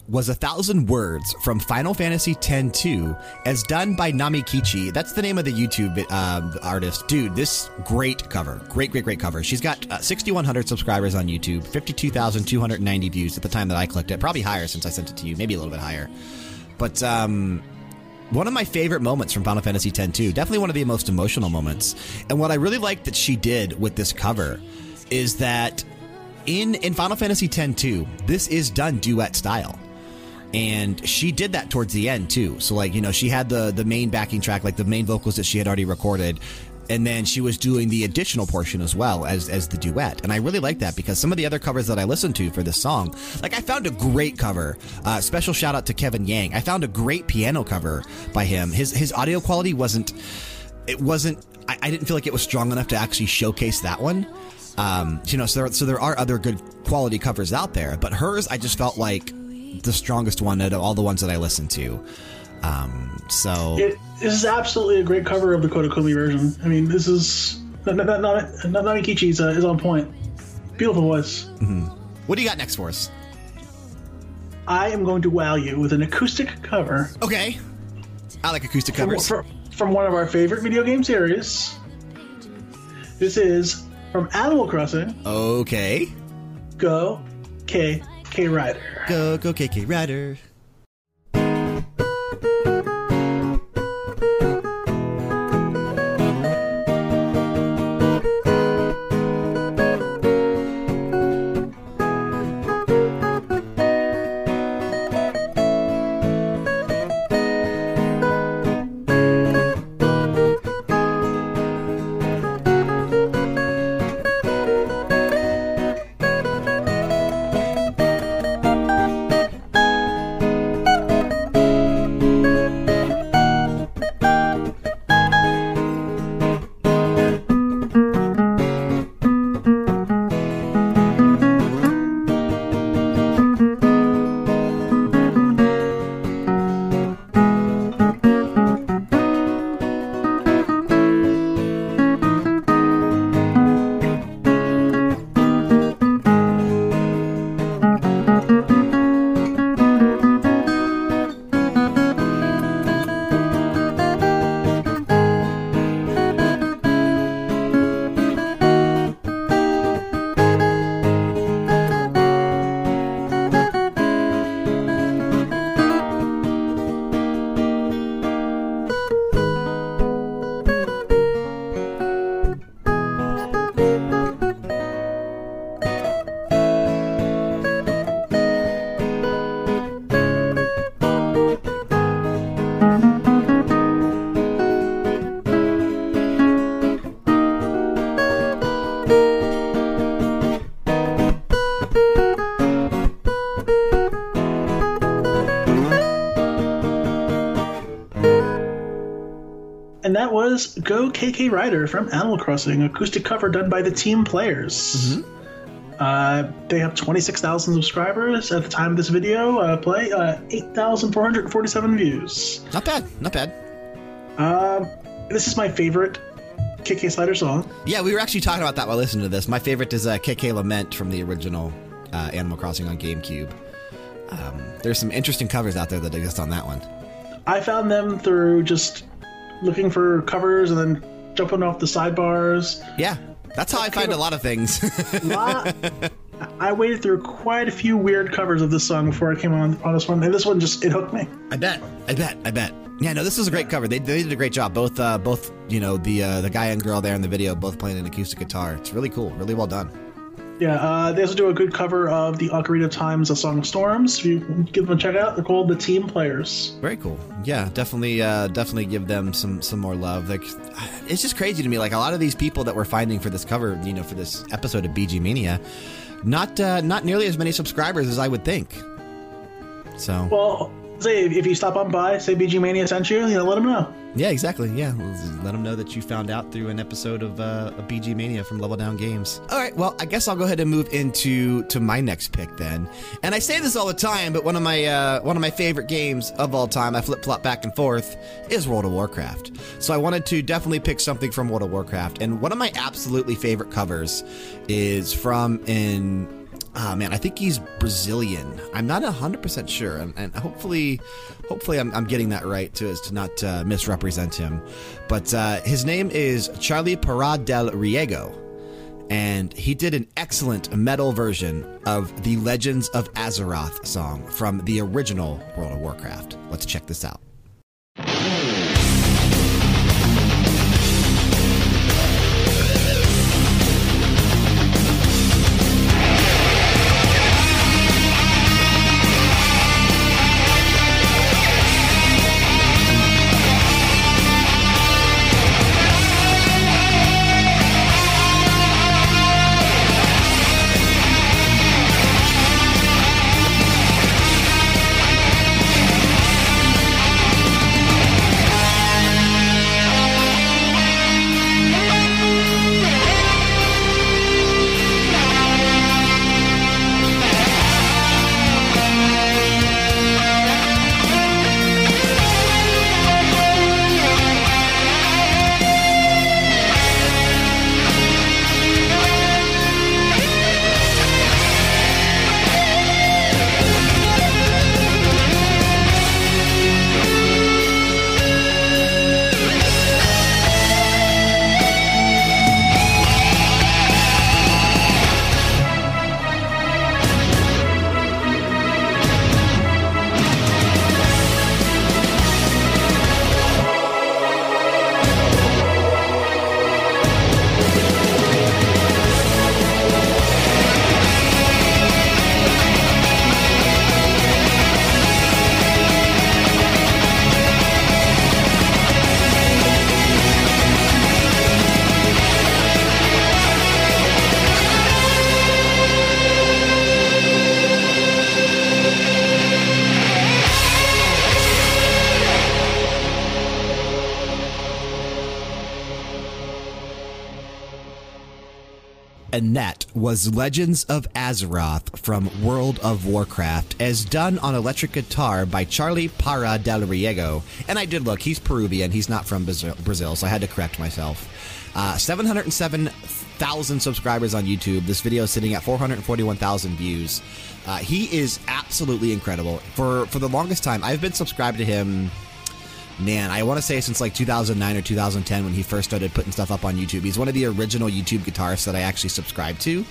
Was 0.10 0.30
a 0.30 0.36
thousand 0.36 0.88
words 0.88 1.34
from 1.44 1.60
Final 1.60 1.94
Fantasy 1.94 2.32
X-2 2.32 3.22
as 3.46 3.62
done 3.64 3.96
by 3.96 4.12
Namikichi. 4.12 4.92
That's 4.92 5.14
the 5.14 5.22
name 5.22 5.38
of 5.38 5.46
the 5.46 5.54
YouTube 5.54 6.00
um, 6.12 6.54
artist. 6.64 7.08
Dude, 7.08 7.36
this 7.36 7.70
great 7.86 8.30
cover. 8.30 8.62
Great, 8.70 8.92
great, 8.92 9.04
great 9.04 9.20
cover. 9.20 9.44
She's 9.44 9.62
got 9.62 9.90
uh, 9.92 10.00
6,100 10.00 10.68
subscribers 10.68 11.14
on 11.14 11.28
YouTube, 11.28 11.66
52,290 11.66 13.10
views 13.10 13.38
at 13.38 13.44
the 13.44 13.50
time 13.50 13.68
that 13.68 13.78
I 13.78 13.86
clicked 13.86 14.10
it. 14.12 14.20
Probably 14.20 14.42
higher 14.42 14.68
since 14.68 14.86
I 14.86 14.90
sent 14.90 15.12
it 15.12 15.18
to 15.18 15.28
you, 15.28 15.36
maybe 15.36 15.54
a 15.54 15.58
little 15.58 15.72
bit 15.72 15.80
higher. 15.80 16.10
But 16.78 17.04
um, 17.04 17.62
one 18.32 18.48
of 18.48 18.54
my 18.54 18.64
favorite 18.64 19.02
moments 19.02 19.32
from 19.32 19.44
Final 19.44 19.62
Fantasy 19.62 19.90
X-2, 19.90 20.34
definitely 20.34 20.60
one 20.60 20.70
of 20.70 20.76
the 20.76 20.86
most 20.86 21.10
emotional 21.10 21.50
moments. 21.50 21.96
And 22.30 22.40
what 22.40 22.52
I 22.52 22.56
really 22.56 22.78
like 22.80 23.04
that 23.04 23.16
she 23.16 23.36
did 23.36 23.80
with 23.80 23.96
this 23.96 24.12
cover 24.12 24.60
is 25.12 25.38
that 25.38 25.84
in 26.46 26.76
in 26.76 26.94
Final 26.94 27.16
Fantasy 27.16 27.46
X-2, 27.46 28.26
this 28.26 28.48
is 28.48 28.70
done 28.72 28.98
duet 28.98 29.36
style. 29.36 29.78
And 30.54 31.08
she 31.08 31.32
did 31.32 31.52
that 31.52 31.70
towards 31.70 31.94
the 31.94 32.10
end 32.10 32.30
too. 32.30 32.60
So 32.60 32.74
like, 32.74 32.96
you 32.96 33.02
know, 33.02 33.12
she 33.12 33.30
had 33.30 33.50
the 33.50 33.72
the 33.72 33.86
main 33.86 34.10
backing 34.10 34.42
track, 34.42 34.64
like 34.64 34.78
the 34.78 34.84
main 34.84 35.06
vocals 35.06 35.36
that 35.36 35.46
she 35.46 35.58
had 35.60 35.68
already 35.68 35.86
recorded, 35.86 36.40
and 36.90 37.06
then 37.06 37.24
she 37.24 37.40
was 37.40 37.58
doing 37.58 37.88
the 37.88 38.04
additional 38.04 38.48
portion 38.48 38.82
as 38.82 38.96
well 38.96 39.26
as 39.26 39.48
as 39.48 39.68
the 39.68 39.78
duet. 39.78 40.24
And 40.24 40.34
I 40.34 40.38
really 40.38 40.60
like 40.60 40.80
that 40.80 40.96
because 40.96 41.20
some 41.20 41.32
of 41.32 41.38
the 41.38 41.46
other 41.46 41.60
covers 41.60 41.88
that 41.88 42.00
I 42.00 42.04
listened 42.04 42.36
to 42.38 42.50
for 42.50 42.64
this 42.64 42.82
song, 42.82 43.16
like 43.42 43.54
I 43.54 43.62
found 43.62 43.86
a 43.88 43.92
great 43.92 44.38
cover. 44.38 44.78
Uh, 45.06 45.22
special 45.22 45.54
shout 45.54 45.76
out 45.76 45.86
to 45.86 45.94
Kevin 45.94 46.26
Yang. 46.26 46.56
I 46.56 46.62
found 46.62 46.84
a 46.84 46.88
great 46.88 47.28
piano 47.28 47.64
cover 47.64 48.04
by 48.34 48.46
him. 48.46 48.72
His 48.72 48.92
his 48.92 49.14
audio 49.14 49.40
quality 49.40 49.74
wasn't 49.74 50.14
it 50.88 51.00
wasn't 51.00 51.46
I, 51.68 51.78
I 51.84 51.92
didn't 51.92 52.08
feel 52.08 52.18
like 52.18 52.28
it 52.28 52.34
was 52.34 52.42
strong 52.42 52.72
enough 52.72 52.88
to 52.88 52.96
actually 52.96 53.28
showcase 53.28 53.82
that 53.82 54.02
one. 54.02 54.26
Um, 54.78 55.22
you 55.28 55.38
know, 55.38 55.46
so 55.46 55.62
there, 55.62 55.72
so 55.72 55.86
there 55.86 56.00
are 56.00 56.18
other 56.18 56.38
good 56.38 56.60
quality 56.86 57.20
covers 57.20 57.54
out 57.54 57.74
there, 57.74 57.98
but 57.98 58.14
hers 58.14 58.48
I 58.48 58.58
just 58.58 58.78
felt 58.78 58.98
like 58.98 59.34
the 59.84 59.94
strongest 59.94 60.42
one 60.42 60.62
out 60.62 60.74
of 60.74 60.82
all 60.82 60.94
the 60.94 61.02
ones 61.02 61.22
that 61.22 61.30
I 61.30 61.38
listen 61.38 61.68
to. 61.70 62.04
Um, 62.64 63.22
so 63.30 63.78
It, 63.78 63.98
this 64.20 64.34
is 64.34 64.46
absolutely 64.46 65.00
a 65.00 65.04
great 65.04 65.26
cover 65.26 65.54
of 65.54 65.62
the 65.62 65.70
Koda 65.70 65.90
Kumi 65.90 66.14
version. 66.14 66.56
I 66.64 66.68
mean, 66.68 66.86
this 66.86 67.08
is 67.08 67.62
not 67.86 67.96
not 67.96 68.22
not, 68.22 68.66
not, 68.66 68.84
not 68.84 69.08
is, 69.08 69.42
uh, 69.42 69.48
is 69.50 69.64
on 69.64 69.80
point. 69.80 70.12
Beautiful 70.78 71.04
voice. 71.04 71.50
what 72.28 72.36
do 72.36 72.42
you 72.42 72.48
got 72.48 72.58
next 72.58 72.76
for 72.76 72.90
us? 72.90 73.12
I 74.68 74.90
am 74.90 75.04
going 75.04 75.22
to 75.24 75.30
wow 75.30 75.56
you 75.56 75.80
with 75.80 75.94
an 75.94 76.04
acoustic 76.04 76.62
cover 76.62 77.10
Okay, 77.24 77.58
I 78.44 78.52
like 78.52 78.64
acoustic 78.64 78.96
from, 78.96 79.10
covers. 79.10 79.28
from, 79.28 79.46
from 79.72 79.94
one 79.94 80.06
of 80.06 80.14
our 80.14 80.28
favorite 80.28 80.62
video 80.62 80.84
game 80.84 81.04
series. 81.04 81.76
This 83.18 83.36
is 83.36 83.84
from 84.12 84.30
Animal 84.34 84.68
Crossing. 84.68 85.20
Okay, 85.26 86.08
Go 86.78 87.22
K 87.68 88.02
K 88.32 88.48
Rider. 88.48 88.82
go 89.08 89.38
go 89.38 89.54
KK 89.54 89.88
Rider. 89.88 90.38
Go 200.90 201.12
KK 201.12 201.52
Rider 201.52 201.86
from 201.86 202.12
Animal 202.12 202.40
Crossing, 202.40 202.82
acoustic 202.82 203.24
cover 203.24 203.48
done 203.48 203.70
by 203.70 203.84
the 203.84 203.92
team 203.92 204.26
players. 204.26 205.22
Uh, 206.00 206.52
they 206.68 206.80
have 206.80 206.96
26,000 206.96 207.76
subscribers 207.76 208.52
at 208.52 208.64
the 208.64 208.70
time 208.70 208.90
of 208.90 208.98
this 208.98 209.10
video 209.10 209.60
uh, 209.60 209.78
play, 209.78 210.12
uh, 210.12 210.40
8,447 210.50 211.96
views. 211.96 212.66
Not 212.74 212.86
bad, 212.86 213.06
not 213.22 213.34
bad. 213.34 213.54
Um, 214.40 214.88
this 215.30 215.48
is 215.48 215.56
my 215.56 215.70
favorite 215.70 216.18
KK 216.80 217.12
Slider 217.12 217.36
song. 217.36 217.70
Yeah, 217.86 218.02
we 218.02 218.12
were 218.12 218.20
actually 218.20 218.42
talking 218.42 218.64
about 218.64 218.76
that 218.78 218.88
while 218.88 218.98
listening 218.98 219.22
to 219.26 219.30
this. 219.30 219.48
My 219.48 219.60
favorite 219.60 219.94
is 219.94 220.08
uh, 220.08 220.18
KK 220.18 220.56
Lament 220.56 220.96
from 220.96 221.12
the 221.12 221.22
original 221.22 221.72
uh, 222.14 222.32
Animal 222.34 222.58
Crossing 222.58 222.88
on 222.88 222.98
GameCube. 222.98 223.52
Um, 224.32 224.64
there's 224.82 224.98
some 224.98 225.12
interesting 225.12 225.48
covers 225.48 225.76
out 225.76 225.90
there 225.90 226.00
that 226.00 226.16
exist 226.16 226.40
on 226.40 226.50
that 226.50 226.66
one. 226.66 226.82
I 227.46 227.62
found 227.62 227.92
them 227.92 228.18
through 228.18 228.64
just 228.64 229.04
looking 229.62 229.90
for 229.90 230.22
covers 230.24 230.72
and 230.72 230.80
then 230.80 231.34
jumping 231.36 231.64
off 231.64 231.80
the 231.80 231.86
sidebars. 231.86 232.84
Yeah, 232.98 233.18
that's 233.56 233.72
how 233.72 233.82
I 233.82 233.90
find 233.90 234.12
a 234.12 234.18
lot 234.18 234.34
of 234.34 234.42
things. 234.42 234.82
Lot- 235.24 235.76
I 236.60 236.72
waited 236.72 237.02
through 237.02 237.22
quite 237.22 237.68
a 237.68 237.72
few 237.72 237.98
weird 237.98 238.32
covers 238.32 238.62
of 238.62 238.72
this 238.72 238.88
song 238.88 239.10
before 239.10 239.32
I 239.32 239.36
came 239.36 239.54
on 239.54 239.76
on 239.84 239.94
this 239.94 240.08
one, 240.08 240.24
and 240.24 240.34
this 240.34 240.46
one 240.46 240.60
just 240.60 240.84
it 240.86 240.92
hooked 240.92 241.14
me. 241.14 241.28
I 241.52 241.58
bet, 241.58 241.82
I 242.08 242.14
bet, 242.14 242.38
I 242.46 242.52
bet. 242.52 242.74
Yeah, 243.02 243.14
no, 243.14 243.24
this 243.24 243.38
was 243.38 243.48
a 243.48 243.52
great 243.52 243.70
cover. 243.70 243.88
They, 243.88 244.00
they 244.00 244.24
did 244.24 244.32
a 244.32 244.36
great 244.36 244.52
job. 244.52 244.74
Both, 244.74 245.00
uh, 245.00 245.18
both, 245.18 245.54
you 245.70 245.80
know, 245.80 245.96
the 245.98 246.24
uh, 246.24 246.42
the 246.42 246.50
guy 246.50 246.68
and 246.68 246.84
girl 246.84 247.02
there 247.02 247.16
in 247.16 247.22
the 247.22 247.28
video, 247.28 247.56
both 247.56 247.78
playing 247.80 247.98
an 247.98 248.06
acoustic 248.06 248.40
guitar. 248.40 248.74
It's 248.76 248.94
really 248.94 249.10
cool, 249.10 249.32
really 249.32 249.54
well 249.54 249.68
done. 249.68 249.90
Yeah, 250.60 250.76
uh, 250.76 251.14
they 251.14 251.22
also 251.22 251.36
do 251.36 251.48
a 251.50 251.54
good 251.54 251.74
cover 251.74 252.10
of 252.10 252.38
the 252.38 252.50
Ocarina 252.50 252.86
of 252.86 252.92
Time's 252.92 253.30
A 253.30 253.36
Song 253.36 253.60
of 253.60 253.66
Storms. 253.66 254.20
If 254.20 254.26
you 254.26 254.40
give 254.74 254.88
them 254.88 254.98
a 254.98 255.02
check 255.02 255.16
out, 255.16 255.36
they're 255.36 255.46
called 255.46 255.70
The 255.70 255.76
Team 255.76 256.06
Players. 256.06 256.78
Very 256.82 256.98
cool. 256.98 257.18
Yeah, 257.46 257.70
definitely, 257.74 258.22
uh, 258.22 258.48
definitely 258.48 258.86
give 258.86 259.08
them 259.08 259.34
some 259.34 259.62
some 259.62 259.80
more 259.80 259.96
love. 259.96 260.30
Like, 260.30 260.44
it's 261.08 261.22
just 261.22 261.38
crazy 261.38 261.64
to 261.64 261.70
me. 261.70 261.80
Like 261.80 261.94
a 261.94 261.98
lot 261.98 262.14
of 262.14 262.20
these 262.20 262.36
people 262.36 262.66
that 262.66 262.76
we're 262.76 262.86
finding 262.86 263.20
for 263.20 263.30
this 263.30 263.46
cover, 263.46 263.80
you 263.84 263.94
know, 263.94 264.04
for 264.04 264.16
this 264.16 264.44
episode 264.52 264.86
of 264.86 264.92
BG 264.92 265.22
Mania, 265.22 265.62
not 266.26 266.60
uh, 266.60 266.82
not 266.82 267.06
nearly 267.06 267.26
as 267.28 267.38
many 267.38 267.54
subscribers 267.54 268.08
as 268.08 268.20
I 268.20 268.28
would 268.28 268.44
think. 268.44 268.74
So 269.96 270.28
Well, 270.30 270.74
say 271.00 271.26
if 271.26 271.46
you 271.46 271.56
stop 271.56 271.76
on 271.76 271.92
by, 271.92 272.18
say 272.18 272.36
BG 272.36 272.60
Mania 272.62 272.88
sent 272.88 273.10
you, 273.10 273.26
you 273.28 273.34
know, 273.36 273.44
let 273.44 273.56
them 273.56 273.66
know. 273.66 273.94
yeah, 274.16 274.30
exactly. 274.30 274.70
Yeah, 274.72 274.94
let 275.44 275.52
them 275.52 275.64
know 275.64 275.76
that 275.76 275.96
you 275.96 276.02
found 276.02 276.30
out 276.30 276.52
through 276.52 276.70
an 276.70 276.80
episode 276.80 277.24
of, 277.24 277.40
uh, 277.40 277.72
of 277.78 277.88
BG 277.88 278.16
Mania 278.16 278.44
from 278.44 278.60
Level 278.60 278.76
Down 278.78 278.98
Games. 278.98 279.42
All 279.50 279.58
right, 279.58 279.76
well, 279.76 279.96
I 280.00 280.06
guess 280.06 280.28
I'll 280.28 280.36
go 280.36 280.44
ahead 280.46 280.60
and 280.60 280.70
move 280.70 280.90
into 280.94 281.64
to 281.64 281.80
my 281.80 282.02
next 282.02 282.32
pick 282.32 282.56
then. 282.58 282.90
And 283.24 283.34
I 283.34 283.40
say 283.40 283.60
this 283.60 283.76
all 283.76 283.86
the 283.88 283.94
time, 283.94 284.34
but 284.34 284.44
one 284.44 284.56
of 284.56 284.62
my 284.62 284.86
uh, 284.86 285.22
one 285.22 285.36
of 285.38 285.42
my 285.42 285.50
favorite 285.52 285.88
games 285.88 286.32
of 286.32 286.54
all 286.56 286.68
time, 286.68 286.96
I 286.96 287.02
flip 287.02 287.24
flop 287.24 287.44
back 287.44 287.64
and 287.64 287.76
forth, 287.76 288.18
is 288.50 288.68
World 288.68 288.86
of 288.86 288.92
Warcraft. 288.92 289.52
So 289.80 289.94
I 289.94 289.98
wanted 289.98 290.26
to 290.28 290.42
definitely 290.42 290.80
pick 290.80 291.00
something 291.00 291.32
from 291.32 291.50
World 291.50 291.64
of 291.64 291.72
Warcraft, 291.72 292.22
and 292.22 292.42
one 292.42 292.52
of 292.52 292.58
my 292.58 292.72
absolutely 292.76 293.36
favorite 293.36 293.72
covers 293.72 294.24
is 294.68 295.14
from 295.14 295.62
an 295.68 296.28
oh 296.80 296.96
man, 296.96 297.14
I 297.14 297.18
think 297.18 297.38
he's 297.38 297.60
Brazilian. 297.80 298.60
I'm 298.74 298.88
not 298.88 299.04
hundred 299.04 299.42
percent 299.42 299.70
sure, 299.70 299.98
and, 299.98 300.14
and 300.18 300.34
hopefully, 300.34 301.02
hopefully 301.48 301.80
I'm, 301.80 301.94
I'm 301.94 302.06
getting 302.06 302.30
that 302.30 302.46
right 302.46 302.74
too, 302.74 302.88
as 302.88 303.02
to 303.02 303.14
not 303.14 303.44
uh, 303.44 303.64
misrepresent 303.66 304.34
him. 304.34 304.62
But 305.08 305.34
uh, 305.34 305.62
his 305.62 305.86
name 305.86 306.10
is 306.10 306.50
Charlie 306.60 306.96
Parra 306.96 307.38
del 307.38 307.70
Riego, 307.72 308.34
and 309.10 309.54
he 309.54 309.76
did 309.76 309.94
an 309.94 310.08
excellent 310.18 310.76
metal 310.76 311.12
version 311.12 311.80
of 311.86 312.24
the 312.24 312.38
Legends 312.38 312.90
of 312.90 313.12
Azeroth 313.14 313.86
song 313.86 314.26
from 314.28 314.64
the 314.66 314.80
original 314.82 315.40
World 315.58 315.74
of 315.74 315.80
Warcraft. 315.80 316.38
Let's 316.50 316.66
check 316.66 316.86
this 316.86 317.04
out. 317.04 317.20
That 429.40 429.86
was 429.96 430.36
Legends 430.36 430.84
of 430.86 431.08
Azeroth 431.14 431.98
from 431.98 432.30
World 432.44 432.78
of 432.80 433.06
Warcraft, 433.06 433.78
as 433.80 434.04
done 434.04 434.38
on 434.40 434.54
electric 434.54 434.92
guitar 434.92 435.46
by 435.46 435.64
Charlie 435.64 436.10
Parra 436.10 436.60
del 436.60 436.82
Riego. 436.82 437.42
And 437.70 437.80
I 437.80 437.86
did 437.86 438.06
look, 438.06 438.22
he's 438.22 438.38
Peruvian, 438.38 438.92
he's 438.92 439.08
not 439.08 439.26
from 439.26 439.46
Brazil, 439.46 440.16
so 440.18 440.28
I 440.28 440.30
had 440.30 440.42
to 440.42 440.48
correct 440.48 440.78
myself. 440.78 441.30
Uh, 441.74 441.98
707,000 441.98 443.80
subscribers 443.80 444.34
on 444.34 444.44
YouTube. 444.44 444.86
This 444.86 445.00
video 445.00 445.24
is 445.24 445.32
sitting 445.32 445.54
at 445.54 445.64
441,000 445.64 446.76
views. 446.76 447.22
Uh, 447.66 447.78
he 447.78 448.14
is 448.16 448.40
absolutely 448.50 449.14
incredible. 449.14 449.60
For, 449.74 450.06
for 450.08 450.20
the 450.20 450.30
longest 450.30 450.66
time, 450.66 450.84
I've 450.84 451.00
been 451.00 451.14
subscribed 451.14 451.60
to 451.60 451.66
him 451.66 452.12
man, 453.00 453.32
I 453.32 453.44
want 453.44 453.58
to 453.58 453.62
say 453.62 453.80
since 453.82 454.02
like 454.02 454.14
2009 454.14 454.78
or 454.78 454.82
2010 454.82 455.44
when 455.44 455.54
he 455.54 455.64
first 455.64 455.90
started 455.90 456.14
putting 456.14 456.32
stuff 456.32 456.52
up 456.52 456.66
on 456.66 456.76
YouTube. 456.76 457.02
He's 457.02 457.18
one 457.18 457.28
of 457.28 457.34
the 457.34 457.46
original 457.46 457.90
YouTube 457.90 458.20
guitarists 458.20 458.66
that 458.66 458.76
I 458.76 458.82
actually 458.82 459.10
subscribed 459.10 459.62
to. 459.62 459.86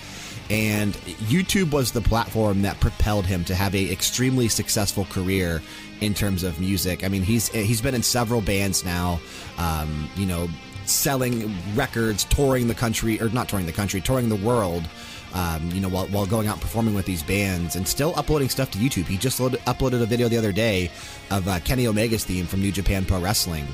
And 0.51 0.94
YouTube 0.94 1.72
was 1.72 1.93
the 1.93 2.01
platform 2.01 2.62
that 2.62 2.80
propelled 2.80 3.26
him 3.26 3.44
to 3.44 3.55
have 3.55 3.74
a 3.74 3.93
extremely 3.93 4.48
successful 4.48 5.05
career 5.06 5.62
in 6.01 6.14
terms 6.14 6.43
of 6.43 6.59
music. 6.59 7.05
I 7.05 7.09
mean, 7.09 7.22
he's 7.22 7.48
he's 7.48 7.82
been 7.82 7.94
in 7.94 8.02
several 8.02 8.40
bands 8.40 8.85
now. 8.85 9.20
Um, 9.59 10.09
you 10.16 10.24
know, 10.24 10.48
selling 10.86 11.55
records, 11.74 12.24
touring 12.24 12.66
the 12.66 12.74
country, 12.74 13.20
or 13.20 13.28
not 13.28 13.48
touring 13.48 13.66
the 13.66 13.72
country, 13.72 14.01
touring 14.01 14.30
the 14.30 14.36
world 14.36 14.85
um, 15.34 15.70
you 15.70 15.80
know, 15.80 15.88
while, 15.88 16.06
while 16.09 16.26
going 16.26 16.46
out 16.46 16.55
and 16.55 16.62
performing 16.62 16.94
with 16.94 17.06
these 17.06 17.22
bands 17.22 17.76
and 17.76 17.86
still 17.86 18.14
uploading 18.16 18.48
stuff 18.48 18.70
to 18.72 18.78
YouTube. 18.78 19.06
He 19.06 19.16
just 19.16 19.40
loaded, 19.40 19.60
uploaded 19.60 20.02
a 20.02 20.06
video 20.06 20.28
the 20.28 20.38
other 20.38 20.52
day 20.52 20.90
of 21.30 21.46
uh, 21.48 21.60
Kenny 21.60 21.86
Omega's 21.86 22.24
theme 22.24 22.46
from 22.46 22.60
New 22.60 22.72
Japan 22.72 23.05
Pro 23.05 23.20
Wrestling. 23.20 23.66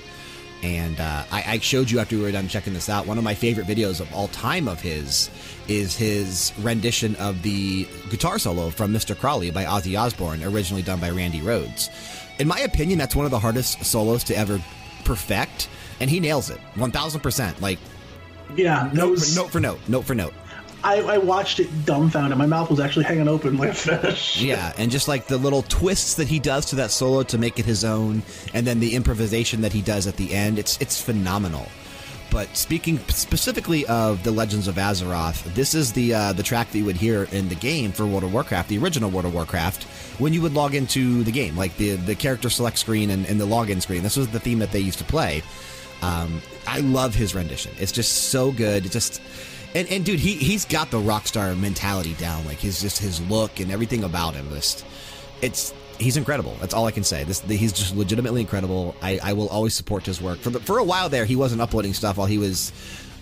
And 0.63 0.99
uh, 0.99 1.25
I, 1.31 1.45
I, 1.47 1.59
showed 1.59 1.91
you 1.91 1.99
after 1.99 2.17
we 2.17 2.23
were 2.23 2.33
done 2.33 2.49
checking 2.49 2.73
this 2.73 2.89
out. 2.89 3.07
One 3.07 3.19
of 3.19 3.25
my 3.25 3.35
favorite 3.35 3.67
videos 3.67 4.01
of 4.01 4.13
all 4.15 4.29
time 4.29 4.67
of 4.67 4.81
his 4.81 5.29
is 5.69 5.95
his 5.95 6.55
rendition 6.59 7.17
of 7.17 7.43
the 7.43 7.87
guitar 8.09 8.39
solo 8.39 8.71
from 8.71 8.91
Mr. 8.91 9.19
Crowley 9.19 9.51
by 9.51 9.65
Ozzy 9.65 10.01
Osbourne, 10.01 10.43
originally 10.43 10.83
done 10.83 11.01
by 11.01 11.11
Randy 11.11 11.41
Rhoads. 11.41 11.91
In 12.39 12.49
my 12.49 12.61
opinion, 12.61 12.99
that's 12.99 13.15
one 13.15 13.27
of 13.27 13.31
the 13.31 13.39
hardest 13.39 13.85
solos 13.85 14.25
to 14.25 14.37
ever 14.39 14.59
perfect, 15.05 15.69
and 16.01 16.09
he 16.09 16.19
nails 16.19 16.49
it 16.49 16.59
1000%. 16.77 17.61
Like, 17.61 17.79
yeah, 18.57 18.91
note, 18.95 19.11
was... 19.11 19.37
note 19.37 19.51
for 19.51 19.61
note, 19.61 19.81
note 19.87 20.07
for 20.07 20.15
note. 20.15 20.33
I, 20.85 21.01
I, 21.01 21.19
watched 21.19 21.61
it 21.61 21.87
dumbfounded. 21.87 22.37
My 22.37 22.47
mouth 22.47 22.71
was 22.71 22.79
actually 22.79 23.07
hanging 23.07 23.27
open 23.27 23.57
like 23.57 23.71
a 23.71 23.75
fish. 23.75 24.41
Yeah, 24.41 24.73
and 24.77 24.91
just 24.91 25.09
like 25.09 25.27
the 25.27 25.39
little 25.39 25.63
twists 25.63 26.15
that 26.17 26.29
he 26.29 26.39
does 26.39 26.67
to 26.67 26.77
that 26.77 26.91
solo 26.91 27.23
to 27.25 27.39
make 27.39 27.59
it 27.59 27.65
his 27.65 27.85
own, 27.85 28.23
and 28.53 28.67
then 28.67 28.81
the 28.81 28.95
improvisation 28.95 29.63
that 29.63 29.73
he 29.73 29.81
does 29.81 30.07
at 30.07 30.17
the 30.17 30.35
end, 30.35 30.59
it's 30.59 30.81
it's 30.81 31.01
phenomenal. 31.01 31.67
But 32.31 32.57
speaking 32.57 32.99
specifically 33.09 33.87
of 33.87 34.25
the 34.25 34.33
Legends 34.33 34.67
of 34.69 34.75
Azeroth, 34.75 35.43
this 35.55 35.75
is 35.75 35.93
the 35.93 36.13
uh, 36.13 36.33
the 36.33 36.43
track 36.43 36.71
that 36.71 36.79
you 36.79 36.85
would 36.85 36.97
hear 36.97 37.25
in 37.33 37.49
the 37.49 37.55
game 37.55 37.93
for 37.93 38.05
World 38.05 38.25
of 38.25 38.33
Warcraft, 38.33 38.69
the 38.69 38.79
original 38.79 39.09
World 39.09 39.25
of 39.25 39.35
Warcraft, 39.35 39.85
when 40.19 40.35
you 40.35 40.43
would 40.43 40.53
log 40.53 40.75
into 40.75 41.23
the 41.25 41.33
game, 41.33 41.57
like 41.57 41.77
the 41.77 41.97
the 41.97 42.15
character 42.15 42.51
select 42.51 42.79
screen 42.79 43.11
and, 43.11 43.25
and 43.27 43.41
the 43.41 43.47
login 43.47 43.81
screen. 43.81 44.03
This 44.03 44.17
was 44.17 44.29
the 44.29 44.41
theme 44.41 44.59
that 44.59 44.73
they 44.73 44.81
used 44.81 44.99
to 44.99 45.05
play. 45.05 45.43
Um, 46.03 46.43
I 46.67 46.81
love 46.81 47.15
his 47.15 47.35
rendition. 47.35 47.73
It's 47.79 47.93
just 47.93 48.31
so 48.31 48.53
good. 48.53 48.85
It 48.85 48.93
just 48.93 49.23
and, 49.75 49.89
and 49.89 50.05
dude, 50.05 50.21
he 50.21 50.35
he's 50.35 50.65
got 50.65 50.91
the 50.91 50.99
rock 50.99 51.27
star 51.27 51.55
mentality 51.55 52.15
down. 52.15 52.45
Like 52.47 52.59
his 52.59 52.81
just 52.81 52.99
his 52.99 53.21
look 53.29 53.61
and 53.61 53.71
everything 53.71 54.05
about 54.05 54.35
him. 54.35 54.49
Just 54.51 54.85
it's 55.43 55.75
he's 55.99 56.17
incredible. 56.17 56.57
That's 56.61 56.75
all 56.75 56.87
I 56.87 56.93
can 56.93 57.05
say. 57.05 57.25
This 57.25 57.41
he's 57.41 57.73
just 57.73 57.97
legitimately 57.97 58.41
incredible. 58.41 58.95
I, 59.03 59.19
I 59.23 59.33
will 59.33 59.49
always 59.49 59.75
support 59.75 60.07
his 60.07 60.21
work. 60.21 60.39
For 60.39 60.51
the, 60.51 60.61
for 60.61 60.79
a 60.79 60.85
while 60.85 61.09
there, 61.09 61.25
he 61.25 61.37
wasn't 61.37 61.61
uploading 61.61 61.93
stuff 61.93 62.17
while 62.17 62.27
he 62.27 62.39
was 62.39 62.73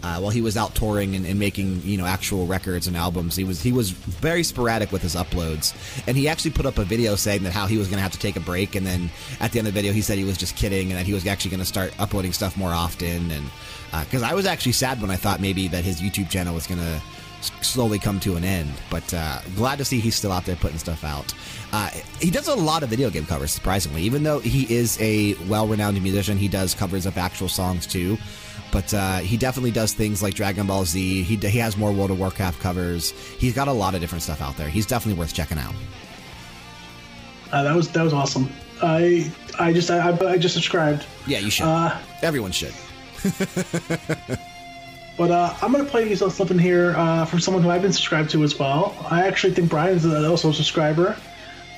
uh, 0.02 0.18
while 0.18 0.30
he 0.30 0.40
was 0.40 0.56
out 0.56 0.74
touring 0.74 1.14
and, 1.14 1.24
and, 1.24 1.38
making 1.38 1.80
you 1.84 1.96
know 1.96 2.04
actual 2.04 2.46
records 2.46 2.86
and 2.86 2.96
albums. 2.96 3.36
He 3.36 3.44
was 3.44 3.62
he 3.62 3.72
was 3.72 3.90
very 3.90 4.42
sporadic 4.42 4.92
with 4.92 5.00
his 5.00 5.14
uploads, 5.14 5.74
and 6.06 6.16
he 6.16 6.28
actually 6.28 6.50
put 6.50 6.66
up 6.66 6.78
a 6.78 6.84
video 6.84 7.14
saying 7.14 7.44
that 7.44 7.52
how 7.52 7.66
he 7.66 7.78
was 7.78 7.86
going 7.86 7.98
to 7.98 8.02
have 8.02 8.12
to 8.12 8.18
take 8.18 8.36
a 8.36 8.40
break, 8.40 8.74
and 8.74 8.86
then 8.86 9.10
at 9.40 9.52
the 9.52 9.58
end 9.58 9.68
of 9.68 9.74
the 9.74 9.78
video, 9.78 9.92
he 9.92 10.02
said 10.02 10.18
he 10.18 10.24
was 10.24 10.36
just 10.36 10.56
kidding 10.56 10.90
and 10.90 10.98
that 10.98 11.06
he 11.06 11.12
was 11.12 11.26
actually 11.26 11.52
going 11.52 11.60
to 11.60 11.66
start 11.66 11.94
uploading 12.00 12.32
stuff 12.32 12.56
more 12.56 12.72
often 12.72 13.30
and 13.30 13.44
because 14.01 14.23
uh, 14.23 14.27
I 14.27 14.35
was 14.35 14.47
actually 14.47 14.73
sad 14.73 15.01
when 15.01 15.10
I 15.10 15.16
thought 15.16 15.40
maybe 15.40 15.69
that 15.69 15.85
his 15.85 16.01
YouTube 16.01 16.31
channel 16.31 16.55
was 16.55 16.66
going 16.66 16.81
to 16.81 17.01
slowly 17.60 17.98
come 17.98 18.20
to 18.20 18.36
an 18.36 18.44
end. 18.44 18.73
But 18.90 19.12
uh, 19.12 19.40
glad 19.56 19.78
to 19.78 19.85
see 19.85 20.01
he's 20.01 20.14
still 20.14 20.32
out 20.32 20.44
there 20.44 20.56
putting 20.56 20.78
stuff 20.78 21.05
out. 21.05 21.35
Uh, 21.73 21.90
he 22.20 22.31
does 22.31 22.48
a 22.48 22.55
lot 22.55 22.82
of 22.82 22.89
video 22.89 23.10
game 23.10 23.27
covers, 23.27 23.51
surprisingly. 23.51 24.02
Even 24.02 24.23
though 24.23 24.39
he 24.39 24.73
is 24.74 25.01
a 25.01 25.35
well 25.48 25.66
renowned 25.66 26.01
musician, 26.02 26.39
he 26.39 26.48
does 26.48 26.74
covers 26.74 27.06
of 27.06 27.19
actual 27.19 27.48
songs 27.48 27.86
too. 27.86 28.16
But 28.70 28.93
uh, 28.94 29.19
he 29.19 29.36
definitely 29.36 29.70
does 29.70 29.93
things 29.93 30.23
like 30.23 30.35
Dragon 30.35 30.66
Ball 30.66 30.86
Z. 30.86 31.23
He, 31.24 31.36
he 31.36 31.59
has 31.59 31.77
more 31.77 31.93
World 31.93 32.10
of 32.10 32.19
Warcraft 32.19 32.59
covers. 32.60 33.10
He's 33.10 33.55
got 33.55 33.69
a 33.69 33.73
lot 33.73 33.94
of 33.94 34.01
different 34.01 34.23
stuff 34.23 34.40
out 34.40 34.56
there. 34.56 34.69
He's 34.69 34.86
definitely 34.86 35.19
worth 35.19 35.35
checking 35.35 35.59
out. 35.59 35.74
Uh, 37.52 37.62
that 37.64 37.77
was 37.77 37.90
that 37.90 38.02
was 38.02 38.14
awesome. 38.14 38.51
I 38.82 39.31
I 39.59 39.74
just 39.74 39.90
I, 39.90 40.16
I 40.27 40.39
just 40.39 40.55
subscribed. 40.55 41.05
Yeah, 41.27 41.39
you 41.39 41.51
should. 41.51 41.66
Uh, 41.66 41.98
Everyone 42.23 42.51
should. 42.51 42.73
but 45.16 45.30
uh, 45.30 45.54
I'm 45.62 45.72
going 45.72 45.84
to 45.84 45.90
play 45.90 46.08
you 46.08 46.16
something 46.16 46.58
here 46.58 46.94
uh, 46.96 47.24
from 47.24 47.40
someone 47.40 47.62
who 47.62 47.70
I've 47.70 47.82
been 47.82 47.92
subscribed 47.92 48.30
to 48.30 48.42
as 48.42 48.58
well. 48.58 48.96
I 49.10 49.26
actually 49.26 49.54
think 49.54 49.70
Brian's 49.70 50.06
also 50.06 50.50
a 50.50 50.54
subscriber. 50.54 51.16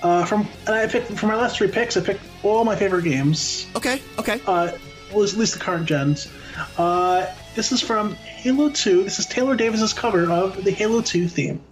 Uh, 0.03 0.25
from 0.25 0.47
and 0.67 0.75
I 0.75 0.87
picked 0.87 1.13
for 1.19 1.27
my 1.27 1.35
last 1.35 1.57
three 1.57 1.69
picks, 1.69 1.97
I 1.97 2.03
picked 2.03 2.21
all 2.43 2.65
my 2.65 2.77
favorite 2.77 3.05
games. 3.05 3.67
Okay, 3.75 4.03
okay. 4.19 4.41
Uh, 4.47 4.73
well, 5.13 5.25
at 5.25 5.33
least 5.35 5.55
the 5.55 5.61
current 5.61 5.87
gens. 5.87 6.31
Uh, 6.77 7.27
this 7.55 7.73
is 7.73 7.81
from 7.81 8.15
Halo 8.15 8.69
2. 8.69 9.05
This 9.05 9.19
is 9.19 9.27
Taylor 9.27 9.57
Davis's 9.57 9.93
cover 9.93 10.31
of 10.31 10.63
the 10.65 10.71
Halo 10.71 11.01
2 11.01 11.29
theme. 11.29 11.63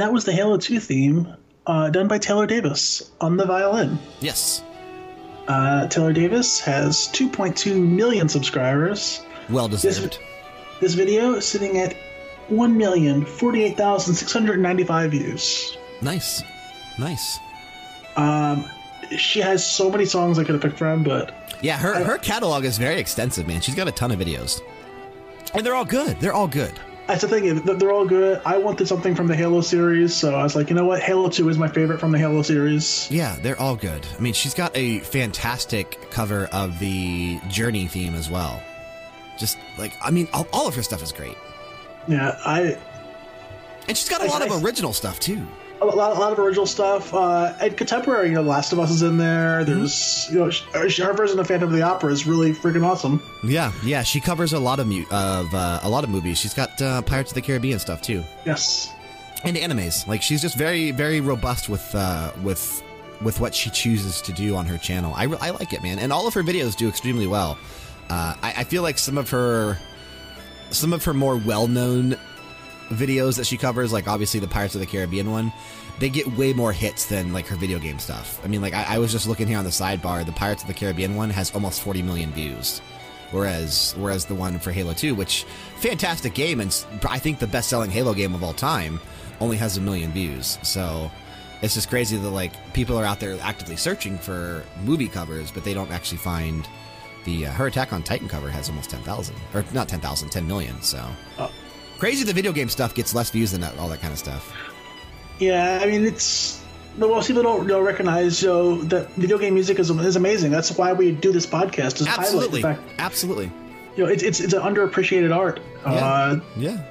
And 0.00 0.08
that 0.08 0.14
was 0.14 0.24
the 0.24 0.32
Halo 0.32 0.56
2 0.56 0.80
theme 0.80 1.36
uh, 1.66 1.90
done 1.90 2.08
by 2.08 2.16
Taylor 2.16 2.46
Davis 2.46 3.10
on 3.20 3.36
the 3.36 3.44
violin. 3.44 3.98
Yes. 4.20 4.64
Uh, 5.46 5.88
Taylor 5.88 6.14
Davis 6.14 6.58
has 6.60 7.08
2.2 7.08 7.78
million 7.78 8.26
subscribers. 8.26 9.20
Well 9.50 9.68
deserved. 9.68 10.18
This 10.80 10.94
video 10.94 11.34
is 11.34 11.46
sitting 11.46 11.76
at 11.76 11.94
1,048,695 12.48 15.10
views. 15.10 15.76
Nice. 16.00 16.44
Nice. 16.98 17.38
Um, 18.16 18.64
she 19.18 19.40
has 19.40 19.66
so 19.66 19.90
many 19.90 20.06
songs 20.06 20.38
I 20.38 20.44
could 20.44 20.54
have 20.54 20.62
picked 20.62 20.78
from, 20.78 21.04
but 21.04 21.34
Yeah, 21.60 21.76
her, 21.76 22.02
her 22.02 22.16
catalog 22.16 22.64
is 22.64 22.78
very 22.78 22.98
extensive, 22.98 23.46
man. 23.46 23.60
She's 23.60 23.74
got 23.74 23.86
a 23.86 23.92
ton 23.92 24.12
of 24.12 24.18
videos. 24.18 24.62
And 25.52 25.66
they're 25.66 25.74
all 25.74 25.84
good. 25.84 26.18
They're 26.20 26.32
all 26.32 26.48
good. 26.48 26.72
That's 27.10 27.22
the 27.22 27.28
thing. 27.28 27.54
They're 27.78 27.90
all 27.92 28.06
good. 28.06 28.40
I 28.44 28.58
wanted 28.58 28.86
something 28.88 29.14
from 29.14 29.26
the 29.26 29.34
Halo 29.36 29.60
series, 29.60 30.14
so 30.14 30.34
I 30.34 30.42
was 30.42 30.54
like, 30.54 30.70
you 30.70 30.76
know 30.76 30.84
what? 30.84 31.00
Halo 31.00 31.28
2 31.28 31.48
is 31.48 31.58
my 31.58 31.68
favorite 31.68 31.98
from 31.98 32.12
the 32.12 32.18
Halo 32.18 32.42
series. 32.42 33.10
Yeah, 33.10 33.36
they're 33.42 33.58
all 33.60 33.76
good. 33.76 34.06
I 34.16 34.20
mean, 34.20 34.32
she's 34.32 34.54
got 34.54 34.70
a 34.76 35.00
fantastic 35.00 36.10
cover 36.10 36.48
of 36.52 36.78
the 36.78 37.40
Journey 37.48 37.86
theme 37.86 38.14
as 38.14 38.30
well. 38.30 38.62
Just 39.38 39.58
like, 39.78 39.92
I 40.02 40.10
mean, 40.10 40.28
all, 40.32 40.46
all 40.52 40.68
of 40.68 40.74
her 40.74 40.82
stuff 40.82 41.02
is 41.02 41.12
great. 41.12 41.36
Yeah, 42.08 42.38
I 42.44 42.76
And 43.88 43.96
she's 43.96 44.08
got 44.08 44.22
a 44.22 44.26
lot 44.26 44.42
I- 44.42 44.46
of 44.46 44.64
original 44.64 44.92
stuff 44.92 45.18
too. 45.20 45.46
A 45.82 45.86
lot, 45.86 46.16
a 46.16 46.20
lot 46.20 46.32
of 46.32 46.38
original 46.38 46.66
stuff 46.66 47.12
uh, 47.14 47.54
and 47.60 47.76
contemporary. 47.76 48.28
You 48.28 48.34
know, 48.36 48.42
Last 48.42 48.72
of 48.72 48.78
Us 48.78 48.90
is 48.90 49.02
in 49.02 49.16
there. 49.18 49.64
There's 49.64 50.28
you 50.30 50.38
know 50.38 50.50
her 50.72 51.12
version 51.14 51.38
of 51.38 51.46
Phantom 51.46 51.68
of 51.68 51.74
the 51.74 51.82
Opera 51.82 52.12
is 52.12 52.26
really 52.26 52.52
freaking 52.52 52.84
awesome. 52.84 53.22
Yeah, 53.42 53.72
yeah. 53.84 54.02
She 54.02 54.20
covers 54.20 54.52
a 54.52 54.58
lot 54.58 54.78
of 54.80 54.86
mu- 54.86 55.06
of 55.10 55.52
uh, 55.54 55.80
a 55.82 55.88
lot 55.88 56.04
of 56.04 56.10
movies. 56.10 56.38
She's 56.38 56.54
got 56.54 56.80
uh, 56.82 57.02
Pirates 57.02 57.30
of 57.30 57.34
the 57.34 57.42
Caribbean 57.42 57.78
stuff 57.78 58.02
too, 58.02 58.22
Yes. 58.44 58.92
and 59.44 59.56
animes. 59.56 60.06
Like 60.06 60.22
she's 60.22 60.42
just 60.42 60.56
very 60.56 60.90
very 60.90 61.20
robust 61.20 61.68
with 61.68 61.94
uh, 61.94 62.32
with 62.42 62.82
with 63.22 63.38
what 63.40 63.54
she 63.54 63.68
chooses 63.70 64.20
to 64.22 64.32
do 64.32 64.56
on 64.56 64.66
her 64.66 64.78
channel. 64.78 65.12
I, 65.14 65.24
I 65.24 65.50
like 65.50 65.72
it, 65.72 65.82
man, 65.82 65.98
and 65.98 66.12
all 66.12 66.26
of 66.26 66.34
her 66.34 66.42
videos 66.42 66.74
do 66.76 66.88
extremely 66.88 67.26
well. 67.26 67.58
Uh, 68.08 68.34
I, 68.42 68.54
I 68.58 68.64
feel 68.64 68.82
like 68.82 68.98
some 68.98 69.16
of 69.18 69.30
her 69.30 69.76
some 70.70 70.92
of 70.92 71.04
her 71.04 71.14
more 71.14 71.36
well 71.36 71.66
known 71.66 72.16
videos 72.90 73.36
that 73.36 73.46
she 73.46 73.56
covers, 73.56 73.92
like 73.92 74.08
obviously 74.08 74.40
the 74.40 74.48
Pirates 74.48 74.74
of 74.74 74.80
the 74.80 74.86
Caribbean 74.86 75.30
one, 75.30 75.52
they 75.98 76.08
get 76.08 76.26
way 76.36 76.52
more 76.52 76.72
hits 76.72 77.06
than 77.06 77.32
like 77.32 77.46
her 77.46 77.56
video 77.56 77.78
game 77.78 77.98
stuff. 77.98 78.40
I 78.44 78.48
mean, 78.48 78.60
like 78.60 78.74
I, 78.74 78.94
I 78.94 78.98
was 78.98 79.12
just 79.12 79.26
looking 79.26 79.46
here 79.46 79.58
on 79.58 79.64
the 79.64 79.70
sidebar, 79.70 80.24
the 80.24 80.32
Pirates 80.32 80.62
of 80.62 80.68
the 80.68 80.74
Caribbean 80.74 81.14
one 81.14 81.30
has 81.30 81.54
almost 81.54 81.82
40 81.82 82.02
million 82.02 82.30
views. 82.32 82.80
Whereas, 83.30 83.94
whereas 83.96 84.24
the 84.24 84.34
one 84.34 84.58
for 84.58 84.72
Halo 84.72 84.92
2, 84.92 85.14
which 85.14 85.44
fantastic 85.76 86.34
game 86.34 86.60
and 86.60 86.84
I 87.08 87.20
think 87.20 87.38
the 87.38 87.46
best-selling 87.46 87.90
Halo 87.90 88.12
game 88.12 88.34
of 88.34 88.42
all 88.42 88.52
time, 88.52 89.00
only 89.40 89.56
has 89.56 89.76
a 89.76 89.80
million 89.80 90.10
views. 90.10 90.58
So 90.62 91.10
it's 91.62 91.74
just 91.74 91.88
crazy 91.88 92.16
that 92.16 92.30
like 92.30 92.52
people 92.72 92.96
are 92.96 93.04
out 93.04 93.20
there 93.20 93.38
actively 93.40 93.76
searching 93.76 94.18
for 94.18 94.64
movie 94.84 95.08
covers, 95.08 95.52
but 95.52 95.62
they 95.62 95.74
don't 95.74 95.92
actually 95.92 96.18
find 96.18 96.68
the 97.24 97.46
uh, 97.46 97.52
her 97.52 97.66
Attack 97.66 97.92
on 97.92 98.02
Titan 98.02 98.28
cover 98.28 98.48
has 98.48 98.68
almost 98.68 98.90
10,000 98.90 99.36
or 99.54 99.64
not 99.72 99.88
10,000, 99.88 100.30
10 100.30 100.46
million. 100.48 100.80
So 100.82 101.06
crazy 102.00 102.24
the 102.24 102.32
video 102.32 102.50
game 102.50 102.68
stuff 102.68 102.94
gets 102.94 103.14
less 103.14 103.30
views 103.30 103.52
than 103.52 103.60
that, 103.60 103.78
all 103.78 103.88
that 103.88 104.00
kind 104.00 104.12
of 104.12 104.18
stuff. 104.18 104.52
Yeah, 105.38 105.78
I 105.80 105.86
mean 105.86 106.04
it's. 106.04 106.58
But 106.98 107.08
most 107.08 107.28
people 107.28 107.44
don't, 107.44 107.68
don't 107.68 107.84
recognize, 107.84 108.42
you 108.42 108.48
know, 108.48 108.82
that 108.82 109.10
video 109.12 109.38
game 109.38 109.54
music 109.54 109.78
is, 109.78 109.90
is 109.90 110.16
amazing. 110.16 110.50
That's 110.50 110.76
why 110.76 110.92
we 110.92 111.12
do 111.12 111.30
this 111.30 111.46
podcast. 111.46 111.98
To 111.98 112.10
Absolutely, 112.10 112.62
Highlight 112.62 112.78
the 112.78 112.82
fact, 112.84 113.00
absolutely. 113.00 113.52
you 113.96 114.04
know, 114.04 114.10
it's 114.10 114.24
it's, 114.24 114.40
it's 114.40 114.52
an 114.52 114.62
underappreciated 114.62 115.34
art. 115.34 115.60
Uh, 115.84 116.40
Yeah. 116.56 116.84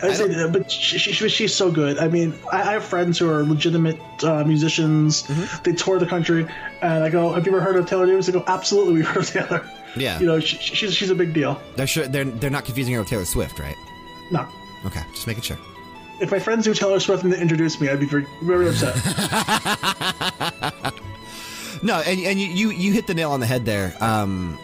Say, 0.00 0.50
but 0.50 0.68
she, 0.68 0.98
she, 0.98 1.28
she's 1.28 1.54
so 1.54 1.70
good. 1.70 1.98
I 1.98 2.08
mean, 2.08 2.34
I, 2.50 2.60
I 2.62 2.72
have 2.72 2.82
friends 2.82 3.20
who 3.20 3.30
are 3.30 3.44
legitimate 3.44 4.00
uh, 4.24 4.42
musicians. 4.42 5.22
Mm-hmm. 5.22 5.62
They 5.62 5.72
tour 5.74 6.00
the 6.00 6.06
country, 6.06 6.48
and 6.82 7.04
I 7.04 7.08
go, 7.08 7.32
"Have 7.32 7.46
you 7.46 7.52
ever 7.52 7.60
heard 7.60 7.76
of 7.76 7.86
Taylor 7.86 8.06
Davis?" 8.06 8.26
They 8.26 8.32
go, 8.32 8.42
"Absolutely, 8.48 8.94
we've 8.94 9.06
heard 9.06 9.18
of 9.18 9.30
Taylor." 9.30 9.64
Yeah. 9.94 10.18
You 10.18 10.26
know, 10.26 10.40
she, 10.40 10.56
she's 10.56 10.92
she's 10.92 11.10
a 11.10 11.14
big 11.14 11.32
deal. 11.32 11.62
They're 11.76 11.86
sure 11.86 12.08
they're 12.08 12.24
they're 12.24 12.50
not 12.50 12.64
confusing 12.64 12.94
her 12.94 13.00
with 13.00 13.10
Taylor 13.10 13.24
Swift, 13.24 13.60
right? 13.60 13.76
No, 14.32 14.48
Okay, 14.86 15.02
just 15.12 15.28
making 15.28 15.42
sure. 15.44 15.58
if 16.20 16.32
my 16.32 16.40
friends 16.40 16.66
knew 16.66 16.74
Taylor 16.74 16.98
Swift 16.98 17.22
and 17.22 17.32
they 17.32 17.40
introduced 17.40 17.80
me, 17.80 17.88
I'd 17.88 18.00
be 18.00 18.06
very, 18.06 18.26
very 18.42 18.68
upset. 18.68 18.96
No, 21.84 21.96
and 22.00 22.20
and 22.20 22.38
you, 22.40 22.46
you 22.46 22.70
you 22.70 22.92
hit 22.92 23.08
the 23.08 23.14
nail 23.14 23.32
on 23.32 23.40
the 23.40 23.46
head 23.46 23.64
there. 23.64 23.92
Um, 24.00 24.56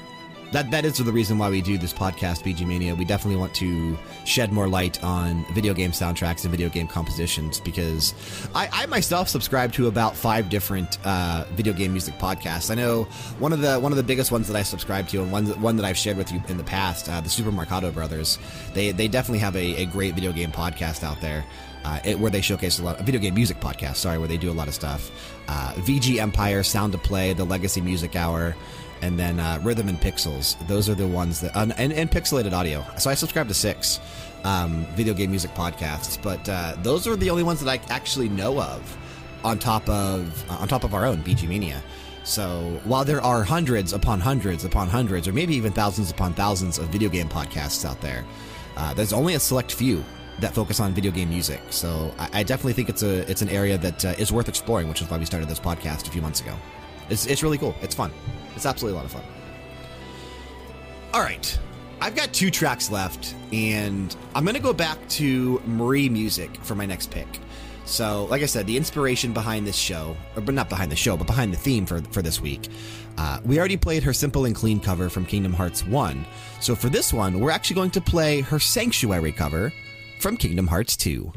that 0.53 0.70
that 0.70 0.85
is 0.85 0.97
the 0.97 1.12
reason 1.12 1.37
why 1.37 1.51
we 1.51 1.61
do 1.61 1.77
this 1.77 1.93
podcast, 1.93 2.43
BG 2.43 2.66
Mania. 2.66 2.95
We 2.95 3.05
definitely 3.05 3.39
want 3.39 3.55
to 3.57 3.99
shed 4.25 4.53
more 4.53 4.66
light 4.66 5.03
on 5.05 5.45
video 5.53 5.75
game 5.75 5.93
soundtracks 5.93 6.43
and 6.45 6.51
video 6.51 6.69
game 6.69 6.87
compositions 6.87 7.61
because 7.61 8.15
I, 8.55 8.69
I 8.73 8.87
myself 8.87 9.29
subscribe 9.29 9.73
to 9.75 9.89
about 9.89 10.16
five 10.16 10.49
different 10.49 10.99
uh, 11.05 11.45
video 11.53 11.73
game 11.73 11.93
music 11.93 12.15
podcasts. 12.19 12.70
I 12.70 12.75
know 12.77 13.05
one 13.39 13.53
of 13.53 13.61
the 13.61 13.79
one 13.79 13.93
of 13.93 13.97
the 13.97 14.03
biggest 14.03 14.33
ones 14.33 14.49
that 14.49 14.57
I 14.57 14.62
subscribe 14.62 15.09
to, 15.09 15.23
and 15.23 15.31
one 15.31 15.47
one 15.61 15.77
that 15.77 15.85
I've 15.85 15.99
shared 15.99 16.16
with 16.16 16.33
you 16.33 16.43
in 16.49 16.57
the 16.57 16.65
past, 16.65 17.09
uh, 17.09 17.20
the 17.20 17.29
Super 17.29 17.51
Marcato 17.51 17.93
Brothers. 17.93 18.39
They 18.73 18.93
they 18.93 19.09
definitely 19.09 19.41
have 19.41 19.55
a, 19.57 19.83
a 19.83 19.87
great 19.87 20.15
video 20.15 20.33
game 20.33 20.51
podcast 20.51 21.05
out 21.05 21.20
there. 21.20 21.45
Uh, 21.85 22.01
it, 22.05 22.19
where 22.19 22.31
they 22.31 22.41
showcase 22.41 22.81
a 22.81 22.85
lot 22.85 22.99
of 22.99 23.07
video 23.07 23.20
game 23.20 23.35
music 23.35 23.61
podcast, 23.61 23.97
sorry, 23.97 24.19
where 24.19 24.27
they 24.27 24.37
do 24.37 24.51
a 24.51 24.53
lot 24.53 24.66
of 24.66 24.75
stuff. 24.75 25.11
Uh, 25.47 25.73
VG 25.77 26.19
Empire, 26.19 26.62
Sound 26.62 26.93
to 26.93 26.99
Play, 26.99 27.33
the 27.33 27.45
Legacy 27.45 27.81
Music 27.81 28.16
Hour, 28.16 28.57
and 29.03 29.19
then 29.19 29.41
uh, 29.41 29.61
Rhythm 29.62 29.89
and 29.89 30.01
Pixels. 30.01 30.57
Those 30.66 30.89
are 30.89 30.95
the 30.95 31.07
ones 31.07 31.41
that, 31.41 31.57
and, 31.57 31.73
and, 31.79 31.93
and 31.93 32.11
Pixelated 32.11 32.53
Audio. 32.53 32.85
So 32.99 33.11
I 33.11 33.15
subscribe 33.15 33.49
to 33.49 33.55
six 33.55 34.01
um, 34.45 34.87
video 34.95 35.15
game 35.15 35.31
music 35.31 35.53
podcasts, 35.53 36.20
but 36.23 36.49
uh, 36.49 36.77
those 36.83 37.07
are 37.07 37.16
the 37.16 37.31
only 37.31 37.43
ones 37.43 37.62
that 37.62 37.70
I 37.70 37.93
actually 37.93 38.29
know 38.29 38.61
of 38.61 38.97
on 39.45 39.59
top 39.59 39.89
of 39.89 40.51
uh, 40.51 40.55
on 40.55 40.69
top 40.69 40.85
of 40.85 40.95
our 40.95 41.05
own 41.07 41.19
BG 41.19 41.49
Mania. 41.49 41.83
So 42.25 42.81
while 42.85 43.05
there 43.05 43.23
are 43.23 43.43
hundreds 43.43 43.93
upon 43.93 44.20
hundreds 44.20 44.65
upon 44.65 44.89
hundreds, 44.89 45.27
or 45.27 45.33
maybe 45.33 45.55
even 45.55 45.73
thousands 45.73 46.11
upon 46.11 46.35
thousands 46.35 46.79
of 46.79 46.89
video 46.89 47.09
game 47.09 47.29
podcasts 47.29 47.89
out 47.89 48.01
there, 48.01 48.25
uh, 48.77 48.93
there's 48.95 49.12
only 49.12 49.35
a 49.35 49.41
select 49.41 49.73
few 49.73 50.05
that 50.41 50.55
focus 50.55 50.79
on 50.79 50.93
video 50.93 51.11
game 51.11 51.31
music. 51.31 51.61
So 51.70 52.15
I, 52.19 52.41
I 52.41 52.43
definitely 52.43 52.75
think 52.75 52.89
it's 52.89 53.03
a 53.03 53.29
it's 53.31 53.43
an 53.43 53.49
area 53.49 53.79
that 53.79 54.05
uh, 54.05 54.09
is 54.19 54.33
worth 54.33 54.49
exploring, 54.49 54.89
which 54.89 55.01
is 55.03 55.11
why 55.11 55.19
we 55.19 55.25
started 55.25 55.49
this 55.49 55.61
podcast 55.61 56.07
a 56.07 56.11
few 56.11 56.23
months 56.23 56.41
ago. 56.41 56.55
It's 57.09 57.26
it's 57.26 57.43
really 57.43 57.59
cool. 57.59 57.74
It's 57.82 57.94
fun. 57.94 58.12
It's 58.55 58.66
absolutely 58.66 58.98
a 58.98 59.02
lot 59.02 59.06
of 59.06 59.12
fun. 59.12 59.24
All 61.14 61.20
right. 61.20 61.59
I've 62.01 62.14
got 62.14 62.32
two 62.32 62.51
tracks 62.51 62.93
left, 62.93 63.35
and 63.52 64.14
I'm 64.35 64.44
going 64.44 64.55
to 64.55 64.62
go 64.62 64.72
back 64.72 64.98
to 65.10 65.60
Marie 65.66 66.09
music 66.09 66.55
for 66.62 66.76
my 66.76 66.86
next 66.86 67.10
pick. 67.10 67.26
So, 67.86 68.26
like 68.26 68.43
I 68.43 68.47
said, 68.47 68.66
the 68.66 68.76
inspiration 68.76 69.32
behind 69.32 69.66
this 69.66 69.76
show, 69.76 70.14
or 70.36 70.43
but 70.43 70.55
not 70.55 70.68
behind 70.68 70.93
the 70.93 70.97
show, 70.97 71.16
but 71.16 71.26
behind 71.26 71.52
the 71.52 71.56
theme 71.56 71.86
for, 71.86 72.02
for 72.12 72.22
this 72.22 72.40
week, 72.40 72.68
uh, 73.16 73.40
we 73.44 73.59
already 73.59 73.78
played 73.78 74.02
her 74.02 74.12
Simple 74.12 74.44
and 74.44 74.55
Clean 74.55 74.78
cover 74.78 75.09
from 75.09 75.24
Kingdom 75.24 75.55
Hearts 75.55 75.85
1. 75.86 76.24
So, 76.60 76.76
for 76.76 76.89
this 76.89 77.12
one, 77.12 77.40
we're 77.40 77.51
actually 77.51 77.76
going 77.76 77.90
to 77.93 78.01
play 78.01 78.43
her 78.43 78.60
Sanctuary 78.60 79.32
cover 79.32 79.72
from 80.20 80.36
Kingdom 80.36 80.66
Hearts 80.66 80.97
2. 80.97 81.32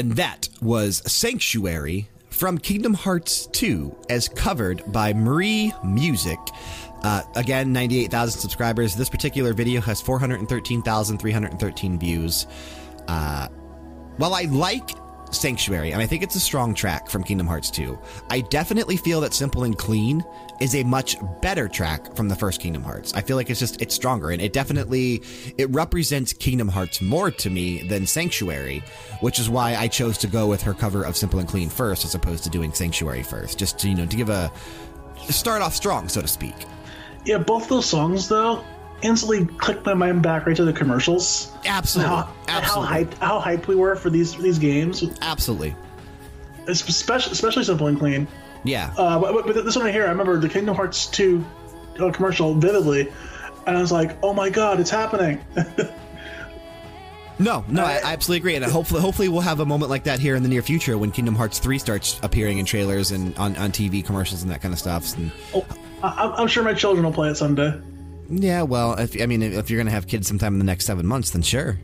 And 0.00 0.12
that 0.12 0.48
was 0.62 1.02
Sanctuary 1.04 2.08
from 2.30 2.56
Kingdom 2.56 2.94
Hearts 2.94 3.44
2, 3.48 3.94
as 4.08 4.30
covered 4.30 4.82
by 4.90 5.12
Marie 5.12 5.74
Music. 5.84 6.38
Uh, 7.02 7.20
again, 7.36 7.70
98,000 7.74 8.40
subscribers. 8.40 8.96
This 8.96 9.10
particular 9.10 9.52
video 9.52 9.82
has 9.82 10.00
413,313 10.00 11.98
views. 11.98 12.46
Uh, 13.08 13.48
while 14.16 14.32
I 14.32 14.44
like 14.44 14.88
Sanctuary, 15.40 15.92
and 15.92 16.02
I 16.02 16.06
think 16.06 16.22
it's 16.22 16.34
a 16.34 16.40
strong 16.40 16.74
track 16.74 17.08
from 17.08 17.24
Kingdom 17.24 17.46
Hearts 17.46 17.70
2, 17.70 17.98
I 18.28 18.42
definitely 18.42 18.96
feel 18.96 19.20
that 19.22 19.32
Simple 19.32 19.64
and 19.64 19.76
Clean 19.76 20.24
is 20.60 20.74
a 20.74 20.84
much 20.84 21.16
better 21.40 21.66
track 21.66 22.14
from 22.14 22.28
the 22.28 22.36
first 22.36 22.60
Kingdom 22.60 22.82
Hearts. 22.82 23.14
I 23.14 23.22
feel 23.22 23.36
like 23.36 23.48
it's 23.48 23.58
just, 23.58 23.80
it's 23.80 23.94
stronger, 23.94 24.30
and 24.30 24.42
it 24.42 24.52
definitely, 24.52 25.22
it 25.56 25.70
represents 25.70 26.32
Kingdom 26.32 26.68
Hearts 26.68 27.00
more 27.00 27.30
to 27.30 27.50
me 27.50 27.82
than 27.82 28.06
Sanctuary, 28.06 28.82
which 29.20 29.38
is 29.38 29.48
why 29.48 29.74
I 29.76 29.88
chose 29.88 30.18
to 30.18 30.26
go 30.26 30.46
with 30.46 30.62
her 30.62 30.74
cover 30.74 31.02
of 31.02 31.16
Simple 31.16 31.38
and 31.38 31.48
Clean 31.48 31.68
first, 31.68 32.04
as 32.04 32.14
opposed 32.14 32.44
to 32.44 32.50
doing 32.50 32.72
Sanctuary 32.72 33.22
first, 33.22 33.58
just 33.58 33.78
to, 33.78 33.88
you 33.88 33.94
know, 33.94 34.06
to 34.06 34.16
give 34.16 34.28
a, 34.28 34.52
start 35.30 35.62
off 35.62 35.74
strong, 35.74 36.08
so 36.08 36.20
to 36.20 36.28
speak. 36.28 36.54
Yeah, 37.24 37.38
both 37.38 37.68
those 37.68 37.86
songs 37.86 38.28
though 38.28 38.64
instantly 39.02 39.46
clicked 39.46 39.84
my 39.86 39.94
mind 39.94 40.22
back 40.22 40.46
right 40.46 40.56
to 40.56 40.64
the 40.64 40.72
commercials. 40.72 41.52
Absolutely, 41.64 42.14
How, 42.14 42.32
absolutely, 42.48 42.88
how 42.88 43.04
hyped 43.04 43.14
how 43.18 43.40
hyped 43.40 43.66
we 43.66 43.76
were 43.76 43.96
for 43.96 44.10
these 44.10 44.34
for 44.34 44.42
these 44.42 44.58
games, 44.58 45.04
absolutely. 45.22 45.74
especially 46.66 47.32
especially 47.32 47.64
simple 47.64 47.86
and 47.86 47.98
clean. 47.98 48.28
Yeah, 48.62 48.92
Uh, 48.98 49.18
but, 49.18 49.46
but 49.46 49.64
this 49.64 49.74
one 49.76 49.86
right 49.86 49.94
here, 49.94 50.04
I 50.04 50.10
remember 50.10 50.38
the 50.38 50.48
Kingdom 50.48 50.74
Hearts 50.74 51.06
2 51.06 51.42
uh, 51.98 52.10
commercial 52.10 52.54
vividly, 52.54 53.10
and 53.66 53.76
I 53.76 53.80
was 53.80 53.90
like, 53.90 54.18
"Oh 54.22 54.34
my 54.34 54.50
god, 54.50 54.80
it's 54.80 54.90
happening!" 54.90 55.40
No, 57.38 57.64
no, 57.68 57.82
I, 57.84 57.92
I 58.04 58.12
absolutely 58.12 58.36
agree, 58.36 58.54
and 58.56 58.64
hopefully, 58.66 59.00
hopefully, 59.00 59.28
we'll 59.28 59.40
have 59.40 59.60
a 59.60 59.64
moment 59.64 59.88
like 59.88 60.04
that 60.04 60.20
here 60.20 60.36
in 60.36 60.42
the 60.42 60.48
near 60.50 60.60
future 60.60 60.98
when 60.98 61.10
Kingdom 61.10 61.34
Hearts 61.34 61.58
three 61.58 61.78
starts 61.78 62.20
appearing 62.22 62.58
in 62.58 62.66
trailers 62.66 63.12
and 63.12 63.34
on, 63.38 63.56
on 63.56 63.72
TV 63.72 64.04
commercials 64.04 64.42
and 64.42 64.50
that 64.50 64.60
kind 64.60 64.74
of 64.74 64.78
stuff. 64.78 65.16
And 65.16 65.32
oh, 65.54 65.64
I'm 66.02 66.48
sure 66.48 66.62
my 66.62 66.74
children 66.74 67.02
will 67.02 67.14
play 67.14 67.30
it 67.30 67.36
someday. 67.36 67.80
Yeah, 68.30 68.62
well, 68.62 68.94
if 68.94 69.20
I 69.20 69.26
mean, 69.26 69.42
if 69.42 69.70
you're 69.70 69.78
gonna 69.78 69.90
have 69.90 70.06
kids 70.06 70.28
sometime 70.28 70.54
in 70.54 70.58
the 70.58 70.64
next 70.64 70.84
seven 70.86 71.06
months, 71.06 71.30
then 71.30 71.42
sure, 71.42 71.80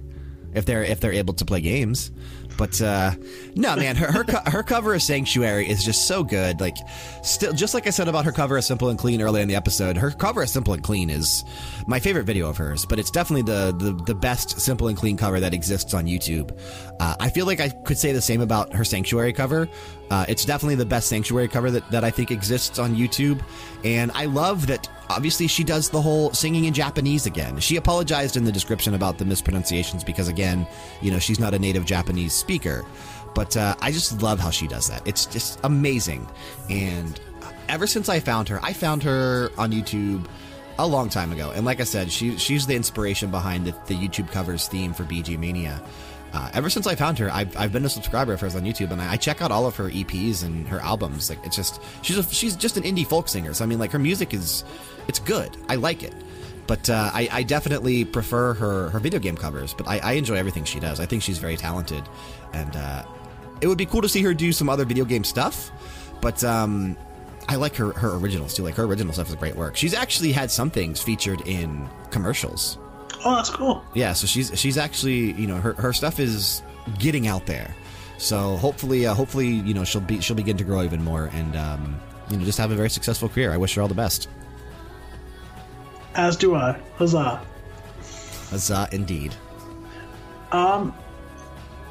if 0.54 0.64
they're 0.64 0.82
if 0.82 1.00
they're 1.00 1.12
able 1.12 1.34
to 1.34 1.44
play 1.44 1.60
games. 1.60 2.10
But 2.56 2.80
uh, 2.80 3.12
no, 3.54 3.76
man, 3.76 3.96
her 3.96 4.10
her, 4.10 4.24
co- 4.24 4.50
her 4.50 4.62
cover 4.62 4.94
of 4.94 5.02
Sanctuary 5.02 5.68
is 5.68 5.84
just 5.84 6.06
so 6.06 6.24
good. 6.24 6.60
Like, 6.60 6.76
still, 7.22 7.52
just 7.52 7.74
like 7.74 7.86
I 7.86 7.90
said 7.90 8.08
about 8.08 8.24
her 8.24 8.32
cover 8.32 8.56
of 8.56 8.64
Simple 8.64 8.88
and 8.88 8.98
Clean 8.98 9.20
earlier 9.20 9.42
in 9.42 9.48
the 9.48 9.56
episode, 9.56 9.96
her 9.96 10.10
cover 10.10 10.42
of 10.42 10.48
Simple 10.48 10.74
and 10.74 10.82
Clean 10.82 11.10
is 11.10 11.44
my 11.86 12.00
favorite 12.00 12.24
video 12.24 12.48
of 12.48 12.56
hers. 12.56 12.86
But 12.86 12.98
it's 12.98 13.10
definitely 13.10 13.42
the 13.42 13.72
the, 13.76 13.92
the 14.04 14.14
best 14.14 14.60
Simple 14.60 14.88
and 14.88 14.96
Clean 14.96 15.16
cover 15.16 15.40
that 15.40 15.54
exists 15.54 15.94
on 15.94 16.06
YouTube. 16.06 16.58
Uh, 17.00 17.14
I 17.20 17.30
feel 17.30 17.46
like 17.46 17.60
I 17.60 17.68
could 17.68 17.98
say 17.98 18.12
the 18.12 18.22
same 18.22 18.40
about 18.40 18.72
her 18.74 18.84
Sanctuary 18.84 19.32
cover. 19.32 19.68
Uh, 20.10 20.24
it's 20.28 20.44
definitely 20.44 20.76
the 20.76 20.86
best 20.86 21.08
Sanctuary 21.08 21.48
cover 21.48 21.70
that, 21.70 21.90
that 21.90 22.04
I 22.04 22.10
think 22.10 22.30
exists 22.30 22.78
on 22.78 22.94
YouTube. 22.94 23.42
And 23.84 24.12
I 24.12 24.26
love 24.26 24.66
that 24.68 24.88
obviously 25.10 25.46
she 25.46 25.64
does 25.64 25.90
the 25.90 26.00
whole 26.00 26.32
singing 26.32 26.64
in 26.64 26.74
Japanese 26.74 27.26
again. 27.26 27.58
She 27.58 27.76
apologized 27.76 28.36
in 28.36 28.44
the 28.44 28.52
description 28.52 28.94
about 28.94 29.18
the 29.18 29.24
mispronunciations 29.24 30.04
because, 30.04 30.28
again, 30.28 30.66
you 31.00 31.10
know, 31.10 31.18
she's 31.18 31.40
not 31.40 31.54
a 31.54 31.58
native 31.58 31.84
Japanese 31.84 32.32
speaker. 32.46 32.84
But 33.34 33.56
uh, 33.56 33.74
I 33.82 33.90
just 33.90 34.22
love 34.22 34.38
how 34.38 34.50
she 34.50 34.68
does 34.68 34.88
that. 34.88 35.02
It's 35.06 35.26
just 35.26 35.58
amazing. 35.64 36.26
And 36.70 37.20
ever 37.68 37.86
since 37.86 38.08
I 38.08 38.20
found 38.20 38.48
her, 38.48 38.60
I 38.62 38.72
found 38.72 39.02
her 39.02 39.50
on 39.58 39.72
YouTube 39.72 40.26
a 40.78 40.86
long 40.86 41.08
time 41.08 41.32
ago. 41.32 41.50
And 41.54 41.66
like 41.66 41.80
I 41.80 41.84
said, 41.84 42.12
she, 42.12 42.38
she's 42.38 42.66
the 42.66 42.76
inspiration 42.76 43.30
behind 43.30 43.66
the, 43.66 43.72
the 43.86 43.94
YouTube 43.94 44.30
covers 44.30 44.68
theme 44.68 44.94
for 44.94 45.02
BG 45.04 45.38
Mania. 45.38 45.82
Uh, 46.32 46.50
ever 46.54 46.70
since 46.70 46.86
I 46.86 46.94
found 46.94 47.18
her, 47.18 47.30
I've, 47.32 47.56
I've 47.56 47.72
been 47.72 47.84
a 47.84 47.88
subscriber 47.88 48.32
of 48.34 48.40
hers 48.40 48.54
on 48.54 48.62
YouTube, 48.62 48.90
and 48.90 49.00
I, 49.00 49.12
I 49.12 49.16
check 49.16 49.42
out 49.42 49.50
all 49.50 49.66
of 49.66 49.74
her 49.76 49.90
EPs 49.90 50.44
and 50.44 50.68
her 50.68 50.80
albums. 50.80 51.30
Like 51.30 51.38
it's 51.44 51.56
just 51.56 51.80
she's 52.02 52.18
a, 52.18 52.22
she's 52.24 52.56
just 52.56 52.76
an 52.76 52.82
indie 52.82 53.06
folk 53.06 53.28
singer. 53.28 53.54
So 53.54 53.64
I 53.64 53.66
mean, 53.66 53.78
like 53.78 53.90
her 53.92 53.98
music 53.98 54.34
is 54.34 54.64
it's 55.08 55.18
good. 55.18 55.56
I 55.68 55.76
like 55.76 56.02
it, 56.02 56.14
but 56.66 56.90
uh, 56.90 57.10
I, 57.14 57.28
I 57.32 57.42
definitely 57.42 58.04
prefer 58.04 58.54
her 58.54 58.90
her 58.90 58.98
video 58.98 59.18
game 59.20 59.36
covers. 59.36 59.72
But 59.72 59.88
I, 59.88 59.98
I 59.98 60.12
enjoy 60.12 60.34
everything 60.34 60.64
she 60.64 60.80
does. 60.80 61.00
I 61.00 61.06
think 61.06 61.22
she's 61.22 61.38
very 61.38 61.56
talented, 61.56 62.02
and 62.52 62.76
uh, 62.76 63.04
it 63.60 63.66
would 63.66 63.78
be 63.78 63.86
cool 63.86 64.02
to 64.02 64.08
see 64.08 64.22
her 64.22 64.34
do 64.34 64.52
some 64.52 64.68
other 64.68 64.84
video 64.84 65.04
game 65.04 65.24
stuff. 65.24 65.70
But 66.20 66.42
um, 66.44 66.96
I 67.48 67.56
like 67.56 67.76
her 67.76 67.92
her 67.92 68.16
originals 68.16 68.54
too. 68.54 68.62
Like 68.62 68.74
her 68.74 68.84
original 68.84 69.12
stuff 69.12 69.28
is 69.28 69.34
great 69.36 69.56
work. 69.56 69.76
She's 69.76 69.94
actually 69.94 70.32
had 70.32 70.50
some 70.50 70.70
things 70.70 71.00
featured 71.00 71.42
in 71.46 71.88
commercials. 72.10 72.78
Oh, 73.24 73.36
that's 73.36 73.50
cool. 73.50 73.84
Yeah, 73.94 74.12
so 74.12 74.26
she's 74.26 74.58
she's 74.58 74.78
actually 74.78 75.32
you 75.32 75.46
know 75.46 75.56
her, 75.56 75.74
her 75.74 75.92
stuff 75.92 76.18
is 76.18 76.62
getting 76.98 77.26
out 77.26 77.46
there. 77.46 77.74
So 78.18 78.56
hopefully 78.56 79.06
uh, 79.06 79.14
hopefully 79.14 79.48
you 79.48 79.74
know 79.74 79.84
she'll 79.84 80.00
be 80.00 80.20
she'll 80.20 80.36
begin 80.36 80.56
to 80.56 80.64
grow 80.64 80.82
even 80.82 81.02
more 81.02 81.30
and 81.34 81.56
um, 81.56 82.00
you 82.30 82.36
know 82.36 82.44
just 82.44 82.58
have 82.58 82.70
a 82.70 82.76
very 82.76 82.90
successful 82.90 83.28
career. 83.28 83.52
I 83.52 83.56
wish 83.56 83.74
her 83.74 83.82
all 83.82 83.88
the 83.88 83.94
best. 83.94 84.28
As 86.14 86.36
do 86.36 86.54
I. 86.54 86.80
Huzzah. 86.96 87.44
Huzzah, 88.50 88.88
indeed. 88.90 89.34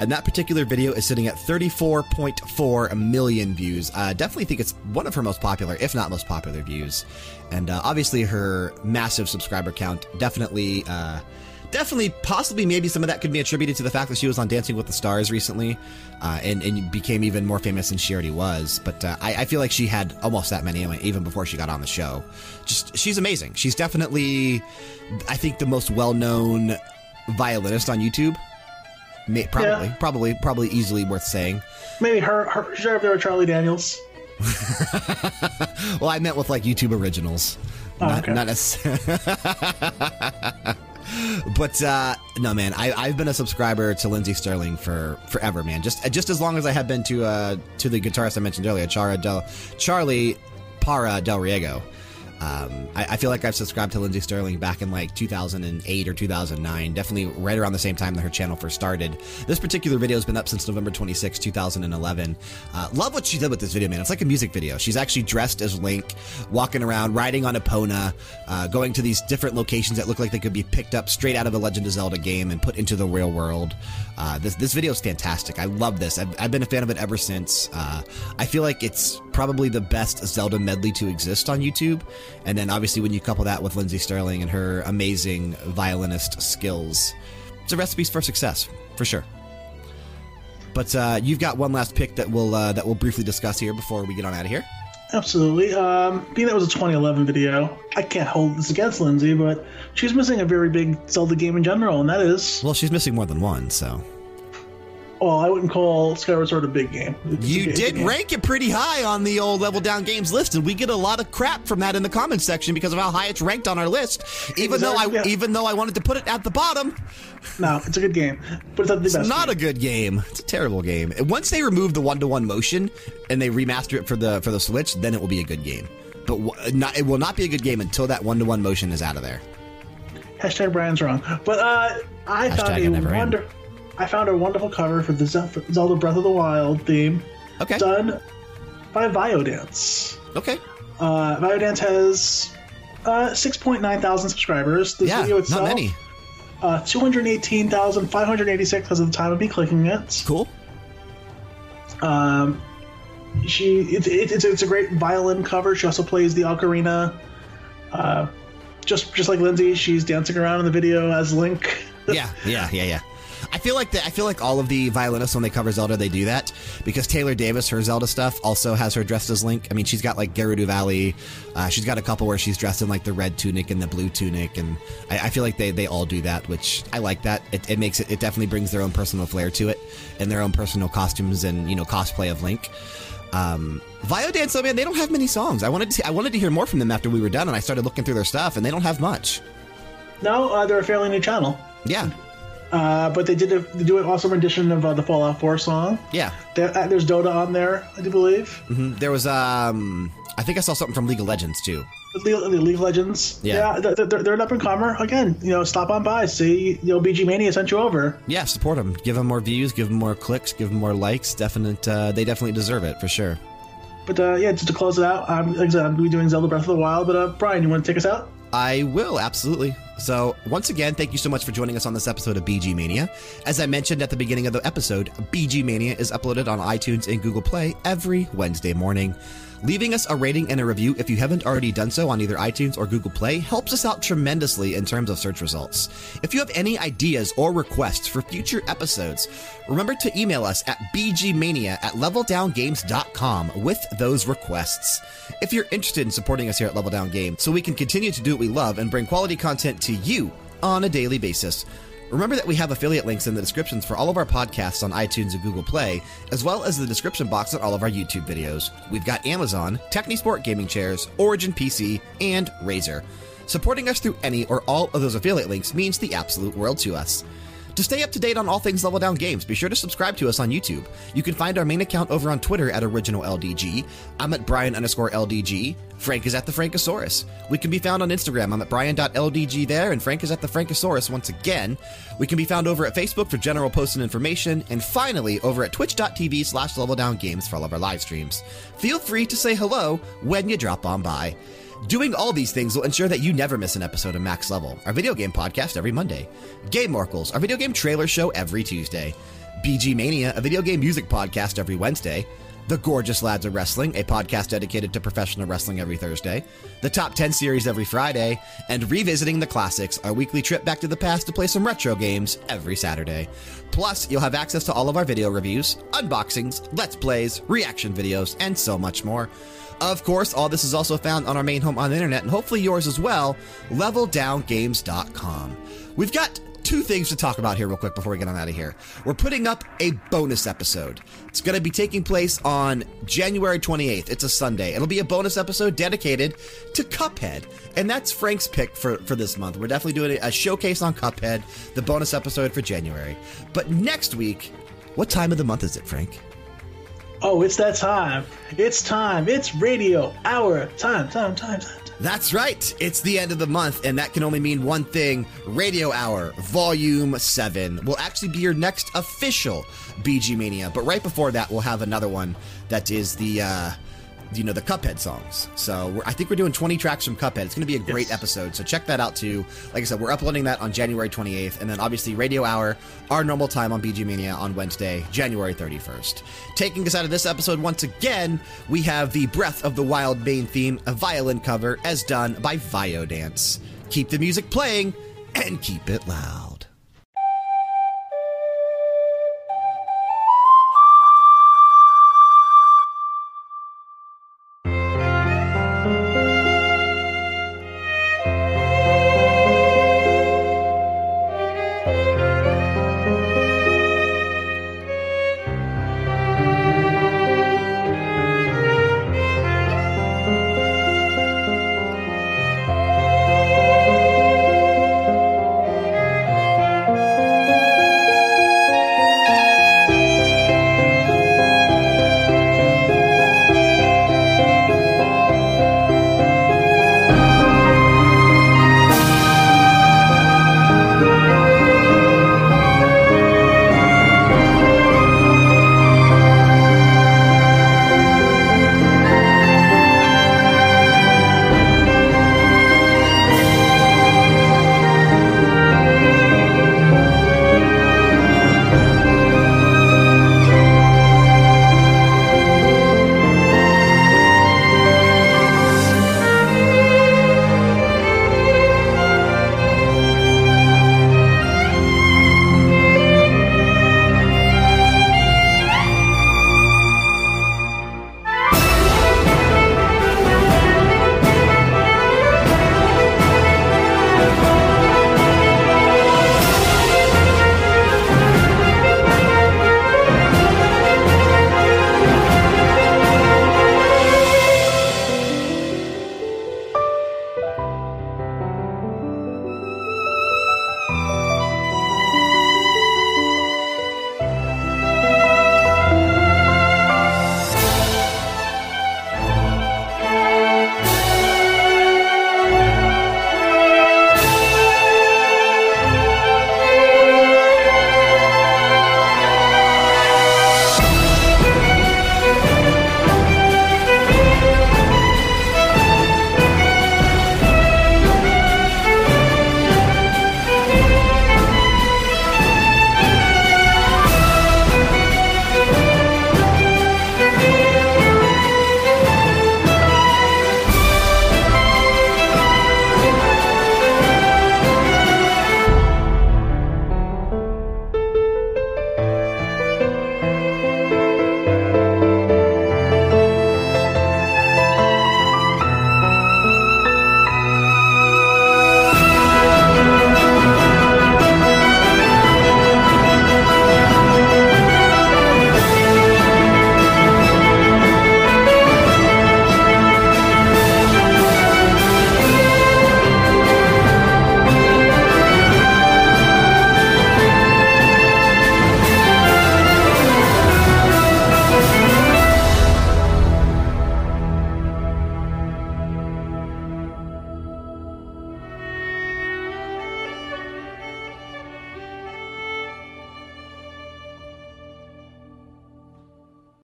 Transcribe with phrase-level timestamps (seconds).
[0.00, 3.92] And that particular video is sitting at 34.4 million views.
[3.94, 7.06] Uh, definitely think it's one of her most popular, if not most popular views.
[7.52, 10.82] And uh, obviously, her massive subscriber count definitely.
[10.88, 11.20] Uh,
[11.70, 14.38] definitely, possibly, maybe some of that could be attributed to the fact that she was
[14.38, 15.78] on Dancing with the Stars recently
[16.22, 18.80] uh, and, and became even more famous than she already was.
[18.84, 21.68] But uh, I, I feel like she had almost that many even before she got
[21.68, 22.22] on the show.
[22.64, 23.54] Just, she's amazing.
[23.54, 24.62] She's definitely,
[25.28, 26.76] I think, the most well known
[27.36, 28.36] violinist on YouTube.
[29.28, 29.94] May, probably, Yeah.
[29.98, 31.60] probably, probably easily worth saying.
[32.00, 33.98] Maybe her, her right up there with Charlie Daniels.
[36.00, 37.56] Well, I meant with like YouTube originals,
[38.00, 38.34] Oh, not, okay.
[38.34, 39.18] not necessarily.
[41.56, 45.82] but uh, no, man, I, I've been a subscriber to Lindsey Stirling for forever, man.
[45.82, 48.66] Just just as long as I have been to uh, to the guitarist I mentioned
[48.66, 49.44] earlier, Chara Del
[49.78, 50.36] Charlie
[50.80, 51.82] Parra del Riego.
[52.40, 56.14] Um, I, I feel like I've subscribed to Lindsey Stirling back in like 2008 or
[56.14, 59.18] 2009, definitely right around the same time that her channel first started.
[59.46, 62.36] This particular video has been up since November 26, 2011.
[62.74, 64.00] Uh, love what she did with this video, man.
[64.00, 64.78] It's like a music video.
[64.78, 66.14] She's actually dressed as Link,
[66.50, 68.12] walking around, riding on Epona,
[68.48, 71.36] uh, going to these different locations that look like they could be picked up straight
[71.36, 73.74] out of a Legend of Zelda game and put into the real world.
[74.18, 75.58] Uh, this, this video is fantastic.
[75.58, 76.18] I love this.
[76.18, 77.68] I've, I've been a fan of it ever since.
[77.72, 78.02] Uh,
[78.38, 82.00] I feel like it's probably the best Zelda medley to exist on YouTube.
[82.44, 87.12] And then obviously, when you couple that with Lindsey Stirling and her amazing violinist skills,
[87.62, 89.24] it's a recipe for success, for sure.
[90.72, 93.72] But uh, you've got one last pick that we'll uh, that we'll briefly discuss here
[93.72, 94.64] before we get on out of here.
[95.12, 95.72] Absolutely.
[95.74, 99.64] Um, being that was a 2011 video, I can't hold this against Lindsey, but
[99.94, 103.14] she's missing a very big Zelda game in general, and that is, Well, she's missing
[103.14, 104.02] more than one, so
[105.20, 107.14] well, I wouldn't call Skyward Sword a big game.
[107.30, 108.06] It's you did game.
[108.06, 110.94] rank it pretty high on the old level down games list, and we get a
[110.96, 113.66] lot of crap from that in the comments section because of how high it's ranked
[113.68, 114.24] on our list.
[114.58, 115.22] Even though I yeah.
[115.26, 116.94] even though I wanted to put it at the bottom,
[117.58, 118.40] No, it's a good game,
[118.74, 119.16] but it's not the best.
[119.16, 119.56] It's not game.
[119.56, 120.22] a good game.
[120.30, 121.12] It's a terrible game.
[121.20, 122.90] Once they remove the one-to-one motion
[123.30, 125.64] and they remaster it for the for the Switch, then it will be a good
[125.64, 125.88] game.
[126.26, 129.00] But w- not, it will not be a good game until that one-to-one motion is
[129.00, 129.40] out of there.
[130.40, 131.22] Hashtag Brian's wrong.
[131.44, 133.44] But uh, I Hashtag I a never am.
[133.98, 137.22] I found a wonderful cover for the Zelda Breath of the Wild theme
[137.60, 137.78] Okay.
[137.78, 138.20] done
[138.92, 140.18] by Viodance.
[140.36, 140.58] Okay.
[141.00, 142.54] Uh, Viodance has
[143.06, 144.96] uh, 6.9 thousand subscribers.
[144.96, 145.22] This Yeah.
[145.22, 145.94] video Not itself, many.
[146.62, 150.22] Uh, 218,586 as of the time of me clicking it.
[150.26, 150.46] Cool.
[152.02, 152.60] Um,
[153.46, 155.74] she it's, it's it's it's a great violin cover.
[155.76, 157.14] She also plays the ocarina.
[157.92, 158.26] Uh,
[158.84, 161.84] just just like Lindsey, she's dancing around in the video as Link.
[162.08, 162.30] Yeah.
[162.46, 162.68] Yeah.
[162.72, 162.84] Yeah.
[162.84, 163.00] Yeah.
[163.52, 165.96] I feel like the, I feel like all of the violinists when they cover Zelda
[165.96, 166.52] they do that
[166.84, 169.68] because Taylor Davis her Zelda stuff also has her dressed as Link.
[169.70, 171.14] I mean she's got like Gerudo Valley,
[171.54, 173.86] uh, she's got a couple where she's dressed in like the red tunic and the
[173.86, 174.76] blue tunic, and
[175.10, 177.42] I, I feel like they, they all do that, which I like that.
[177.52, 179.78] It, it makes it it definitely brings their own personal flair to it
[180.18, 182.70] and their own personal costumes and you know cosplay of Link.
[183.32, 185.62] Um, Viodance, though, man, they don't have many songs.
[185.62, 187.56] I wanted to I wanted to hear more from them after we were done, and
[187.56, 189.40] I started looking through their stuff, and they don't have much.
[190.22, 191.58] No, uh, they're a fairly new channel.
[191.84, 192.10] Yeah,
[192.72, 195.56] Uh, but they did a, they do an awesome rendition of uh, the Fallout 4
[195.58, 195.98] song.
[196.12, 196.32] yeah.
[196.54, 198.62] There, uh, there's Dota on there, I do believe.
[198.68, 198.98] Mhm.
[198.98, 201.84] There was um, I think I saw something from League of Legends too.
[202.24, 203.38] League, League of Legends.
[203.42, 203.78] Yeah.
[203.78, 204.96] they're, they're, they're an up and comer.
[204.98, 206.24] Again, you know, stop on by.
[206.26, 208.18] See, you know, BG Mania sent you over.
[208.26, 208.94] Yeah, support them.
[209.04, 209.72] Give them more views.
[209.72, 210.52] Give them more clicks.
[210.54, 211.34] Give them more likes.
[211.34, 211.86] Definite.
[211.86, 213.38] Uh, they definitely deserve it for sure.
[214.06, 216.02] But uh, yeah, just to close it out, I'm, like I said, I'm going to
[216.04, 217.06] be doing Zelda Breath of the Wild.
[217.06, 218.30] But uh, Brian, you want to take us out?
[218.52, 219.74] I will, absolutely.
[219.98, 222.74] So, once again, thank you so much for joining us on this episode of BG
[222.74, 223.10] Mania.
[223.46, 227.10] As I mentioned at the beginning of the episode, BG Mania is uploaded on iTunes
[227.10, 229.14] and Google Play every Wednesday morning.
[229.62, 232.36] Leaving us a rating and a review if you haven't already done so on either
[232.36, 235.88] iTunes or Google Play helps us out tremendously in terms of search results.
[236.22, 239.28] If you have any ideas or requests for future episodes,
[239.68, 245.00] remember to email us at bgmania at leveldowngames.com with those requests.
[245.40, 248.12] If you're interested in supporting us here at Level Down Games so we can continue
[248.12, 250.30] to do what we love and bring quality content to you
[250.62, 251.64] on a daily basis,
[252.10, 254.92] Remember that we have affiliate links in the descriptions for all of our podcasts on
[254.92, 256.00] iTunes and Google Play,
[256.30, 258.70] as well as the description box on all of our YouTube videos.
[258.92, 263.02] We've got Amazon, Technisport Gaming Chairs, Origin PC, and Razer.
[263.46, 266.94] Supporting us through any or all of those affiliate links means the absolute world to
[266.94, 267.24] us.
[267.76, 270.16] To stay up to date on all things Level Down Games, be sure to subscribe
[270.16, 270.86] to us on YouTube.
[271.14, 273.86] You can find our main account over on Twitter at OriginalLDG.
[274.18, 275.76] I'm at Brian underscore LDG.
[275.98, 277.26] Frank is at the Frankosaurus.
[277.50, 278.54] We can be found on Instagram.
[278.54, 281.76] I'm at Brian.LDG there, and Frank is at the Frankosaurus once again.
[282.18, 285.62] We can be found over at Facebook for general posts and information, and finally over
[285.62, 288.42] at twitch.tv slash level down games for all of our live streams.
[288.78, 291.36] Feel free to say hello when you drop on by.
[291.84, 294.76] Doing all these things will ensure that you never miss an episode of Max Level,
[294.86, 296.28] our video game podcast every Monday.
[296.70, 299.14] Game Oracles, our video game trailer show every Tuesday.
[299.64, 302.26] BG Mania, a video game music podcast every Wednesday.
[302.66, 306.42] The Gorgeous Lads of Wrestling, a podcast dedicated to professional wrestling every Thursday.
[306.82, 308.40] The Top 10 series every Friday.
[308.68, 311.94] And Revisiting the Classics, our weekly trip back to the past to play some retro
[311.94, 313.28] games every Saturday.
[313.70, 318.34] Plus, you'll have access to all of our video reviews, unboxings, let's plays, reaction videos,
[318.40, 319.30] and so much more.
[319.80, 322.30] Of course, all this is also found on our main home on the internet, and
[322.30, 323.36] hopefully yours as well,
[323.70, 325.56] leveldowngames.com.
[325.96, 328.48] We've got two things to talk about here, real quick, before we get on out
[328.48, 328.74] of here.
[329.04, 331.00] We're putting up a bonus episode.
[331.28, 334.10] It's going to be taking place on January 28th.
[334.10, 334.74] It's a Sunday.
[334.74, 336.34] It'll be a bonus episode dedicated
[336.74, 337.44] to Cuphead.
[337.76, 339.56] And that's Frank's pick for, for this month.
[339.56, 341.44] We're definitely doing a showcase on Cuphead,
[341.74, 343.16] the bonus episode for January.
[343.52, 344.52] But next week,
[344.96, 346.18] what time of the month is it, Frank?
[347.28, 348.24] Oh, it's that time.
[348.56, 349.28] It's time.
[349.28, 350.66] It's radio hour.
[350.78, 351.80] Time, time, time, time.
[351.98, 352.72] That's right.
[352.78, 356.32] It's the end of the month, and that can only mean one thing Radio Hour,
[356.38, 359.64] Volume 7 will actually be your next official
[360.02, 360.70] BG Mania.
[360.72, 362.36] But right before that, we'll have another one
[362.68, 363.42] that is the.
[363.42, 363.70] Uh,
[364.32, 365.48] you know, the Cuphead songs.
[365.54, 367.44] So we're, I think we're doing 20 tracks from Cuphead.
[367.46, 368.54] It's going to be a great episode.
[368.54, 369.44] So check that out too.
[369.72, 371.60] Like I said, we're uploading that on January 28th.
[371.60, 372.76] And then obviously Radio Hour,
[373.10, 376.22] our normal time on BG Mania on Wednesday, January 31st.
[376.54, 380.24] Taking us out of this episode once again, we have the Breath of the Wild
[380.24, 383.60] main theme, a violin cover as done by Viodance.
[383.90, 384.94] Keep the music playing
[385.34, 386.55] and keep it loud.